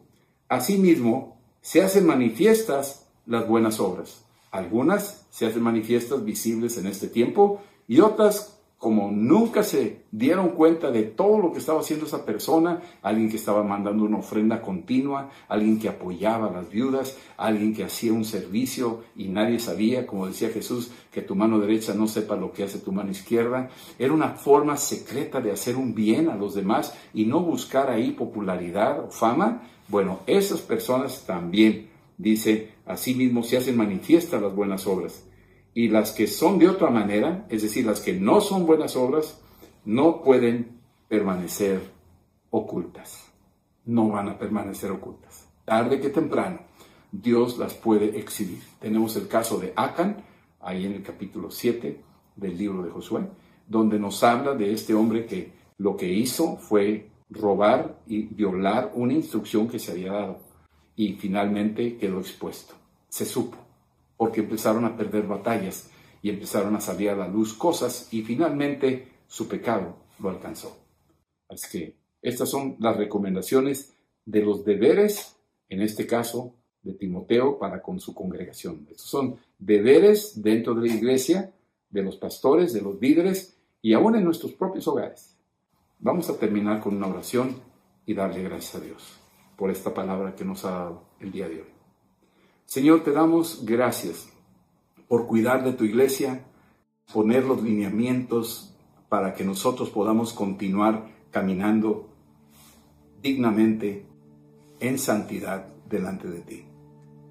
Asimismo, 0.48 1.40
se 1.60 1.82
hacen 1.82 2.06
manifiestas 2.06 3.06
las 3.26 3.46
buenas 3.46 3.80
obras. 3.80 4.24
Algunas 4.50 5.26
se 5.30 5.46
hacen 5.46 5.62
manifiestas 5.62 6.24
visibles 6.24 6.76
en 6.78 6.86
este 6.86 7.08
tiempo 7.08 7.62
y 7.86 8.00
otras 8.00 8.59
como 8.80 9.10
nunca 9.10 9.62
se 9.62 10.04
dieron 10.10 10.48
cuenta 10.52 10.90
de 10.90 11.02
todo 11.02 11.36
lo 11.36 11.52
que 11.52 11.58
estaba 11.58 11.80
haciendo 11.80 12.06
esa 12.06 12.24
persona, 12.24 12.80
alguien 13.02 13.28
que 13.28 13.36
estaba 13.36 13.62
mandando 13.62 14.04
una 14.04 14.16
ofrenda 14.16 14.62
continua, 14.62 15.28
alguien 15.48 15.78
que 15.78 15.90
apoyaba 15.90 16.48
a 16.48 16.50
las 16.50 16.70
viudas, 16.70 17.18
alguien 17.36 17.74
que 17.74 17.84
hacía 17.84 18.14
un 18.14 18.24
servicio 18.24 19.02
y 19.14 19.28
nadie 19.28 19.58
sabía, 19.58 20.06
como 20.06 20.26
decía 20.26 20.48
Jesús, 20.48 20.92
que 21.12 21.20
tu 21.20 21.34
mano 21.34 21.58
derecha 21.58 21.92
no 21.92 22.08
sepa 22.08 22.36
lo 22.36 22.52
que 22.52 22.64
hace 22.64 22.78
tu 22.78 22.90
mano 22.90 23.10
izquierda. 23.10 23.68
Era 23.98 24.14
una 24.14 24.30
forma 24.30 24.78
secreta 24.78 25.42
de 25.42 25.52
hacer 25.52 25.76
un 25.76 25.94
bien 25.94 26.30
a 26.30 26.36
los 26.36 26.54
demás 26.54 26.94
y 27.12 27.26
no 27.26 27.40
buscar 27.40 27.90
ahí 27.90 28.12
popularidad 28.12 29.04
o 29.04 29.10
fama. 29.10 29.60
Bueno, 29.88 30.20
esas 30.26 30.62
personas 30.62 31.26
también, 31.26 31.90
dice, 32.16 32.70
asimismo 32.86 33.42
se 33.42 33.58
hacen 33.58 33.76
manifiestas 33.76 34.40
las 34.40 34.54
buenas 34.54 34.86
obras 34.86 35.24
y 35.74 35.88
las 35.88 36.12
que 36.12 36.26
son 36.26 36.58
de 36.58 36.68
otra 36.68 36.90
manera, 36.90 37.46
es 37.48 37.62
decir, 37.62 37.86
las 37.86 38.00
que 38.00 38.14
no 38.14 38.40
son 38.40 38.66
buenas 38.66 38.96
obras, 38.96 39.40
no 39.84 40.22
pueden 40.22 40.80
permanecer 41.08 41.80
ocultas. 42.50 43.26
No 43.84 44.08
van 44.08 44.28
a 44.28 44.38
permanecer 44.38 44.90
ocultas. 44.90 45.48
Tarde 45.64 46.00
que 46.00 46.10
temprano, 46.10 46.60
Dios 47.12 47.58
las 47.58 47.74
puede 47.74 48.18
exhibir. 48.18 48.62
Tenemos 48.78 49.16
el 49.16 49.28
caso 49.28 49.58
de 49.58 49.72
Acán, 49.76 50.24
ahí 50.60 50.86
en 50.86 50.92
el 50.92 51.02
capítulo 51.02 51.50
7 51.50 52.00
del 52.36 52.58
libro 52.58 52.82
de 52.82 52.90
Josué, 52.90 53.22
donde 53.66 53.98
nos 53.98 54.22
habla 54.22 54.54
de 54.54 54.72
este 54.72 54.94
hombre 54.94 55.26
que 55.26 55.52
lo 55.78 55.96
que 55.96 56.12
hizo 56.12 56.56
fue 56.56 57.10
robar 57.30 58.00
y 58.06 58.22
violar 58.22 58.92
una 58.94 59.14
instrucción 59.14 59.68
que 59.68 59.78
se 59.78 59.92
había 59.92 60.12
dado 60.12 60.40
y 60.96 61.14
finalmente 61.14 61.96
quedó 61.96 62.20
expuesto. 62.20 62.74
Se 63.08 63.24
supo 63.24 63.56
porque 64.20 64.40
empezaron 64.40 64.84
a 64.84 64.98
perder 64.98 65.26
batallas 65.26 65.88
y 66.20 66.28
empezaron 66.28 66.76
a 66.76 66.80
salir 66.82 67.08
a 67.08 67.16
la 67.16 67.26
luz 67.26 67.54
cosas 67.54 68.12
y 68.12 68.20
finalmente 68.20 69.08
su 69.26 69.48
pecado 69.48 69.96
lo 70.18 70.28
alcanzó. 70.28 70.76
Así 71.48 71.78
que 71.78 71.96
estas 72.20 72.50
son 72.50 72.76
las 72.80 72.98
recomendaciones 72.98 73.94
de 74.26 74.42
los 74.42 74.62
deberes, 74.62 75.36
en 75.70 75.80
este 75.80 76.06
caso 76.06 76.52
de 76.82 76.92
Timoteo, 76.92 77.58
para 77.58 77.80
con 77.80 77.98
su 77.98 78.12
congregación. 78.12 78.86
Estos 78.90 79.08
son 79.08 79.36
deberes 79.58 80.42
dentro 80.42 80.74
de 80.74 80.86
la 80.86 80.94
iglesia, 80.94 81.54
de 81.88 82.02
los 82.02 82.16
pastores, 82.16 82.74
de 82.74 82.82
los 82.82 83.00
líderes 83.00 83.56
y 83.80 83.94
aún 83.94 84.16
en 84.16 84.24
nuestros 84.24 84.52
propios 84.52 84.86
hogares. 84.86 85.34
Vamos 85.98 86.28
a 86.28 86.36
terminar 86.36 86.80
con 86.80 86.94
una 86.94 87.06
oración 87.06 87.56
y 88.04 88.12
darle 88.12 88.42
gracias 88.42 88.74
a 88.74 88.84
Dios 88.84 89.18
por 89.56 89.70
esta 89.70 89.94
palabra 89.94 90.34
que 90.34 90.44
nos 90.44 90.66
ha 90.66 90.72
dado 90.72 91.04
el 91.20 91.32
día 91.32 91.48
de 91.48 91.62
hoy. 91.62 91.79
Señor, 92.70 93.02
te 93.02 93.10
damos 93.10 93.64
gracias 93.64 94.28
por 95.08 95.26
cuidar 95.26 95.64
de 95.64 95.72
tu 95.72 95.82
iglesia, 95.82 96.46
poner 97.12 97.44
los 97.44 97.60
lineamientos 97.64 98.76
para 99.08 99.34
que 99.34 99.42
nosotros 99.42 99.90
podamos 99.90 100.32
continuar 100.32 101.08
caminando 101.32 102.10
dignamente 103.20 104.06
en 104.78 105.00
santidad 105.00 105.66
delante 105.88 106.28
de 106.28 106.40
ti. 106.42 106.64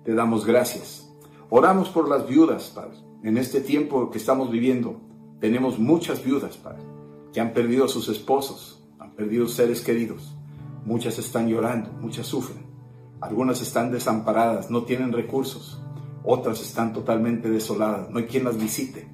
Te 0.03 0.13
damos 0.13 0.45
gracias. 0.45 1.09
Oramos 1.49 1.87
por 1.87 2.09
las 2.09 2.27
viudas, 2.27 2.73
Padre. 2.75 2.97
En 3.23 3.37
este 3.37 3.61
tiempo 3.61 4.11
que 4.11 4.17
estamos 4.17 4.51
viviendo, 4.51 4.99
tenemos 5.39 5.79
muchas 5.79 6.21
viudas, 6.21 6.57
Padre, 6.57 6.83
que 7.31 7.39
han 7.39 7.53
perdido 7.53 7.85
a 7.85 7.87
sus 7.87 8.09
esposos, 8.09 8.83
han 8.99 9.13
perdido 9.13 9.47
seres 9.47 9.79
queridos. 9.79 10.35
Muchas 10.83 11.17
están 11.17 11.47
llorando, 11.47 11.93
muchas 11.93 12.27
sufren. 12.27 12.68
Algunas 13.21 13.61
están 13.61 13.91
desamparadas, 13.91 14.71
no 14.71 14.83
tienen 14.83 15.11
recursos. 15.11 15.81
Otras 16.23 16.61
están 16.61 16.93
totalmente 16.93 17.49
desoladas, 17.49 18.09
no 18.09 18.19
hay 18.19 18.25
quien 18.25 18.43
las 18.43 18.57
visite. 18.57 19.07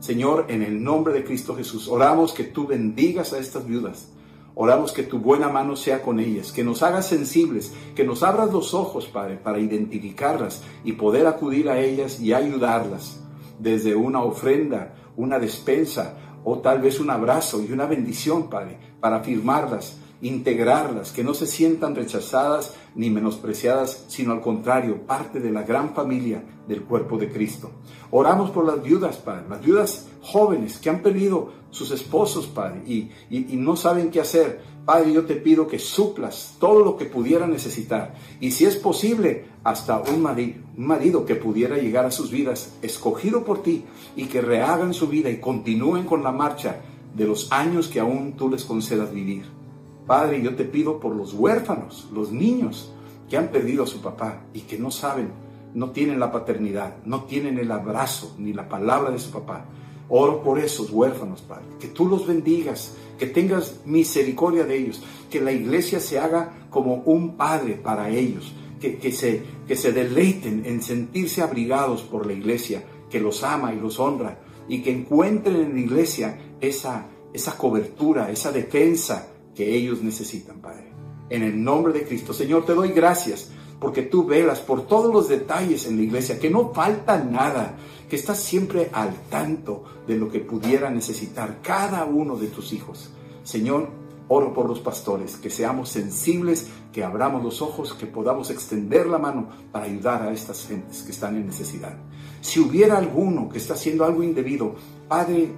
Señor, 0.00 0.46
en 0.48 0.62
el 0.62 0.82
nombre 0.82 1.12
de 1.12 1.24
Cristo 1.24 1.54
Jesús, 1.54 1.86
oramos 1.88 2.32
que 2.32 2.44
tú 2.44 2.66
bendigas 2.66 3.32
a 3.32 3.38
estas 3.38 3.66
viudas. 3.66 4.12
Oramos 4.54 4.92
que 4.92 5.02
tu 5.02 5.18
buena 5.18 5.48
mano 5.48 5.76
sea 5.76 6.02
con 6.02 6.20
ellas, 6.20 6.52
que 6.52 6.64
nos 6.64 6.82
hagas 6.82 7.06
sensibles, 7.06 7.72
que 7.94 8.04
nos 8.04 8.22
abras 8.22 8.52
los 8.52 8.74
ojos, 8.74 9.06
Padre, 9.06 9.36
para 9.36 9.60
identificarlas 9.60 10.62
y 10.84 10.92
poder 10.92 11.26
acudir 11.26 11.70
a 11.70 11.78
ellas 11.78 12.20
y 12.20 12.34
ayudarlas. 12.34 13.20
Desde 13.58 13.94
una 13.94 14.22
ofrenda, 14.22 14.94
una 15.16 15.38
despensa 15.38 16.16
o 16.44 16.58
tal 16.58 16.80
vez 16.80 17.00
un 17.00 17.08
abrazo 17.08 17.62
y 17.62 17.72
una 17.72 17.86
bendición, 17.86 18.50
Padre, 18.50 18.78
para 19.00 19.20
firmarlas, 19.20 19.98
integrarlas, 20.22 21.10
que 21.10 21.24
no 21.24 21.34
se 21.34 21.46
sientan 21.46 21.96
rechazadas 21.96 22.74
ni 22.94 23.10
menospreciadas, 23.10 24.04
sino 24.08 24.32
al 24.32 24.40
contrario, 24.40 25.04
parte 25.04 25.40
de 25.40 25.50
la 25.50 25.62
gran 25.62 25.94
familia 25.94 26.42
del 26.66 26.82
cuerpo 26.84 27.18
de 27.18 27.30
Cristo. 27.30 27.70
Oramos 28.12 28.50
por 28.50 28.64
las 28.64 28.82
viudas, 28.82 29.16
Padre, 29.16 29.46
las 29.50 29.60
viudas 29.60 30.08
jóvenes 30.22 30.78
que 30.78 30.90
han 30.90 31.02
perdido 31.02 31.52
sus 31.70 31.90
esposos, 31.90 32.46
Padre, 32.46 32.82
y, 32.86 33.10
y, 33.30 33.56
no 33.56 33.74
saben 33.74 34.10
qué 34.10 34.20
hacer. 34.20 34.62
Padre, 34.84 35.12
yo 35.12 35.24
te 35.24 35.34
pido 35.36 35.66
que 35.66 35.78
suplas 35.78 36.56
todo 36.60 36.84
lo 36.84 36.96
que 36.96 37.06
pudiera 37.06 37.46
necesitar. 37.46 38.14
Y 38.40 38.52
si 38.52 38.64
es 38.64 38.76
posible, 38.76 39.46
hasta 39.64 40.00
un 40.00 40.22
marido, 40.22 40.62
un 40.76 40.86
marido 40.86 41.24
que 41.24 41.34
pudiera 41.34 41.78
llegar 41.78 42.04
a 42.04 42.10
sus 42.10 42.30
vidas, 42.30 42.74
escogido 42.82 43.44
por 43.44 43.62
ti, 43.62 43.84
y 44.14 44.26
que 44.26 44.40
rehagan 44.40 44.94
su 44.94 45.08
vida 45.08 45.30
y 45.30 45.40
continúen 45.40 46.04
con 46.04 46.22
la 46.22 46.30
marcha 46.30 46.80
de 47.14 47.26
los 47.26 47.50
años 47.50 47.88
que 47.88 48.00
aún 48.00 48.34
tú 48.36 48.48
les 48.48 48.64
concedas 48.64 49.12
vivir. 49.12 49.61
Padre, 50.12 50.42
yo 50.42 50.54
te 50.54 50.64
pido 50.66 51.00
por 51.00 51.16
los 51.16 51.32
huérfanos, 51.32 52.06
los 52.12 52.32
niños 52.32 52.92
que 53.30 53.38
han 53.38 53.48
perdido 53.48 53.84
a 53.84 53.86
su 53.86 54.02
papá 54.02 54.42
y 54.52 54.60
que 54.60 54.78
no 54.78 54.90
saben, 54.90 55.30
no 55.72 55.90
tienen 55.92 56.20
la 56.20 56.30
paternidad, 56.30 56.96
no 57.06 57.24
tienen 57.24 57.56
el 57.56 57.72
abrazo 57.72 58.34
ni 58.36 58.52
la 58.52 58.68
palabra 58.68 59.10
de 59.10 59.18
su 59.18 59.30
papá. 59.30 59.64
Oro 60.10 60.42
por 60.42 60.58
esos 60.58 60.90
huérfanos, 60.90 61.40
Padre, 61.40 61.64
que 61.80 61.88
tú 61.88 62.06
los 62.06 62.26
bendigas, 62.26 62.94
que 63.18 63.24
tengas 63.24 63.80
misericordia 63.86 64.64
de 64.64 64.76
ellos, 64.76 65.02
que 65.30 65.40
la 65.40 65.50
iglesia 65.50 65.98
se 65.98 66.18
haga 66.18 66.66
como 66.68 66.96
un 67.06 67.38
padre 67.38 67.76
para 67.76 68.10
ellos, 68.10 68.52
que, 68.80 69.12
se, 69.12 69.42
que 69.66 69.76
se 69.76 69.92
deleiten 69.92 70.66
en 70.66 70.82
sentirse 70.82 71.40
abrigados 71.40 72.02
por 72.02 72.26
la 72.26 72.34
iglesia, 72.34 72.84
que 73.08 73.18
los 73.18 73.42
ama 73.42 73.72
y 73.72 73.80
los 73.80 73.98
honra, 73.98 74.40
y 74.68 74.82
que 74.82 74.92
encuentren 74.92 75.56
en 75.56 75.72
la 75.72 75.80
iglesia 75.80 76.38
esa, 76.60 77.06
esa 77.32 77.56
cobertura, 77.56 78.30
esa 78.30 78.52
defensa, 78.52 79.31
que 79.54 79.74
ellos 79.74 80.02
necesitan, 80.02 80.60
Padre. 80.60 80.92
En 81.28 81.42
el 81.42 81.62
nombre 81.62 81.92
de 81.92 82.04
Cristo, 82.04 82.32
Señor, 82.32 82.64
te 82.66 82.74
doy 82.74 82.90
gracias 82.90 83.50
porque 83.82 84.02
tú 84.02 84.24
velas 84.24 84.60
por 84.60 84.86
todos 84.86 85.12
los 85.12 85.28
detalles 85.28 85.86
en 85.86 85.96
la 85.96 86.02
iglesia, 86.02 86.38
que 86.38 86.48
no 86.48 86.72
falta 86.72 87.18
nada, 87.18 87.76
que 88.08 88.14
estás 88.14 88.38
siempre 88.38 88.90
al 88.92 89.12
tanto 89.28 89.82
de 90.06 90.16
lo 90.16 90.30
que 90.30 90.38
pudiera 90.38 90.88
necesitar 90.88 91.58
cada 91.62 92.04
uno 92.04 92.36
de 92.36 92.46
tus 92.46 92.72
hijos. 92.72 93.10
Señor, 93.42 93.88
oro 94.28 94.54
por 94.54 94.68
los 94.68 94.78
pastores, 94.78 95.36
que 95.36 95.50
seamos 95.50 95.88
sensibles, 95.88 96.68
que 96.92 97.02
abramos 97.02 97.42
los 97.42 97.60
ojos, 97.60 97.92
que 97.94 98.06
podamos 98.06 98.50
extender 98.50 99.06
la 99.06 99.18
mano 99.18 99.48
para 99.72 99.86
ayudar 99.86 100.22
a 100.22 100.32
estas 100.32 100.66
gentes 100.66 101.02
que 101.02 101.10
están 101.10 101.36
en 101.36 101.46
necesidad. 101.46 101.96
Si 102.40 102.60
hubiera 102.60 102.96
alguno 102.96 103.48
que 103.48 103.58
está 103.58 103.74
haciendo 103.74 104.04
algo 104.04 104.22
indebido, 104.22 104.76
Padre, 105.08 105.52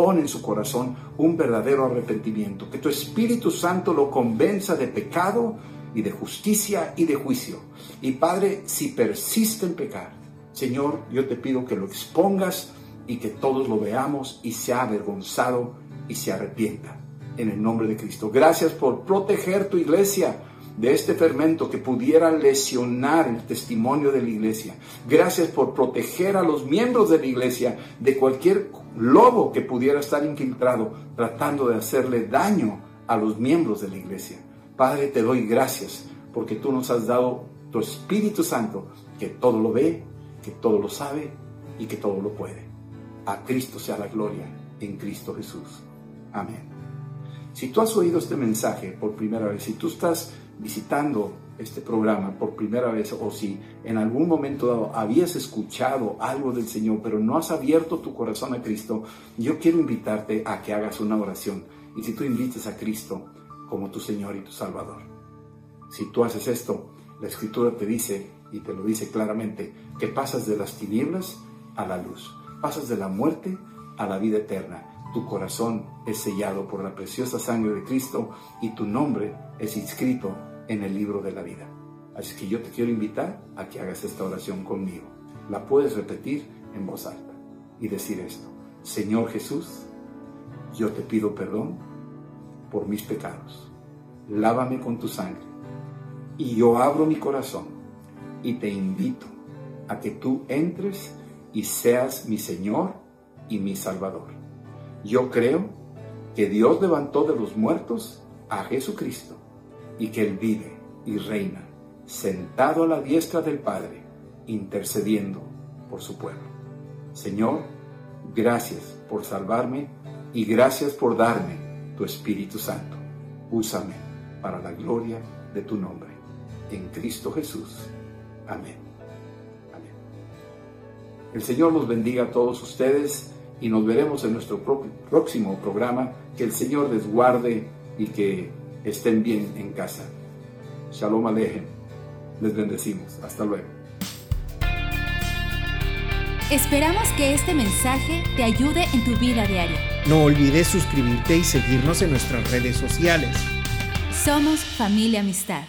pon 0.00 0.18
en 0.18 0.28
su 0.28 0.40
corazón 0.40 0.96
un 1.18 1.36
verdadero 1.36 1.84
arrepentimiento, 1.84 2.70
que 2.70 2.78
tu 2.78 2.88
Espíritu 2.88 3.50
Santo 3.50 3.92
lo 3.92 4.10
convenza 4.10 4.74
de 4.74 4.88
pecado 4.88 5.58
y 5.94 6.00
de 6.00 6.10
justicia 6.10 6.94
y 6.96 7.04
de 7.04 7.16
juicio. 7.16 7.58
Y 8.00 8.12
Padre, 8.12 8.62
si 8.64 8.88
persiste 8.88 9.66
en 9.66 9.74
pecar, 9.74 10.12
Señor, 10.54 11.00
yo 11.12 11.28
te 11.28 11.36
pido 11.36 11.66
que 11.66 11.76
lo 11.76 11.84
expongas 11.84 12.72
y 13.06 13.18
que 13.18 13.28
todos 13.28 13.68
lo 13.68 13.78
veamos 13.78 14.40
y 14.42 14.52
sea 14.52 14.84
avergonzado 14.84 15.74
y 16.08 16.14
se 16.14 16.32
arrepienta. 16.32 16.98
En 17.36 17.50
el 17.50 17.62
nombre 17.62 17.86
de 17.86 17.96
Cristo. 17.96 18.30
Gracias 18.30 18.72
por 18.72 19.02
proteger 19.02 19.68
tu 19.68 19.76
iglesia 19.76 20.40
de 20.78 20.94
este 20.94 21.12
fermento 21.12 21.68
que 21.70 21.76
pudiera 21.76 22.30
lesionar 22.30 23.28
el 23.28 23.44
testimonio 23.44 24.10
de 24.12 24.22
la 24.22 24.30
iglesia. 24.30 24.76
Gracias 25.06 25.48
por 25.48 25.74
proteger 25.74 26.38
a 26.38 26.42
los 26.42 26.64
miembros 26.64 27.10
de 27.10 27.18
la 27.18 27.26
iglesia 27.26 27.78
de 27.98 28.16
cualquier 28.16 28.70
lobo 28.96 29.52
que 29.52 29.60
pudiera 29.60 30.00
estar 30.00 30.24
infiltrado 30.24 30.92
tratando 31.16 31.68
de 31.68 31.76
hacerle 31.76 32.26
daño 32.26 32.80
a 33.06 33.16
los 33.16 33.38
miembros 33.38 33.80
de 33.80 33.88
la 33.88 33.96
iglesia. 33.96 34.38
Padre, 34.76 35.08
te 35.08 35.22
doy 35.22 35.46
gracias 35.46 36.06
porque 36.32 36.56
tú 36.56 36.72
nos 36.72 36.90
has 36.90 37.06
dado 37.06 37.44
tu 37.70 37.80
Espíritu 37.80 38.42
Santo 38.42 38.88
que 39.18 39.28
todo 39.28 39.60
lo 39.60 39.72
ve, 39.72 40.02
que 40.42 40.52
todo 40.52 40.78
lo 40.78 40.88
sabe 40.88 41.30
y 41.78 41.86
que 41.86 41.96
todo 41.96 42.20
lo 42.20 42.30
puede. 42.30 42.64
A 43.26 43.44
Cristo 43.44 43.78
sea 43.78 43.98
la 43.98 44.08
gloria 44.08 44.46
en 44.80 44.96
Cristo 44.96 45.34
Jesús. 45.34 45.82
Amén. 46.32 46.68
Si 47.52 47.68
tú 47.68 47.80
has 47.80 47.96
oído 47.96 48.18
este 48.18 48.36
mensaje 48.36 48.92
por 48.92 49.12
primera 49.12 49.46
vez, 49.46 49.62
si 49.62 49.74
tú 49.74 49.88
estás 49.88 50.32
visitando 50.58 51.32
este 51.60 51.80
programa 51.80 52.38
por 52.38 52.56
primera 52.56 52.90
vez 52.90 53.12
o 53.12 53.30
si 53.30 53.60
en 53.84 53.98
algún 53.98 54.26
momento 54.26 54.66
dado 54.66 54.92
habías 54.94 55.36
escuchado 55.36 56.16
algo 56.20 56.52
del 56.52 56.66
Señor, 56.66 57.00
pero 57.02 57.18
no 57.18 57.36
has 57.36 57.50
abierto 57.50 57.98
tu 57.98 58.14
corazón 58.14 58.54
a 58.54 58.62
Cristo, 58.62 59.04
yo 59.36 59.58
quiero 59.58 59.78
invitarte 59.78 60.42
a 60.46 60.62
que 60.62 60.72
hagas 60.72 61.00
una 61.00 61.16
oración. 61.16 61.64
Y 61.96 62.02
si 62.02 62.14
tú 62.14 62.24
invites 62.24 62.66
a 62.66 62.76
Cristo 62.76 63.26
como 63.68 63.90
tu 63.90 64.00
Señor 64.00 64.36
y 64.36 64.40
tu 64.40 64.50
Salvador. 64.50 65.02
Si 65.90 66.10
tú 66.10 66.24
haces 66.24 66.48
esto, 66.48 66.90
la 67.20 67.28
Escritura 67.28 67.76
te 67.76 67.86
dice, 67.86 68.30
y 68.52 68.60
te 68.60 68.72
lo 68.72 68.82
dice 68.82 69.10
claramente, 69.10 69.72
que 69.98 70.08
pasas 70.08 70.46
de 70.46 70.56
las 70.56 70.74
tinieblas 70.74 71.38
a 71.76 71.86
la 71.86 72.02
luz, 72.02 72.34
pasas 72.60 72.88
de 72.88 72.96
la 72.96 73.08
muerte 73.08 73.56
a 73.96 74.06
la 74.06 74.18
vida 74.18 74.38
eterna. 74.38 74.86
Tu 75.12 75.26
corazón 75.26 75.86
es 76.06 76.18
sellado 76.18 76.68
por 76.68 76.82
la 76.82 76.94
preciosa 76.94 77.38
sangre 77.38 77.74
de 77.74 77.84
Cristo 77.84 78.30
y 78.62 78.74
tu 78.74 78.86
nombre 78.86 79.34
es 79.58 79.76
inscrito 79.76 80.34
en 80.70 80.84
el 80.84 80.94
libro 80.94 81.20
de 81.20 81.32
la 81.32 81.42
vida. 81.42 81.68
Así 82.14 82.36
que 82.36 82.46
yo 82.46 82.62
te 82.62 82.70
quiero 82.70 82.92
invitar 82.92 83.42
a 83.56 83.68
que 83.68 83.80
hagas 83.80 84.04
esta 84.04 84.22
oración 84.22 84.62
conmigo. 84.62 85.04
La 85.50 85.66
puedes 85.66 85.96
repetir 85.96 86.46
en 86.76 86.86
voz 86.86 87.06
alta 87.06 87.32
y 87.80 87.88
decir 87.88 88.20
esto. 88.20 88.46
Señor 88.84 89.30
Jesús, 89.30 89.84
yo 90.72 90.90
te 90.90 91.02
pido 91.02 91.34
perdón 91.34 91.76
por 92.70 92.86
mis 92.86 93.02
pecados. 93.02 93.68
Lávame 94.28 94.78
con 94.78 95.00
tu 95.00 95.08
sangre. 95.08 95.42
Y 96.38 96.54
yo 96.54 96.78
abro 96.78 97.04
mi 97.04 97.16
corazón 97.16 97.64
y 98.44 98.54
te 98.54 98.68
invito 98.68 99.26
a 99.88 99.98
que 99.98 100.12
tú 100.12 100.44
entres 100.46 101.16
y 101.52 101.64
seas 101.64 102.28
mi 102.28 102.38
Señor 102.38 102.94
y 103.48 103.58
mi 103.58 103.74
Salvador. 103.74 104.28
Yo 105.02 105.30
creo 105.30 105.64
que 106.36 106.48
Dios 106.48 106.80
levantó 106.80 107.24
de 107.24 107.34
los 107.34 107.56
muertos 107.56 108.22
a 108.48 108.62
Jesucristo 108.62 109.39
y 110.00 110.08
que 110.08 110.22
Él 110.22 110.36
vive 110.38 110.72
y 111.06 111.18
reina, 111.18 111.62
sentado 112.06 112.84
a 112.84 112.88
la 112.88 113.00
diestra 113.00 113.42
del 113.42 113.58
Padre, 113.58 114.02
intercediendo 114.46 115.40
por 115.88 116.00
su 116.00 116.16
pueblo. 116.18 116.50
Señor, 117.12 117.60
gracias 118.34 118.98
por 119.08 119.24
salvarme 119.24 119.88
y 120.32 120.44
gracias 120.46 120.92
por 120.92 121.16
darme 121.16 121.94
tu 121.96 122.04
Espíritu 122.04 122.58
Santo. 122.58 122.96
Úsame 123.50 123.94
para 124.40 124.58
la 124.58 124.72
gloria 124.72 125.18
de 125.52 125.62
tu 125.62 125.76
nombre. 125.76 126.08
En 126.70 126.88
Cristo 126.88 127.30
Jesús. 127.32 127.76
Amén. 128.48 128.76
Amén. 129.74 129.92
El 131.34 131.42
Señor 131.42 131.72
los 131.72 131.86
bendiga 131.86 132.24
a 132.24 132.30
todos 132.30 132.62
ustedes 132.62 133.32
y 133.60 133.68
nos 133.68 133.84
veremos 133.84 134.24
en 134.24 134.32
nuestro 134.32 134.60
próximo 135.10 135.58
programa. 135.58 136.12
Que 136.36 136.44
el 136.44 136.52
Señor 136.52 136.90
les 136.90 137.06
guarde 137.06 137.68
y 137.98 138.06
que 138.06 138.59
estén 138.84 139.22
bien 139.22 139.52
en 139.56 139.72
casa. 139.72 140.04
Shalom 140.92 141.26
Alejem. 141.26 141.64
Les 142.40 142.54
bendecimos. 142.54 143.18
Hasta 143.22 143.44
luego. 143.44 143.64
Esperamos 146.50 147.08
que 147.16 147.32
este 147.34 147.54
mensaje 147.54 148.24
te 148.36 148.42
ayude 148.42 148.84
en 148.92 149.04
tu 149.04 149.16
vida 149.18 149.46
diaria. 149.46 149.78
No 150.08 150.24
olvides 150.24 150.66
suscribirte 150.66 151.36
y 151.36 151.44
seguirnos 151.44 152.02
en 152.02 152.10
nuestras 152.10 152.50
redes 152.50 152.76
sociales. 152.76 153.36
Somos 154.24 154.58
familia 154.58 155.20
amistad. 155.20 155.62